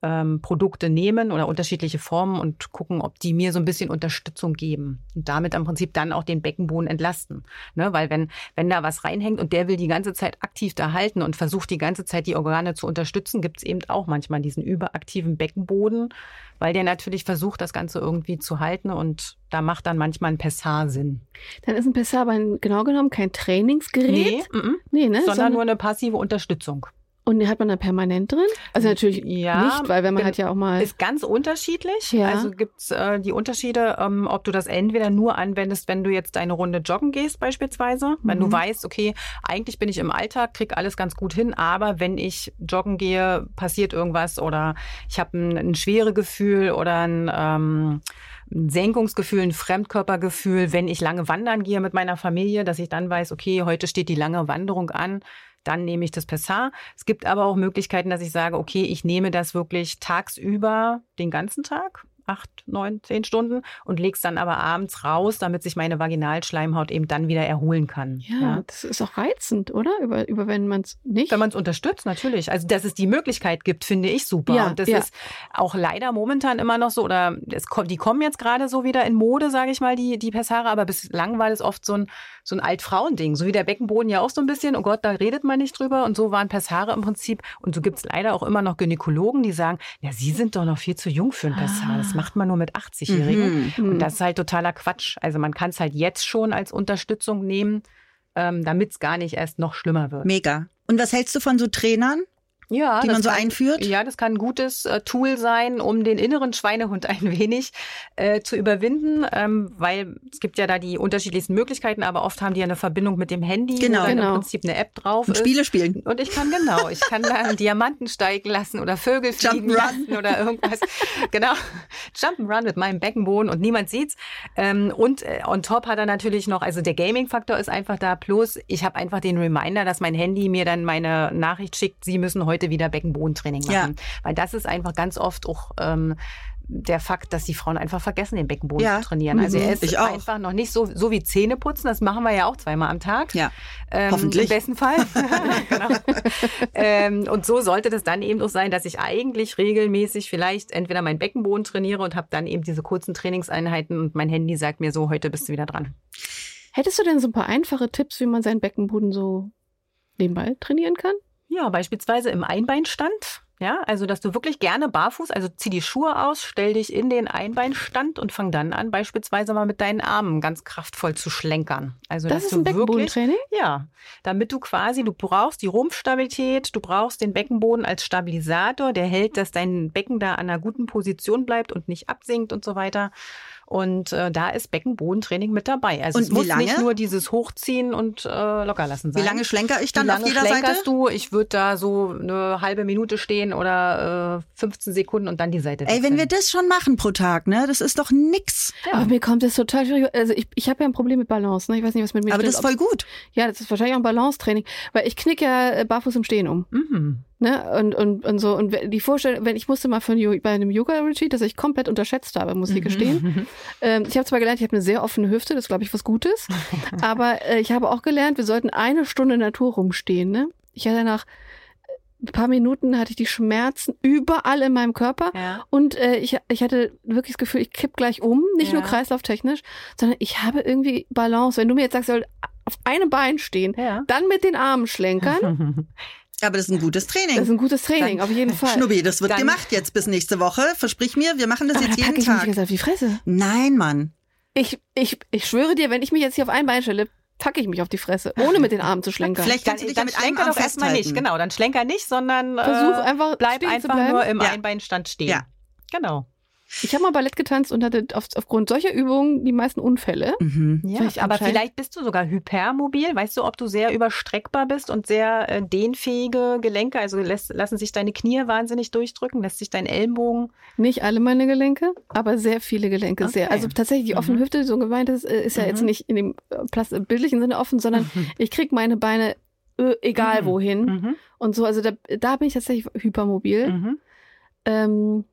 ähm, 0.02 0.40
Produkte 0.42 0.90
nehmen 0.90 1.32
oder 1.32 1.48
unterschiedliche 1.48 1.98
Formen 1.98 2.38
und 2.38 2.70
gucken, 2.72 3.00
ob 3.00 3.18
die 3.18 3.32
mir 3.32 3.52
so 3.52 3.58
ein 3.58 3.64
bisschen 3.64 3.88
Unterstützung 3.88 4.52
geben 4.52 5.00
und 5.14 5.28
damit 5.28 5.54
im 5.54 5.64
Prinzip 5.64 5.94
dann 5.94 6.12
auch 6.12 6.22
den 6.22 6.42
Beckenboden 6.42 6.86
entlasten. 6.86 7.44
Ne? 7.74 7.92
Weil 7.92 8.10
wenn, 8.10 8.30
wenn 8.54 8.68
da 8.68 8.82
was 8.82 9.04
reinhängt 9.04 9.40
und 9.40 9.52
der 9.52 9.68
will 9.68 9.76
die 9.76 9.88
ganze 9.88 10.12
Zeit 10.12 10.36
aktiv 10.42 10.74
da 10.74 10.92
halten 10.92 11.22
und 11.22 11.34
versucht 11.34 11.70
die 11.70 11.78
ganze 11.78 12.04
Zeit 12.04 12.26
die 12.26 12.36
Organe 12.36 12.74
zu 12.74 12.86
unterstützen, 12.86 13.40
gibt 13.40 13.58
es 13.58 13.62
eben 13.64 13.80
auch 13.88 14.06
manchmal 14.06 14.40
diesen 14.42 14.62
überaktiven 14.62 15.36
Beckenboden, 15.38 16.10
weil 16.58 16.74
der 16.74 16.84
natürlich 16.84 17.24
versucht, 17.24 17.60
das 17.60 17.72
Ganze 17.72 17.98
irgendwie 17.98 18.38
zu 18.38 18.60
halten 18.60 18.90
und 18.90 19.36
da 19.48 19.62
macht 19.62 19.86
dann 19.86 19.96
manchmal 19.96 20.32
ein 20.32 20.38
Pessar 20.38 20.88
Sinn. 20.90 21.20
Dann 21.64 21.74
ist 21.74 21.86
ein 21.86 21.92
Pessar 21.94 22.22
aber 22.22 22.38
genau 22.58 22.84
genommen 22.84 23.10
kein 23.10 23.32
Trainingsgerät. 23.32 24.52
mm 24.52 24.56
-mm, 24.56 24.74
Nee, 24.90 25.08
ne? 25.08 25.22
sondern 25.24 25.52
nur 25.52 25.62
eine 25.62 25.76
passive 25.76 26.16
Unterstützung. 26.16 26.86
Und 27.28 27.44
hat 27.48 27.58
man 27.58 27.66
da 27.66 27.74
permanent 27.74 28.30
drin? 28.30 28.46
Also 28.72 28.86
natürlich 28.86 29.20
Ja, 29.24 29.64
nicht, 29.64 29.88
weil 29.88 30.04
wenn 30.04 30.14
man 30.14 30.24
hat 30.24 30.36
ja 30.36 30.48
auch 30.48 30.54
mal. 30.54 30.80
Ist 30.80 30.96
ganz 30.96 31.24
unterschiedlich. 31.24 32.12
Ja. 32.12 32.28
Also 32.28 32.52
gibt's 32.52 32.92
äh, 32.92 33.18
die 33.18 33.32
Unterschiede, 33.32 33.96
ähm, 33.98 34.28
ob 34.30 34.44
du 34.44 34.52
das 34.52 34.68
entweder 34.68 35.10
nur 35.10 35.36
anwendest, 35.36 35.88
wenn 35.88 36.04
du 36.04 36.10
jetzt 36.10 36.36
deine 36.36 36.52
Runde 36.52 36.78
joggen 36.78 37.10
gehst 37.10 37.40
beispielsweise. 37.40 38.16
Wenn 38.22 38.38
du 38.38 38.46
Mhm. 38.46 38.52
weißt, 38.52 38.84
okay, 38.84 39.12
eigentlich 39.42 39.80
bin 39.80 39.88
ich 39.88 39.98
im 39.98 40.12
Alltag, 40.12 40.54
krieg 40.54 40.76
alles 40.76 40.96
ganz 40.96 41.16
gut 41.16 41.34
hin, 41.34 41.52
aber 41.52 41.98
wenn 41.98 42.16
ich 42.16 42.52
joggen 42.60 42.96
gehe, 42.96 43.48
passiert 43.56 43.92
irgendwas 43.92 44.38
oder 44.38 44.76
ich 45.08 45.18
habe 45.18 45.36
ein, 45.36 45.58
ein 45.58 45.74
Schweregefühl 45.74 46.70
oder 46.70 47.00
ein, 47.00 47.28
ähm, 47.34 48.02
ein 48.54 48.68
Senkungsgefühl, 48.68 49.40
ein 49.40 49.50
Fremdkörpergefühl, 49.50 50.72
wenn 50.72 50.86
ich 50.86 51.00
lange 51.00 51.26
wandern 51.26 51.64
gehe 51.64 51.80
mit 51.80 51.92
meiner 51.92 52.16
Familie, 52.16 52.62
dass 52.62 52.78
ich 52.78 52.88
dann 52.88 53.10
weiß, 53.10 53.32
okay, 53.32 53.62
heute 53.64 53.88
steht 53.88 54.08
die 54.08 54.14
lange 54.14 54.46
Wanderung 54.46 54.90
an, 54.90 55.22
dann 55.66 55.84
nehme 55.84 56.04
ich 56.04 56.10
das 56.10 56.26
Pessar. 56.26 56.72
Es 56.96 57.04
gibt 57.04 57.26
aber 57.26 57.44
auch 57.44 57.56
Möglichkeiten, 57.56 58.10
dass 58.10 58.20
ich 58.20 58.30
sage, 58.30 58.56
okay, 58.56 58.82
ich 58.82 59.04
nehme 59.04 59.30
das 59.30 59.54
wirklich 59.54 59.98
tagsüber 59.98 61.02
den 61.18 61.30
ganzen 61.30 61.62
Tag, 61.62 62.06
acht, 62.26 62.50
neun, 62.66 63.00
zehn 63.02 63.24
Stunden 63.24 63.62
und 63.84 64.00
lege 64.00 64.14
es 64.14 64.20
dann 64.20 64.38
aber 64.38 64.58
abends 64.58 65.04
raus, 65.04 65.38
damit 65.38 65.62
sich 65.62 65.76
meine 65.76 65.98
Vaginalschleimhaut 65.98 66.90
eben 66.90 67.08
dann 67.08 67.28
wieder 67.28 67.42
erholen 67.42 67.86
kann. 67.86 68.20
ja, 68.20 68.62
das 68.66 68.84
ist 68.84 69.02
auch 69.02 69.16
reizend, 69.16 69.72
oder? 69.72 69.90
Über, 70.02 70.28
über 70.28 70.46
wenn 70.46 70.68
man 70.68 70.82
es 70.82 70.98
nicht. 71.04 71.30
Wenn 71.30 71.38
man 71.38 71.50
es 71.50 71.54
unterstützt, 71.54 72.06
natürlich. 72.06 72.50
Also, 72.50 72.66
dass 72.66 72.84
es 72.84 72.94
die 72.94 73.06
Möglichkeit 73.06 73.64
gibt, 73.64 73.84
finde 73.84 74.08
ich 74.08 74.26
super. 74.26 74.54
Ja, 74.54 74.66
und 74.68 74.78
das 74.78 74.88
ja. 74.88 74.98
ist 74.98 75.14
auch 75.52 75.74
leider 75.74 76.12
momentan 76.12 76.58
immer 76.58 76.78
noch 76.78 76.90
so, 76.90 77.04
oder 77.04 77.36
es 77.50 77.64
die 77.86 77.96
kommen 77.96 78.22
jetzt 78.22 78.38
gerade 78.38 78.68
so 78.68 78.84
wieder 78.84 79.04
in 79.04 79.14
Mode, 79.14 79.50
sage 79.50 79.70
ich 79.70 79.80
mal, 79.80 79.96
die, 79.96 80.18
die 80.18 80.30
Pessare, 80.30 80.68
aber 80.68 80.84
bislang 80.84 81.38
war 81.38 81.50
das 81.50 81.60
oft 81.60 81.84
so 81.84 81.94
ein, 81.94 82.06
so 82.42 82.56
ein 82.56 82.60
Altfrauending, 82.60 83.36
so 83.36 83.46
wie 83.46 83.52
der 83.52 83.64
Beckenboden 83.64 84.08
ja 84.08 84.20
auch 84.20 84.30
so 84.30 84.40
ein 84.40 84.46
bisschen, 84.46 84.76
oh 84.76 84.82
Gott, 84.82 85.00
da 85.02 85.12
redet 85.12 85.44
man 85.44 85.58
nicht 85.58 85.78
drüber. 85.78 86.04
Und 86.04 86.16
so 86.16 86.30
waren 86.30 86.48
Pessare 86.48 86.92
im 86.92 87.00
Prinzip. 87.00 87.42
Und 87.60 87.74
so 87.74 87.80
gibt 87.80 87.98
es 87.98 88.04
leider 88.04 88.34
auch 88.34 88.42
immer 88.42 88.62
noch 88.62 88.76
Gynäkologen, 88.76 89.42
die 89.42 89.52
sagen, 89.52 89.78
ja, 90.00 90.12
sie 90.12 90.32
sind 90.32 90.56
doch 90.56 90.64
noch 90.64 90.78
viel 90.78 90.96
zu 90.96 91.10
jung 91.10 91.32
für 91.32 91.48
ein 91.48 91.56
Pessar. 91.56 91.96
Das 91.98 92.14
macht 92.16 92.36
man 92.36 92.48
nur 92.48 92.56
mit 92.56 92.74
80-Jährigen. 92.74 93.72
Mhm. 93.76 93.88
Und 93.90 93.98
das 93.98 94.14
ist 94.14 94.20
halt 94.20 94.36
totaler 94.36 94.72
Quatsch. 94.72 95.16
Also 95.20 95.38
man 95.38 95.54
kann 95.54 95.70
es 95.70 95.80
halt 95.80 95.94
jetzt 95.94 96.26
schon 96.26 96.52
als 96.52 96.72
Unterstützung 96.72 97.46
nehmen, 97.46 97.82
ähm, 98.34 98.64
damit 98.64 98.92
es 98.92 98.98
gar 98.98 99.18
nicht 99.18 99.34
erst 99.34 99.58
noch 99.58 99.74
schlimmer 99.74 100.10
wird. 100.10 100.24
Mega. 100.24 100.66
Und 100.86 100.98
was 100.98 101.12
hältst 101.12 101.34
du 101.34 101.40
von 101.40 101.58
so 101.58 101.66
Trainern, 101.66 102.22
Ja, 102.68 103.00
die 103.00 103.06
das 103.06 103.14
man 103.14 103.22
so 103.22 103.28
kann, 103.30 103.38
einführt? 103.38 103.84
Ja, 103.84 104.02
das 104.02 104.16
kann 104.16 104.32
ein 104.32 104.38
gutes 104.38 104.84
äh, 104.86 105.00
Tool 105.02 105.36
sein, 105.36 105.80
um 105.80 106.02
den 106.02 106.18
inneren 106.18 106.52
Schweinehund 106.52 107.06
ein 107.08 107.20
wenig 107.38 107.70
äh, 108.16 108.40
zu 108.40 108.56
überwinden, 108.56 109.24
ähm, 109.32 109.72
weil 109.78 110.16
es 110.32 110.40
gibt 110.40 110.58
ja 110.58 110.66
da 110.66 110.78
die 110.80 110.98
unterschiedlichsten 110.98 111.54
Möglichkeiten, 111.54 112.02
aber 112.02 112.24
oft 112.24 112.42
haben 112.42 112.54
die 112.54 112.60
ja 112.60 112.64
eine 112.64 112.74
Verbindung 112.76 113.16
mit 113.18 113.30
dem 113.30 113.42
Handy, 113.42 113.76
Genau. 113.78 114.00
dann 114.06 114.16
Genau. 114.16 114.28
im 114.28 114.34
Prinzip 114.40 114.62
eine 114.64 114.76
App 114.76 114.94
drauf 114.96 115.28
Und 115.28 115.34
ist. 115.34 115.40
Spiele 115.40 115.64
spielen. 115.64 116.02
Und 116.04 116.20
ich 116.20 116.30
kann 116.30 116.50
genau, 116.50 116.88
ich 116.88 117.00
kann 117.00 117.22
da 117.22 117.34
einen 117.34 117.56
Diamanten 117.56 118.08
steigen 118.08 118.48
lassen 118.50 118.80
oder 118.80 118.96
Vögel 118.96 119.32
fliegen 119.32 119.68
lassen 119.68 120.08
oder 120.16 120.38
irgendwas. 120.40 120.80
genau, 121.30 121.52
Jump'n'Run 122.16 122.62
mit 122.64 122.76
meinem 122.76 122.98
Beckenboden 122.98 123.48
und 123.50 123.60
niemand 123.60 123.90
sieht's. 123.90 124.16
Ähm, 124.56 124.92
und 124.96 125.22
äh, 125.22 125.40
on 125.46 125.62
top 125.62 125.86
hat 125.86 125.98
er 125.98 126.06
natürlich 126.06 126.48
noch, 126.48 126.62
also 126.62 126.80
der 126.82 126.94
Gaming-Faktor 126.94 127.58
ist 127.58 127.68
einfach 127.68 127.98
da. 127.98 128.16
Plus, 128.16 128.58
ich 128.66 128.82
habe 128.82 128.96
einfach 128.96 129.20
den 129.20 129.38
Reminder, 129.38 129.84
dass 129.84 130.00
mein 130.00 130.14
Handy 130.14 130.48
mir 130.48 130.64
dann 130.64 130.84
meine 130.84 131.30
Nachricht 131.32 131.76
schickt, 131.76 132.04
Sie 132.04 132.18
müssen 132.18 132.44
heute 132.46 132.55
wieder 132.62 132.88
Beckenbodentraining 132.88 133.62
machen. 133.66 133.94
Ja. 133.96 134.02
Weil 134.22 134.34
das 134.34 134.54
ist 134.54 134.66
einfach 134.66 134.94
ganz 134.94 135.18
oft 135.18 135.46
auch 135.46 135.70
ähm, 135.78 136.16
der 136.68 136.98
Fakt, 136.98 137.32
dass 137.32 137.44
die 137.44 137.54
Frauen 137.54 137.78
einfach 137.78 138.00
vergessen, 138.00 138.34
den 138.34 138.48
Beckenboden 138.48 138.84
Ja. 138.84 139.00
zu 139.00 139.06
trainieren. 139.10 139.38
Also 139.38 139.56
Mhm. 139.56 139.64
er 139.66 139.72
ist 139.74 139.84
Ich 139.84 139.98
auch. 139.98 140.12
einfach 140.12 140.38
noch 140.38 140.52
nicht 140.52 140.72
so, 140.72 140.84
so 140.84 141.12
wie 141.12 141.22
Zähne 141.22 141.56
putzen. 141.56 141.86
Das 141.86 142.00
machen 142.00 142.24
wir 142.24 142.32
ja 142.32 142.46
auch 142.46 142.56
zweimal 142.56 142.90
am 142.90 142.98
Tag. 142.98 143.36
Ja. 143.36 143.52
Ähm, 143.92 144.10
Hoffentlich. 144.10 144.44
Im 144.44 144.48
besten 144.48 144.74
Fall. 144.74 144.96
genau. 145.68 145.88
ähm, 146.74 147.28
und 147.30 147.46
so 147.46 147.60
sollte 147.60 147.88
das 147.90 148.02
dann 148.02 148.20
eben 148.22 148.40
auch 148.42 148.48
sein, 148.48 148.72
dass 148.72 148.84
ich 148.84 148.98
eigentlich 148.98 149.58
regelmäßig 149.58 150.28
vielleicht 150.28 150.72
entweder 150.72 151.02
meinen 151.02 151.20
Beckenboden 151.20 151.62
trainiere 151.62 152.02
und 152.02 152.16
habe 152.16 152.26
dann 152.30 152.48
eben 152.48 152.64
diese 152.64 152.82
kurzen 152.82 153.14
Trainingseinheiten 153.14 154.00
und 154.00 154.16
mein 154.16 154.28
Handy 154.28 154.56
sagt 154.56 154.80
mir 154.80 154.90
so, 154.90 155.08
heute 155.08 155.30
bist 155.30 155.48
du 155.48 155.52
wieder 155.52 155.66
dran. 155.66 155.94
Hättest 156.72 156.98
du 156.98 157.04
denn 157.04 157.20
so 157.20 157.28
ein 157.28 157.32
paar 157.32 157.46
einfache 157.46 157.90
Tipps, 157.90 158.18
wie 158.20 158.26
man 158.26 158.42
seinen 158.42 158.58
Beckenboden 158.60 159.12
so 159.12 159.50
nebenbei 160.18 160.56
trainieren 160.60 160.94
kann? 160.94 161.14
Ja, 161.48 161.68
beispielsweise 161.68 162.30
im 162.30 162.44
Einbeinstand. 162.44 163.42
Ja, 163.58 163.80
also 163.86 164.04
dass 164.04 164.20
du 164.20 164.34
wirklich 164.34 164.58
gerne 164.58 164.90
barfuß, 164.90 165.30
also 165.30 165.48
zieh 165.48 165.70
die 165.70 165.80
Schuhe 165.80 166.26
aus, 166.26 166.42
stell 166.42 166.74
dich 166.74 166.92
in 166.92 167.08
den 167.08 167.26
Einbeinstand 167.26 168.18
und 168.18 168.30
fang 168.30 168.50
dann 168.50 168.74
an, 168.74 168.90
beispielsweise 168.90 169.54
mal 169.54 169.64
mit 169.64 169.80
deinen 169.80 170.02
Armen 170.02 170.42
ganz 170.42 170.62
kraftvoll 170.64 171.14
zu 171.14 171.30
schlenkern. 171.30 171.94
Also 172.10 172.28
Das 172.28 172.42
dass 172.42 172.52
ist 172.52 172.52
ein 172.52 172.64
du 172.64 172.74
wirklich, 172.74 172.74
Beckenbodentraining? 173.14 173.36
ja, 173.58 173.86
damit 174.22 174.52
du 174.52 174.60
quasi, 174.60 175.04
du 175.04 175.14
brauchst 175.14 175.62
die 175.62 175.68
Rumpfstabilität, 175.68 176.76
du 176.76 176.80
brauchst 176.80 177.22
den 177.22 177.32
Beckenboden 177.32 177.86
als 177.86 178.04
Stabilisator, 178.04 178.92
der 178.92 179.06
hält, 179.06 179.38
dass 179.38 179.52
dein 179.52 179.90
Becken 179.90 180.18
da 180.18 180.34
an 180.34 180.50
einer 180.50 180.58
guten 180.58 180.84
Position 180.84 181.46
bleibt 181.46 181.72
und 181.72 181.88
nicht 181.88 182.10
absinkt 182.10 182.52
und 182.52 182.62
so 182.62 182.74
weiter. 182.74 183.10
Und 183.68 184.12
äh, 184.12 184.30
da 184.30 184.50
ist 184.50 184.70
Beckenbodentraining 184.70 185.50
mit 185.50 185.66
dabei. 185.66 186.02
Also 186.04 186.18
Und 186.18 186.22
es 186.22 186.30
wie 186.30 186.34
muss 186.34 186.46
lange? 186.46 186.62
nicht 186.64 186.78
nur 186.78 186.94
dieses 186.94 187.32
Hochziehen 187.32 187.94
und 187.94 188.24
äh, 188.24 188.64
locker 188.64 188.86
lassen 188.86 189.12
sein. 189.12 189.20
Wie 189.20 189.26
lange 189.26 189.44
schlenker 189.44 189.82
ich 189.82 189.90
Wie 189.90 189.92
dann 189.94 190.06
lange 190.06 190.22
auf 190.22 190.28
jeder 190.28 190.40
schlenkerst 190.46 190.84
Seite? 190.84 190.90
du? 190.90 191.08
Ich 191.08 191.32
würde 191.32 191.48
da 191.48 191.76
so 191.76 192.14
eine 192.16 192.60
halbe 192.60 192.84
Minute 192.84 193.18
stehen 193.18 193.52
oder 193.52 194.44
äh, 194.44 194.60
15 194.60 194.92
Sekunden 194.94 195.26
und 195.26 195.40
dann 195.40 195.50
die 195.50 195.58
Seite 195.58 195.84
Ey, 195.88 196.02
wenn 196.04 196.16
wir 196.16 196.26
das 196.26 196.48
schon 196.48 196.68
machen 196.68 196.96
pro 196.96 197.10
Tag, 197.10 197.48
ne, 197.48 197.64
das 197.66 197.80
ist 197.80 197.98
doch 197.98 198.12
nix. 198.12 198.72
Aber 198.92 199.06
mir 199.06 199.18
kommt 199.20 199.42
das 199.42 199.54
total 199.56 199.84
schwierig. 199.84 200.14
Also 200.14 200.32
ich, 200.32 200.46
ich 200.54 200.68
habe 200.68 200.84
ja 200.84 200.88
ein 200.88 200.92
Problem 200.92 201.18
mit 201.18 201.26
Balance. 201.26 201.70
Ne? 201.70 201.78
Ich 201.78 201.84
weiß 201.84 201.94
nicht, 201.94 202.04
was 202.04 202.14
mit 202.14 202.24
mir 202.24 202.34
Aber 202.34 202.42
stimmt. 202.42 202.54
das 202.54 202.60
ist 202.60 202.66
voll 202.66 202.76
gut. 202.76 203.04
ja, 203.32 203.48
das 203.48 203.60
ist 203.60 203.68
wahrscheinlich 203.68 203.94
auch 203.94 204.00
ein 204.00 204.04
Balancetraining, 204.04 204.64
weil 204.92 205.08
ich 205.08 205.16
knick 205.16 205.40
ja 205.40 205.70
äh, 205.70 205.84
barfuß 205.84 206.14
im 206.14 206.22
Stehen 206.24 206.46
um. 206.46 206.66
Mhm. 206.70 207.18
Ne? 207.38 207.70
Und, 207.78 207.94
und, 207.94 208.24
und 208.24 208.38
so. 208.38 208.56
Und 208.56 208.74
die 208.84 209.00
Vorstellung, 209.00 209.44
wenn 209.44 209.56
ich 209.56 209.68
musste 209.68 209.88
mal 209.88 210.00
Yo- 210.16 210.38
bei 210.42 210.50
einem 210.50 210.70
Yoga-Retreat, 210.70 211.32
das 211.34 211.42
ich 211.42 211.54
komplett 211.56 211.88
unterschätzt 211.88 212.36
habe, 212.36 212.54
muss 212.54 212.70
ich 212.70 212.82
gestehen. 212.82 213.46
Ähm, 213.82 214.04
ich 214.08 214.16
habe 214.16 214.24
zwar 214.24 214.38
gelernt, 214.38 214.58
ich 214.60 214.64
habe 214.64 214.72
eine 214.74 214.82
sehr 214.82 215.02
offene 215.02 215.28
Hüfte, 215.28 215.54
das 215.54 215.68
glaube 215.68 215.82
ich 215.84 215.92
was 215.92 216.02
Gutes. 216.02 216.48
aber 217.02 217.42
äh, 217.44 217.60
ich 217.60 217.72
habe 217.72 217.90
auch 217.90 218.00
gelernt, 218.02 218.38
wir 218.38 218.44
sollten 218.44 218.70
eine 218.70 219.04
Stunde 219.04 219.34
in 219.34 219.40
der 219.40 219.48
Natur 219.48 219.74
rumstehen. 219.74 220.30
Ne? 220.30 220.48
Ich 220.72 220.88
hatte 220.88 221.04
nach 221.04 221.26
ein 222.22 222.32
paar 222.32 222.48
Minuten 222.48 222.98
hatte 222.98 223.10
ich 223.10 223.16
die 223.16 223.26
Schmerzen 223.26 223.94
überall 224.00 224.62
in 224.62 224.72
meinem 224.72 224.94
Körper. 224.94 225.30
Ja. 225.34 225.64
Und 225.68 225.94
äh, 225.96 226.16
ich, 226.16 226.38
ich 226.48 226.62
hatte 226.62 226.92
wirklich 227.02 227.32
das 227.34 227.38
Gefühl, 227.38 227.60
ich 227.60 227.70
kipp 227.70 227.94
gleich 227.98 228.22
um, 228.22 228.42
nicht 228.56 228.72
Ja. 228.72 228.78
nur 228.80 228.82
kreislauftechnisch, 228.88 229.60
sondern 230.00 230.16
ich 230.20 230.42
habe 230.42 230.60
irgendwie 230.60 231.06
Balance. 231.10 231.60
Wenn 231.60 231.68
du 231.68 231.74
mir 231.74 231.82
jetzt 231.82 231.92
sagst, 231.92 232.08
ich 232.08 232.14
soll 232.14 232.24
auf 232.64 232.78
einem 232.84 233.10
Bein 233.10 233.38
stehen, 233.38 233.74
Ja. 233.76 234.02
dann 234.06 234.26
mit 234.28 234.42
den 234.44 234.56
Armen 234.56 234.86
schlenkern, 234.86 235.86
Aber 236.42 236.58
das 236.58 236.68
ist 236.68 236.72
ein 236.74 236.78
gutes 236.80 237.06
das 237.06 237.16
ist 237.16 237.26
Training. 237.26 237.50
ein 237.50 237.56
gutes 237.56 237.82
Training, 237.82 238.20
auf 238.20 238.30
jeden 238.30 238.54
Fall. 238.54 238.74
Schnubbi, 238.74 239.02
das 239.02 239.20
wird 239.22 239.30
Dann- 239.32 239.38
gemacht 239.38 239.68
jetzt 239.70 239.94
bis 239.94 240.06
nächste 240.06 240.38
Woche. 240.38 240.62
Versprich 240.76 241.16
mir, 241.16 241.38
wir 241.38 241.46
machen 241.46 241.66
das 241.68 241.78
Aber 241.78 241.86
da 241.86 241.90
jetzt 241.92 241.98
packe 242.00 242.10
jeden 242.18 242.22
ich 242.22 242.28
mich 242.28 242.38
Tag. 242.38 242.46
jetzt 242.48 242.58
auf 242.58 242.68
die 242.68 242.78
Fresse. 242.78 243.18
Nein, 243.24 243.76
Mann. 243.76 244.12
Ich, 244.54 244.78
ich, 244.94 245.18
ich 245.30 245.46
schwöre 245.48 245.74
dir, 245.74 245.88
wenn 245.90 246.02
ich 246.02 246.12
mich 246.12 246.22
jetzt 246.22 246.34
hier 246.34 246.44
auf 246.44 246.50
ein 246.50 246.66
Bein 246.66 246.82
stelle, 246.82 247.08
packe 247.38 247.60
ich 247.60 247.68
mich 247.68 247.82
auf 247.82 247.88
die 247.88 247.98
Fresse, 247.98 248.32
ohne 248.38 248.58
mit 248.58 248.72
den 248.72 248.80
Armen 248.80 249.02
zu 249.02 249.12
schlenkern. 249.12 249.44
Vielleicht 249.44 249.66
Dann, 249.66 249.72
kannst 249.72 249.82
du 249.84 249.86
dich 249.88 249.96
dann 249.96 250.08
einem 250.08 250.16
schlenker 250.16 250.46
doch 250.46 250.56
erstmal 250.58 250.92
nicht, 250.92 251.14
genau. 251.14 251.36
Dann 251.38 251.50
schlenker 251.50 251.84
nicht, 251.84 252.06
sondern 252.08 252.54
Versuch 252.56 252.98
äh, 252.98 253.02
einfach 253.02 253.36
bleib 253.36 253.62
einfach 253.66 253.94
nur 254.10 254.24
im 254.24 254.40
Ja. 254.40 254.50
Einbeinstand 254.50 255.08
stehen. 255.08 255.28
Ja. 255.28 255.46
Genau. 255.92 256.26
Ich 256.82 256.92
habe 256.94 257.02
mal 257.04 257.12
Ballett 257.12 257.36
getanzt 257.36 257.70
und 257.70 257.84
hatte 257.84 258.06
auf, 258.14 258.26
aufgrund 258.34 258.68
solcher 258.68 258.92
Übungen 258.92 259.44
die 259.44 259.52
meisten 259.52 259.78
Unfälle. 259.80 260.34
Mhm. 260.40 260.82
Ja, 260.84 260.98
Vielleicht 260.98 261.22
aber 261.22 261.36
vielleicht 261.38 261.76
bist 261.76 261.94
du 261.96 262.02
sogar 262.02 262.26
hypermobil. 262.26 263.14
Weißt 263.14 263.36
du, 263.36 263.44
ob 263.44 263.56
du 263.56 263.66
sehr 263.68 263.94
überstreckbar 263.94 264.66
bist 264.66 264.90
und 264.90 265.06
sehr 265.06 265.48
äh, 265.48 265.62
dehnfähige 265.62 266.58
Gelenke? 266.60 266.98
Also 266.98 267.18
lässt, 267.18 267.54
lassen 267.54 267.78
sich 267.78 267.92
deine 267.92 268.12
Knie 268.12 268.42
wahnsinnig 268.46 268.90
durchdrücken, 268.90 269.42
lässt 269.42 269.58
sich 269.58 269.70
dein 269.70 269.86
Ellenbogen. 269.86 270.52
Nicht 270.76 271.02
alle 271.04 271.20
meine 271.20 271.46
Gelenke, 271.46 271.92
aber 272.08 272.36
sehr 272.36 272.60
viele 272.60 272.90
Gelenke. 272.90 273.28
Sehr. 273.28 273.46
Okay. 273.46 273.54
Also 273.54 273.68
tatsächlich 273.68 274.06
die 274.08 274.16
offene 274.16 274.38
Mhm. 274.38 274.42
Hüfte, 274.42 274.64
so 274.64 274.76
gemeint 274.76 275.08
ist, 275.08 275.24
äh, 275.24 275.44
ist 275.44 275.56
ja 275.56 275.64
jetzt 275.66 275.80
Mhm. 275.80 275.86
nicht 275.86 276.08
in 276.08 276.16
dem 276.16 276.34
äh, 276.50 276.56
plas- 276.72 276.90
bildlichen 277.06 277.40
Sinne 277.40 277.58
offen, 277.58 277.78
sondern 277.78 278.10
ich 278.38 278.50
krieg 278.50 278.72
meine 278.72 278.96
Beine 278.96 279.36
äh, 279.78 279.94
egal 280.02 280.42
Mhm. 280.42 280.46
wohin 280.46 280.84
Mhm. 280.84 281.16
und 281.38 281.54
so. 281.54 281.64
Also 281.64 281.80
da, 281.80 281.92
da 282.18 282.36
bin 282.36 282.48
ich 282.48 282.54
tatsächlich 282.54 282.86
hypermobil. 283.00 283.70
Mhm. 283.72 283.98
Ähm, 284.64 285.24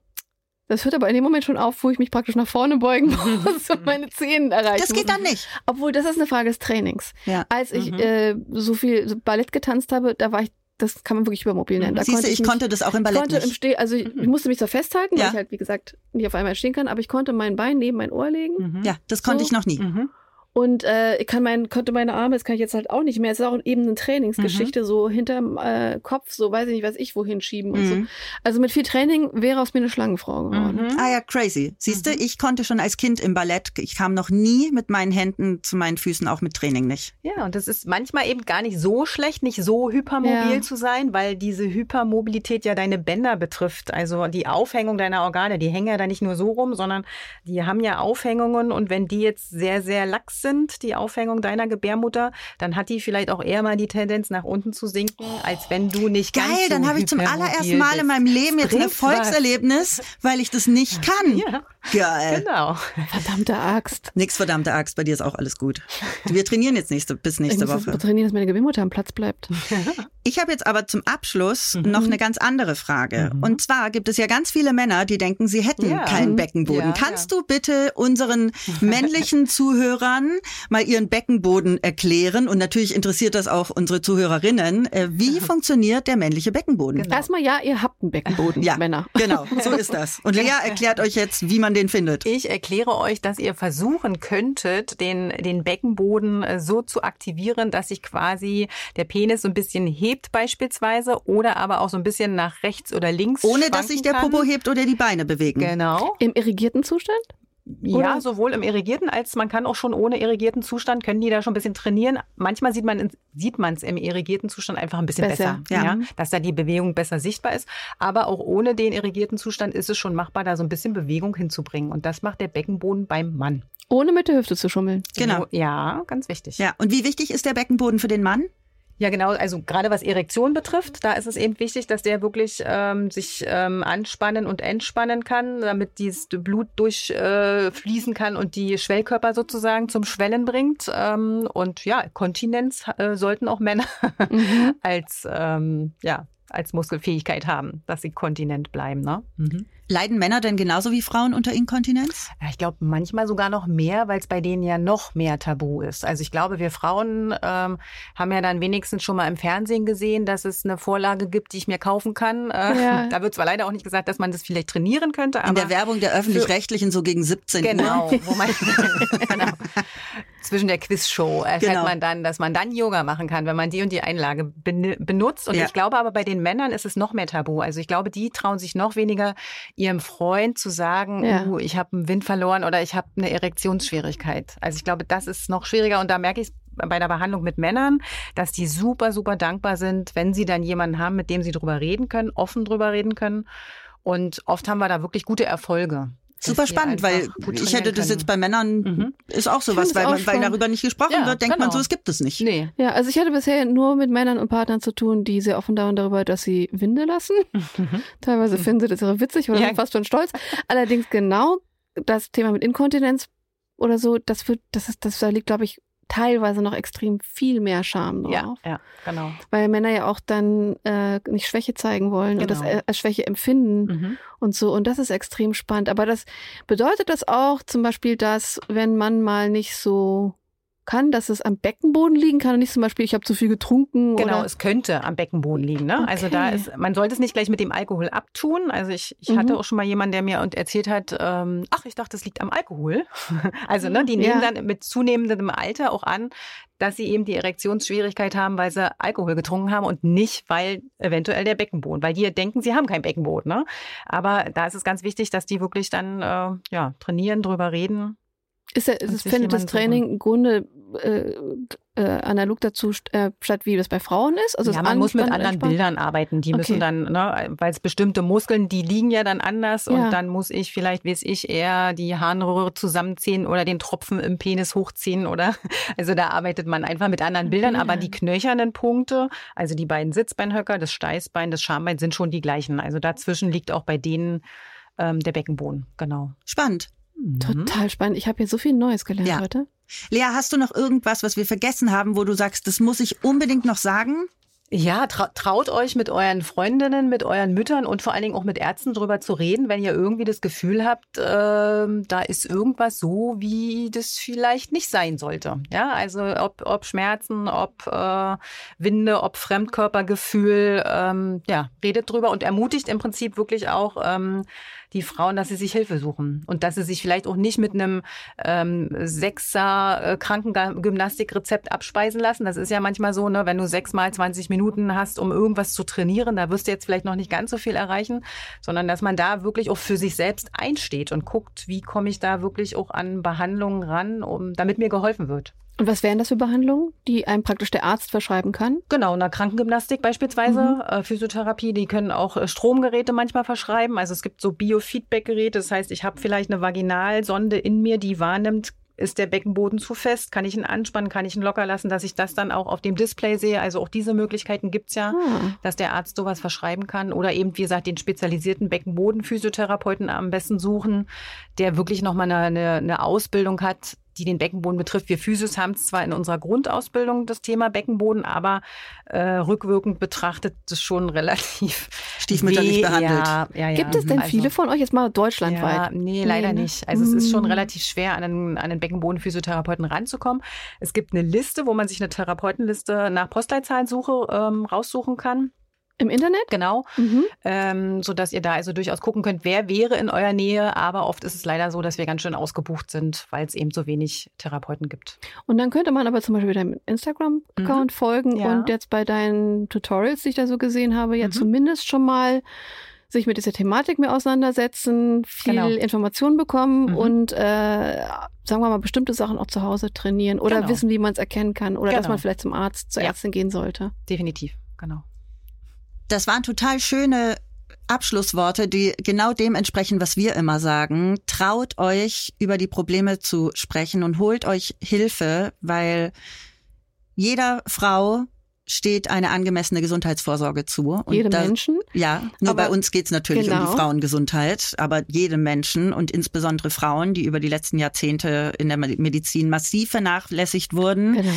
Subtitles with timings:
[0.68, 3.08] das hört aber in dem Moment schon auf, wo ich mich praktisch nach vorne beugen
[3.44, 5.48] muss und meine Zehen erreichen Das geht dann nicht.
[5.66, 7.14] Obwohl, das ist eine Frage des Trainings.
[7.26, 7.46] Ja.
[7.50, 8.00] Als ich Mhm.
[8.00, 11.96] äh, so viel Ballett getanzt habe, da war ich, das kann man wirklich übermobil nennen.
[11.96, 13.56] Da Siehst du, konnte ich mich- konnte das auch im ich Ballett konnte im nicht.
[13.56, 15.26] Steh, also ich, ich musste mich zwar festhalten, Ja.
[15.26, 17.78] weil ich halt, wie gesagt, nicht auf einmal stehen kann, aber ich konnte mein Bein
[17.78, 18.84] neben mein Ohr legen Mhm.
[18.84, 19.48] Ja, das konnte So.
[19.48, 19.80] ich noch nie.
[19.80, 20.10] Mhm.
[20.54, 23.20] Und äh, ich kann mein, konnte meine Arme, das kann ich jetzt halt auch nicht
[23.20, 23.32] mehr.
[23.32, 26.96] Es ist auch eben eine Trainingsgeschichte, so hinterm äh, Kopf, so weiß ich nicht, was
[26.96, 27.96] ich wohin schieben und so.
[27.96, 28.08] Mhm.
[28.44, 30.90] Also mit viel Training wäre aus mir eine Schlangenfrau geworden.
[30.92, 30.98] Mhm.
[31.00, 31.74] Ah ja, crazy.
[31.80, 35.12] Siehst du, ich konnte schon als Kind im Ballett, ich kam noch nie mit meinen
[35.12, 37.16] Händen zu meinen Füßen, auch mit Training nicht.
[37.24, 40.62] Ja, und das ist manchmal eben gar nicht so schlecht, nicht so hypermobil Ja.
[40.62, 43.92] zu sein, weil diese Hypermobilität ja deine Bänder betrifft.
[43.92, 47.06] Also die Aufhängung deiner Organe, die hängen ja da nicht nur so rum, sondern
[47.46, 51.68] die haben ja Aufhängungen und wenn die jetzt sehr, sehr lax sind, die Aufhängung deiner
[51.68, 55.72] Gebärmutter, dann hat die vielleicht auch eher mal die Tendenz nach unten zu sinken, als
[55.72, 58.60] wenn du nicht ganz Geil, so dann habe ich zum allerersten Mal in meinem Leben
[58.60, 58.82] jetzt ein.
[58.82, 61.42] Erfolgserlebnis, weil ich das nicht kann.
[61.92, 62.40] Ja, Geil.
[62.46, 62.76] genau.
[63.10, 64.12] Verdammte Axt.
[64.14, 65.82] Nix verdammte Axt, bei dir ist auch alles gut.
[66.26, 67.92] Wir trainieren jetzt nächste, bis Ich nächste muss Woche.
[67.92, 69.50] das trainieren, dass meine Gebärmutter am Platz bleibt.
[70.26, 71.92] Ich habe jetzt aber zum Abschluss Mhm.
[71.92, 73.32] noch eine ganz andere Frage.
[73.34, 73.44] Mhm.
[73.44, 76.06] Und zwar gibt es ja ganz viele Männer, die denken, sie hätten Ja.
[76.06, 76.36] keinen Mhm.
[76.38, 76.82] Beckenboden.
[76.90, 78.52] Ja, Kannst du bitte unseren
[78.82, 80.32] männlichen Zuhörern
[80.70, 82.48] mal ihren Beckenboden erklären?
[82.48, 84.92] Und natürlich interessiert das auch unsere Zuhörerinnen.
[84.92, 87.04] Äh, Wie funktioniert der männliche Beckenboden?
[87.04, 87.16] Genau.
[87.16, 89.06] Erstmal ja, ihr habt einen Beckenboden, Ja, Männer.
[89.14, 90.20] genau, so ist das.
[90.24, 92.26] Und Lea erklärt euch jetzt, wie man den findet.
[92.26, 97.90] Ich erkläre euch, dass ihr versuchen könntet, den, den Beckenboden äh, so zu aktivieren, dass
[97.90, 102.36] sich quasi der Penis so ein bisschen hebt beispielsweise oder aber auch so ein bisschen
[102.36, 104.30] nach rechts oder links Ohne dass sich der kann.
[104.30, 105.60] Popo hebt oder die Beine bewegen.
[105.60, 106.16] Genau.
[106.20, 107.20] Im irrigierten Zustand?
[107.82, 108.22] Ja, Oder?
[108.22, 111.52] sowohl im irrigierten als man kann auch schon ohne irrigierten Zustand können die da schon
[111.52, 112.20] ein bisschen trainieren.
[112.36, 115.96] Manchmal sieht man sieht man es im irrigierten Zustand einfach ein bisschen Besser, besser, ja.
[115.96, 116.00] ja.
[116.18, 117.66] dass da die Bewegung besser sichtbar ist.
[118.00, 121.38] Aber auch ohne den irrigierten Zustand ist es schon machbar, da so ein bisschen Bewegung
[121.38, 121.94] hinzubringen.
[121.94, 123.64] Und das macht der Beckenboden beim Mann.
[123.88, 125.04] Ohne mit der Hüfte zu schummeln.
[125.16, 125.42] Genau.
[125.42, 126.58] So, Ja, ganz wichtig.
[126.58, 128.44] Ja, und wie wichtig ist der Beckenboden für den Mann?
[128.98, 129.32] Ja, genau.
[129.32, 133.44] Also gerade was Erektion betrifft, da ist es eben wichtig, dass der wirklich ähm, sich
[133.48, 139.90] ähm, anspannen und entspannen kann, damit dieses Blut durchfließen äh, kann und die Schwellkörper sozusagen
[139.90, 140.92] zum Schwellen bringt.
[140.94, 143.84] Ähm, und ja, Kontinenz äh, sollten auch Männer
[144.30, 144.76] Mhm.
[144.82, 149.02] als ähm, ja als Muskelfähigkeit haben, dass sie kontinent bleiben.
[149.02, 149.24] Ne?
[149.38, 149.66] Mhm.
[149.94, 152.30] Leiden Männer denn genauso wie Frauen unter Inkontinenz?
[152.42, 155.82] Ja, ich glaube manchmal sogar noch mehr, weil es bei denen ja noch mehr Tabu
[155.82, 156.04] ist.
[156.04, 157.78] Also ich glaube, wir Frauen ähm,
[158.16, 161.58] haben ja dann wenigstens schon mal im Fernsehen gesehen, dass es eine Vorlage gibt, die
[161.58, 162.50] ich mir kaufen kann.
[162.52, 163.08] Äh, Ja.
[163.14, 165.56] Da wird zwar leider auch nicht gesagt, dass man das vielleicht trainieren könnte, aber In
[165.56, 167.72] der Werbung der Öffentlich-Rechtlichen so gegen 17 Uhr.
[167.72, 168.48] Genau, wo man,
[169.30, 169.46] genau.
[170.42, 171.84] zwischen der Quizshow erfährt Genau.
[171.84, 174.96] man dann, dass man dann Yoga machen kann, wenn man die und die Einlage ben
[175.00, 175.48] benutzt.
[175.48, 175.66] Und Ja.
[175.66, 177.62] ich glaube aber bei den Männern ist es noch mehr tabu.
[177.62, 179.36] Also ich glaube, die trauen sich noch weniger,
[179.84, 181.46] ihrem Freund zu sagen, Ja.
[181.46, 184.56] uh, ich habe einen Wind verloren oder ich habe eine Erektionsschwierigkeit.
[184.62, 187.58] Also ich glaube, das ist noch schwieriger und da merke ich bei der Behandlung mit
[187.58, 188.00] Männern,
[188.36, 191.80] dass die super, super dankbar sind, wenn sie dann jemanden haben, mit dem sie drüber
[191.80, 193.48] reden können, offen drüber reden können.
[194.02, 196.10] Und oft haben wir da wirklich gute Erfolge.
[196.46, 198.20] Super spannend, weil ich hätte das können.
[198.20, 199.14] jetzt bei Männern Mhm.
[199.28, 201.72] ist auch sowas, weil, auch man, weil darüber nicht gesprochen Ja, wird, denkt man genau.
[201.74, 202.42] so, es gibt es nicht.
[202.42, 202.70] Nee.
[202.78, 205.78] Ja, also ich hatte bisher nur mit Männern und Partnern zu tun, die sehr offen
[205.78, 207.36] waren darüber, dass sie Winde lassen.
[208.22, 209.68] Teilweise finden sie das irre witzig oder Ja.
[209.68, 210.32] sind fast schon stolz.
[210.68, 211.60] Allerdings genau
[211.96, 213.28] das Thema mit Inkontinenz
[213.78, 217.60] oder so, das wird, das ist, das da liegt, glaube ich, teilweise noch extrem viel
[217.60, 218.34] mehr Scham drauf.
[218.34, 219.32] Ja, ja, genau.
[219.50, 222.72] Weil Männer ja auch dann äh, nicht Schwäche zeigen wollen und das Genau.
[222.72, 224.18] äh, als Schwäche empfinden Mhm.
[224.40, 224.74] und so.
[224.74, 225.90] Und das ist extrem spannend.
[225.90, 226.26] Aber das
[226.68, 230.34] bedeutet das auch zum Beispiel, dass wenn man mal nicht so
[230.86, 233.48] kann, dass es am Beckenboden liegen kann und nicht zum Beispiel, ich habe zu viel
[233.50, 235.86] getrunken Genau, oder es könnte am Beckenboden liegen.
[235.86, 236.08] Ne?
[236.08, 236.56] Also da Okay.
[236.56, 238.70] ist, man sollte es nicht gleich mit dem Alkohol abtun.
[238.72, 239.38] Also ich, ich Mhm.
[239.38, 242.26] hatte auch schon mal jemanden, der mir und erzählt hat, ähm, ach, ich dachte, es
[242.26, 243.06] liegt am Alkohol.
[243.68, 244.52] Also ne, die nehmen Ja.
[244.52, 246.30] dann mit zunehmendem Alter auch an,
[246.80, 251.44] dass sie eben die Erektionsschwierigkeit haben, weil sie Alkohol getrunken haben und nicht, weil eventuell
[251.46, 253.50] der Beckenboden, weil die denken, sie haben kein Beckenboden.
[253.50, 253.66] Ne?
[254.06, 258.18] Aber da ist es ganz wichtig, dass die wirklich dann äh, ja, trainieren, drüber reden.
[258.76, 260.68] Ist, ja, ist, findet das Training im Grunde
[261.02, 261.34] äh,
[261.96, 264.58] äh, analog dazu st äh, statt, wie das bei Frauen ist?
[264.58, 265.70] Also ja, man muss mit anderen entspannt?
[265.72, 266.42] Bildern arbeiten.
[266.42, 266.58] Die Okay.
[266.58, 269.94] müssen dann, ne, weil es bestimmte Muskeln, die liegen ja dann anders Ja.
[270.06, 274.38] und dann muss ich vielleicht, weiß ich, eher die Harnröhre zusammenziehen oder den Tropfen im
[274.38, 275.56] Penis hochziehen oder
[275.98, 277.82] also da arbeitet man einfach mit anderen Bildern, Okay.
[277.82, 282.42] aber die knöchernen Punkte, also die beiden Sitzbeinhöcker, das Steißbein, das Schambein sind schon die
[282.42, 282.80] gleichen.
[282.80, 284.42] Also dazwischen liegt auch bei denen
[284.98, 286.32] ähm, der Beckenboden, genau.
[286.46, 286.90] Spannend.
[287.16, 287.40] Mhm.
[287.40, 288.18] Total spannend.
[288.18, 289.40] Ich habe hier so viel Neues gelernt Ja.
[289.40, 289.68] heute.
[290.10, 293.24] Lea, hast du noch irgendwas, was wir vergessen haben, wo du sagst, das muss ich
[293.24, 294.26] unbedingt noch sagen?
[294.76, 298.44] Ja, trau traut euch mit euren Freundinnen, mit euren Müttern und vor allen Dingen auch
[298.44, 302.98] mit Ärzten drüber zu reden, wenn ihr irgendwie das Gefühl habt, ähm, da ist irgendwas
[302.98, 305.62] so, wie das vielleicht nicht sein sollte.
[305.72, 308.38] Ja, also ob, ob Schmerzen, ob äh,
[308.80, 314.42] Winde, ob Fremdkörpergefühl, ähm, ja, redet drüber und ermutigt im Prinzip wirklich auch ähm,
[314.94, 317.74] die Frauen, dass sie sich Hilfe suchen und dass sie sich vielleicht auch nicht mit
[317.74, 318.04] einem
[318.44, 322.46] ähm, Sechser äh, Krankengymnastikrezept abspeisen lassen.
[322.46, 325.84] Das ist ja manchmal so, ne, wenn du sechsmal 20 Minuten hast, um irgendwas zu
[325.84, 328.24] trainieren, da wirst du jetzt vielleicht noch nicht ganz so viel erreichen,
[328.62, 332.20] sondern dass man da wirklich auch für sich selbst einsteht und guckt, wie komme ich
[332.20, 335.54] da wirklich auch an Behandlungen ran, um damit mir geholfen wird.
[335.80, 338.78] Und was wären das für Behandlungen, die einem praktisch der Arzt verschreiben kann?
[338.90, 340.82] Genau, eine Krankengymnastik beispielsweise, Mhm.
[340.82, 343.98] äh, Physiotherapie, die können auch äh, Stromgeräte manchmal verschreiben.
[343.98, 348.20] Also es gibt so Biofeedback-Geräte, das heißt, ich habe vielleicht eine Vaginalsonde in mir, die
[348.20, 351.90] wahrnimmt, ist der Beckenboden zu fest, kann ich ihn anspannen, kann ich ihn locker lassen,
[351.90, 353.60] dass ich das dann auch auf dem Display sehe.
[353.60, 355.56] Also auch diese Möglichkeiten gibt's ja, Ah.
[355.64, 357.12] dass der Arzt sowas verschreiben kann.
[357.12, 361.08] Oder eben, wie gesagt, den spezialisierten Beckenboden-Physiotherapeuten am besten suchen,
[361.58, 365.10] der wirklich nochmal eine, eine, eine Ausbildung hat, die den Beckenboden betrifft.
[365.10, 368.62] Wir Physios haben zwar in unserer Grundausbildung das Thema Beckenboden, aber
[369.06, 371.90] äh, rückwirkend betrachtet es schon relativ
[372.20, 373.28] Stiefmütterlich weh- behandelt.
[373.28, 373.76] Ja, ja, ja.
[373.76, 375.92] Gibt es denn Also- viele von euch jetzt mal ja, deutschlandweit?
[375.94, 376.62] nee, leider Nee, ne?
[376.62, 376.88] nicht.
[376.88, 377.48] Also es ist schon Mm.
[377.48, 380.42] relativ schwer, an einen, an einen Beckenbodenphysiotherapeuten ranzukommen.
[380.80, 385.52] Es gibt eine Liste, wo man sich eine Therapeutenliste nach Postleitzahlsuche ähm, raussuchen kann.
[386.00, 386.42] Im Internet?
[386.50, 386.86] Genau.
[386.98, 387.24] Mhm.
[387.46, 390.76] Ähm, so dass ihr da also durchaus gucken könnt, wer wäre in eurer Nähe.
[390.76, 393.72] Aber oft ist es leider so, dass wir ganz schön ausgebucht sind, weil es eben
[393.72, 395.20] so wenig Therapeuten gibt.
[395.46, 398.38] Und dann könnte man aber zum Beispiel deinem Instagram-Account folgen Mhm.
[398.40, 398.52] Ja.
[398.54, 401.32] und jetzt bei deinen Tutorials, die ich da so gesehen habe, ja Mhm.
[401.32, 402.42] zumindest schon mal
[403.10, 405.68] sich mit dieser Thematik mehr auseinandersetzen, viel Genau.
[405.70, 406.98] Informationen bekommen Mhm.
[406.98, 408.06] und äh,
[408.44, 410.70] sagen wir mal bestimmte Sachen auch zu Hause trainieren oder Genau.
[410.70, 412.10] wissen, wie man es erkennen kann oder dass Genau.
[412.14, 413.10] man vielleicht zum Arzt, zur Ja.
[413.10, 413.92] Ärztin gehen sollte.
[414.10, 415.04] Definitiv, genau.
[416.08, 417.36] Das waren total schöne
[417.88, 421.18] Abschlussworte, die genau dem entsprechen, was wir immer sagen.
[421.28, 426.12] Traut euch, über die Probleme zu sprechen und holt euch Hilfe, weil
[427.16, 428.24] jeder Frau
[428.66, 430.92] steht eine angemessene Gesundheitsvorsorge zu.
[430.92, 431.80] Und Jedem da- Menschen.
[431.94, 433.70] Ja, nur Aber- bei uns geht's natürlich um Genau.
[433.72, 438.78] die Frauengesundheit, aber jedem Menschen und insbesondere Frauen, die über die letzten Jahrzehnte in der
[438.78, 441.14] Medizin massiv vernachlässigt wurden.
[441.16, 441.34] Genau.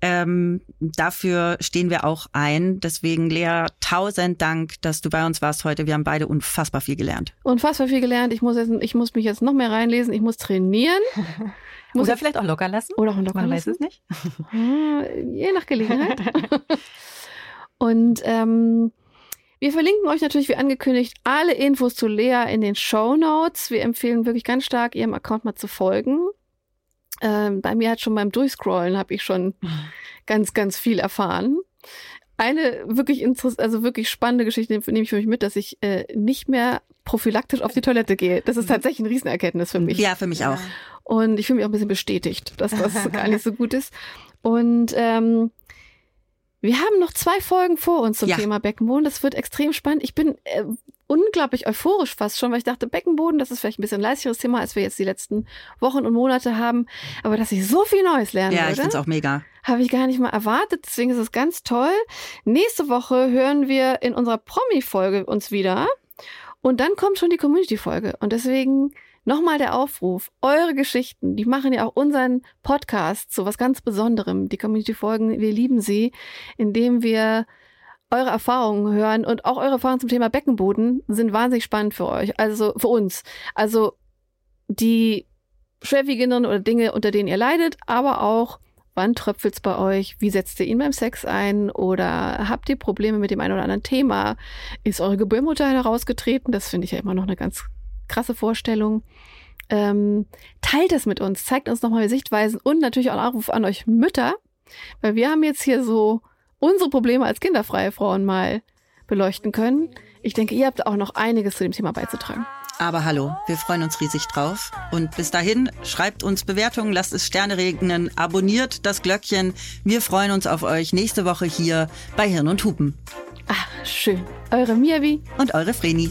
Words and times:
Ähm, 0.00 0.60
dafür 0.80 1.56
stehen 1.60 1.90
wir 1.90 2.04
auch 2.04 2.26
ein. 2.32 2.78
Deswegen, 2.80 3.30
Lea, 3.30 3.66
tausend 3.80 4.40
Dank, 4.40 4.80
dass 4.82 5.00
du 5.00 5.10
bei 5.10 5.26
uns 5.26 5.42
warst 5.42 5.64
heute. 5.64 5.86
Wir 5.86 5.94
haben 5.94 6.04
beide 6.04 6.28
unfassbar 6.28 6.80
viel 6.80 6.96
gelernt. 6.96 7.34
Unfassbar 7.42 7.88
viel 7.88 8.00
gelernt. 8.00 8.32
Ich 8.32 8.40
muss, 8.42 8.56
jetzt, 8.56 8.70
ich 8.80 8.94
muss 8.94 9.14
mich 9.14 9.24
jetzt 9.24 9.42
noch 9.42 9.52
mehr 9.52 9.70
reinlesen. 9.70 10.12
Ich 10.12 10.20
muss 10.20 10.36
trainieren. 10.36 11.02
Ich 11.16 11.94
muss 11.94 12.06
Oder 12.08 12.16
vielleicht 12.16 12.36
auch 12.38 12.44
locker 12.44 12.68
lassen. 12.68 12.92
oder 12.96 13.10
auch 13.12 13.16
locker 13.16 13.40
Man 13.40 13.48
lassen. 13.48 13.70
weiß 13.72 13.74
es 13.74 13.80
nicht. 13.80 14.02
Je 15.34 15.52
nach 15.52 15.66
Gelegenheit. 15.66 16.20
Und 17.78 18.20
ähm, 18.24 18.92
wir 19.60 19.72
verlinken 19.72 20.08
euch 20.08 20.20
natürlich, 20.20 20.48
wie 20.48 20.56
angekündigt, 20.56 21.14
alle 21.24 21.54
Infos 21.54 21.94
zu 21.96 22.06
Lea 22.06 22.44
in 22.52 22.60
den 22.60 22.74
Show 22.76 23.16
Notes. 23.16 23.70
Wir 23.70 23.82
empfehlen 23.82 24.26
wirklich 24.26 24.44
ganz 24.44 24.64
stark, 24.64 24.94
ihrem 24.94 25.14
Account 25.14 25.44
mal 25.44 25.54
zu 25.54 25.66
folgen. 25.66 26.18
Ähm, 27.20 27.60
bei 27.60 27.74
mir 27.74 27.90
hat 27.90 28.00
schon 28.00 28.14
beim 28.14 28.30
Durchscrollen 28.30 28.96
habe 28.96 29.14
ich 29.14 29.22
schon 29.22 29.54
ganz, 30.26 30.54
ganz 30.54 30.78
viel 30.78 30.98
erfahren. 30.98 31.58
Eine 32.36 32.84
wirklich 32.86 33.22
interessant, 33.22 33.60
also 33.60 33.82
wirklich 33.82 34.08
spannende 34.08 34.44
Geschichte 34.44 34.72
nehme 34.72 35.02
ich 35.02 35.10
für 35.10 35.16
mich 35.16 35.26
mit, 35.26 35.42
dass 35.42 35.56
ich 35.56 35.76
äh, 35.80 36.04
nicht 36.14 36.48
mehr 36.48 36.82
prophylaktisch 37.04 37.62
auf 37.62 37.72
die 37.72 37.80
Toilette 37.80 38.14
gehe. 38.14 38.42
Das 38.42 38.56
ist 38.56 38.66
mhm. 38.66 38.74
tatsächlich 38.74 39.00
ein 39.00 39.06
Riesenerkenntnis 39.06 39.72
für 39.72 39.80
mich. 39.80 39.98
Ja, 39.98 40.14
für 40.14 40.26
mich 40.26 40.44
auch. 40.44 40.58
Und 41.02 41.40
ich 41.40 41.46
fühle 41.46 41.56
mich 41.56 41.64
auch 41.64 41.70
ein 41.70 41.72
bisschen 41.72 41.88
bestätigt, 41.88 42.52
dass 42.58 42.72
das 42.72 43.10
gar 43.12 43.26
nicht 43.26 43.42
so 43.42 43.52
gut 43.52 43.74
ist. 43.74 43.92
Und 44.42 44.92
ähm, 44.94 45.50
wir 46.60 46.76
haben 46.76 46.98
noch 47.00 47.12
zwei 47.12 47.40
Folgen 47.40 47.76
vor 47.76 48.02
uns 48.02 48.18
zum 48.18 48.28
ja. 48.28 48.36
Thema 48.36 48.60
Beckenboden. 48.60 49.04
Das 49.04 49.22
wird 49.22 49.34
extrem 49.34 49.72
spannend. 49.72 50.02
Ich 50.04 50.14
bin 50.14 50.36
äh, 50.44 50.64
unglaublich 51.08 51.66
euphorisch 51.66 52.14
fast 52.14 52.38
schon, 52.38 52.52
weil 52.52 52.58
ich 52.58 52.64
dachte, 52.64 52.86
Beckenboden, 52.86 53.38
das 53.38 53.50
ist 53.50 53.60
vielleicht 53.60 53.80
ein 53.80 53.82
bisschen 53.82 54.00
leicheres 54.00 54.38
Thema, 54.38 54.60
als 54.60 54.76
wir 54.76 54.82
jetzt 54.84 54.98
die 54.98 55.04
letzten 55.04 55.46
Wochen 55.80 56.06
und 56.06 56.12
Monate 56.12 56.56
haben. 56.56 56.86
Aber 57.24 57.36
dass 57.36 57.50
ich 57.50 57.66
so 57.66 57.84
viel 57.84 58.04
Neues 58.04 58.32
lernen 58.32 58.54
ja, 58.54 58.62
würde. 58.62 58.72
Ich 58.74 58.80
finde 58.80 58.96
es 58.96 59.02
auch 59.02 59.06
mega. 59.06 59.42
Habe 59.64 59.82
ich 59.82 59.88
gar 59.88 60.06
nicht 60.06 60.20
mal 60.20 60.28
erwartet. 60.28 60.84
Deswegen 60.86 61.10
ist 61.10 61.18
es 61.18 61.32
ganz 61.32 61.62
toll. 61.64 61.92
Nächste 62.44 62.88
Woche 62.88 63.30
hören 63.30 63.66
wir 63.66 64.02
in 64.02 64.14
unserer 64.14 64.38
Promi-Folge 64.38 65.26
uns 65.26 65.50
wieder. 65.50 65.88
Und 66.60 66.80
dann 66.80 66.94
kommt 66.96 67.18
schon 67.18 67.30
die 67.30 67.36
Community-Folge. 67.36 68.14
Und 68.20 68.32
deswegen 68.32 68.92
nochmal 69.24 69.58
der 69.58 69.74
Aufruf. 69.74 70.30
Eure 70.42 70.74
Geschichten, 70.74 71.36
die 71.36 71.44
machen 71.44 71.72
ja 71.72 71.86
auch 71.86 71.96
unseren 71.96 72.42
Podcast 72.62 73.32
zu 73.32 73.44
was 73.46 73.58
ganz 73.58 73.80
Besonderem. 73.80 74.48
Die 74.48 74.58
Community-Folgen, 74.58 75.40
wir 75.40 75.52
lieben 75.52 75.80
sie, 75.80 76.12
indem 76.56 77.02
wir 77.02 77.46
eure 78.10 78.30
Erfahrungen 78.30 78.94
hören 78.94 79.24
und 79.24 79.44
auch 79.44 79.58
eure 79.58 79.72
Erfahrungen 79.72 80.00
zum 80.00 80.08
Thema 80.08 80.30
Beckenboden 80.30 81.02
sind 81.08 81.32
wahnsinnig 81.32 81.64
spannend 81.64 81.94
für 81.94 82.08
euch, 82.08 82.38
also 82.40 82.72
für 82.76 82.88
uns. 82.88 83.22
Also 83.54 83.94
die 84.68 85.26
schwerwiegenden 85.82 86.46
oder 86.46 86.58
Dinge, 86.58 86.92
unter 86.92 87.10
denen 87.10 87.28
ihr 87.28 87.36
leidet, 87.36 87.76
aber 87.86 88.22
auch, 88.22 88.60
wann 88.94 89.14
tröpfelt's 89.14 89.60
bei 89.60 89.78
euch? 89.78 90.16
Wie 90.18 90.30
setzt 90.30 90.58
ihr 90.58 90.66
ihn 90.66 90.78
beim 90.78 90.92
Sex 90.92 91.24
ein? 91.24 91.70
Oder 91.70 92.48
habt 92.48 92.68
ihr 92.68 92.76
Probleme 92.76 93.18
mit 93.18 93.30
dem 93.30 93.40
einen 93.40 93.52
oder 93.52 93.62
anderen 93.62 93.84
Thema? 93.84 94.36
Ist 94.82 95.00
eure 95.00 95.16
Gebärmutter 95.16 95.70
herausgetreten? 95.70 96.50
Das 96.50 96.68
finde 96.68 96.86
ich 96.86 96.90
ja 96.90 96.98
immer 96.98 97.14
noch 97.14 97.22
eine 97.22 97.36
ganz 97.36 97.64
krasse 98.08 98.34
Vorstellung. 98.34 99.04
Ähm, 99.70 100.26
teilt 100.62 100.92
es 100.92 101.06
mit 101.06 101.20
uns, 101.20 101.44
zeigt 101.44 101.68
uns 101.68 101.82
nochmal 101.82 102.08
Sichtweisen 102.08 102.58
und 102.62 102.80
natürlich 102.80 103.10
auch 103.10 103.18
einen 103.18 103.28
Aufruf 103.28 103.50
an 103.50 103.66
euch 103.66 103.86
Mütter, 103.86 104.34
weil 105.02 105.14
wir 105.14 105.30
haben 105.30 105.44
jetzt 105.44 105.62
hier 105.62 105.84
so 105.84 106.22
unsere 106.58 106.90
Probleme 106.90 107.24
als 107.24 107.40
kinderfreie 107.40 107.92
Frauen 107.92 108.24
mal 108.24 108.62
beleuchten 109.06 109.52
können. 109.52 109.90
Ich 110.22 110.34
denke, 110.34 110.54
ihr 110.54 110.66
habt 110.66 110.86
auch 110.86 110.96
noch 110.96 111.14
einiges 111.14 111.56
zu 111.56 111.64
dem 111.64 111.72
Thema 111.72 111.92
beizutragen. 111.92 112.46
Aber 112.78 113.04
hallo, 113.04 113.36
wir 113.48 113.56
freuen 113.56 113.82
uns 113.82 114.00
riesig 114.00 114.26
drauf. 114.26 114.70
Und 114.92 115.16
bis 115.16 115.32
dahin, 115.32 115.70
schreibt 115.82 116.22
uns 116.22 116.44
Bewertungen, 116.44 116.92
lasst 116.92 117.12
es 117.12 117.26
Sterne 117.26 117.56
regnen, 117.56 118.10
abonniert 118.16 118.86
das 118.86 119.02
Glöckchen. 119.02 119.52
Wir 119.82 120.00
freuen 120.00 120.30
uns 120.30 120.46
auf 120.46 120.62
euch 120.62 120.92
nächste 120.92 121.24
Woche 121.24 121.46
hier 121.46 121.88
bei 122.16 122.28
Hirn 122.28 122.46
und 122.46 122.62
Hupen. 122.64 122.96
Ah, 123.48 123.54
schön. 123.84 124.24
Eure 124.52 124.74
Miavi 124.74 125.22
und 125.38 125.54
eure 125.54 125.74
Vreni. 125.74 126.10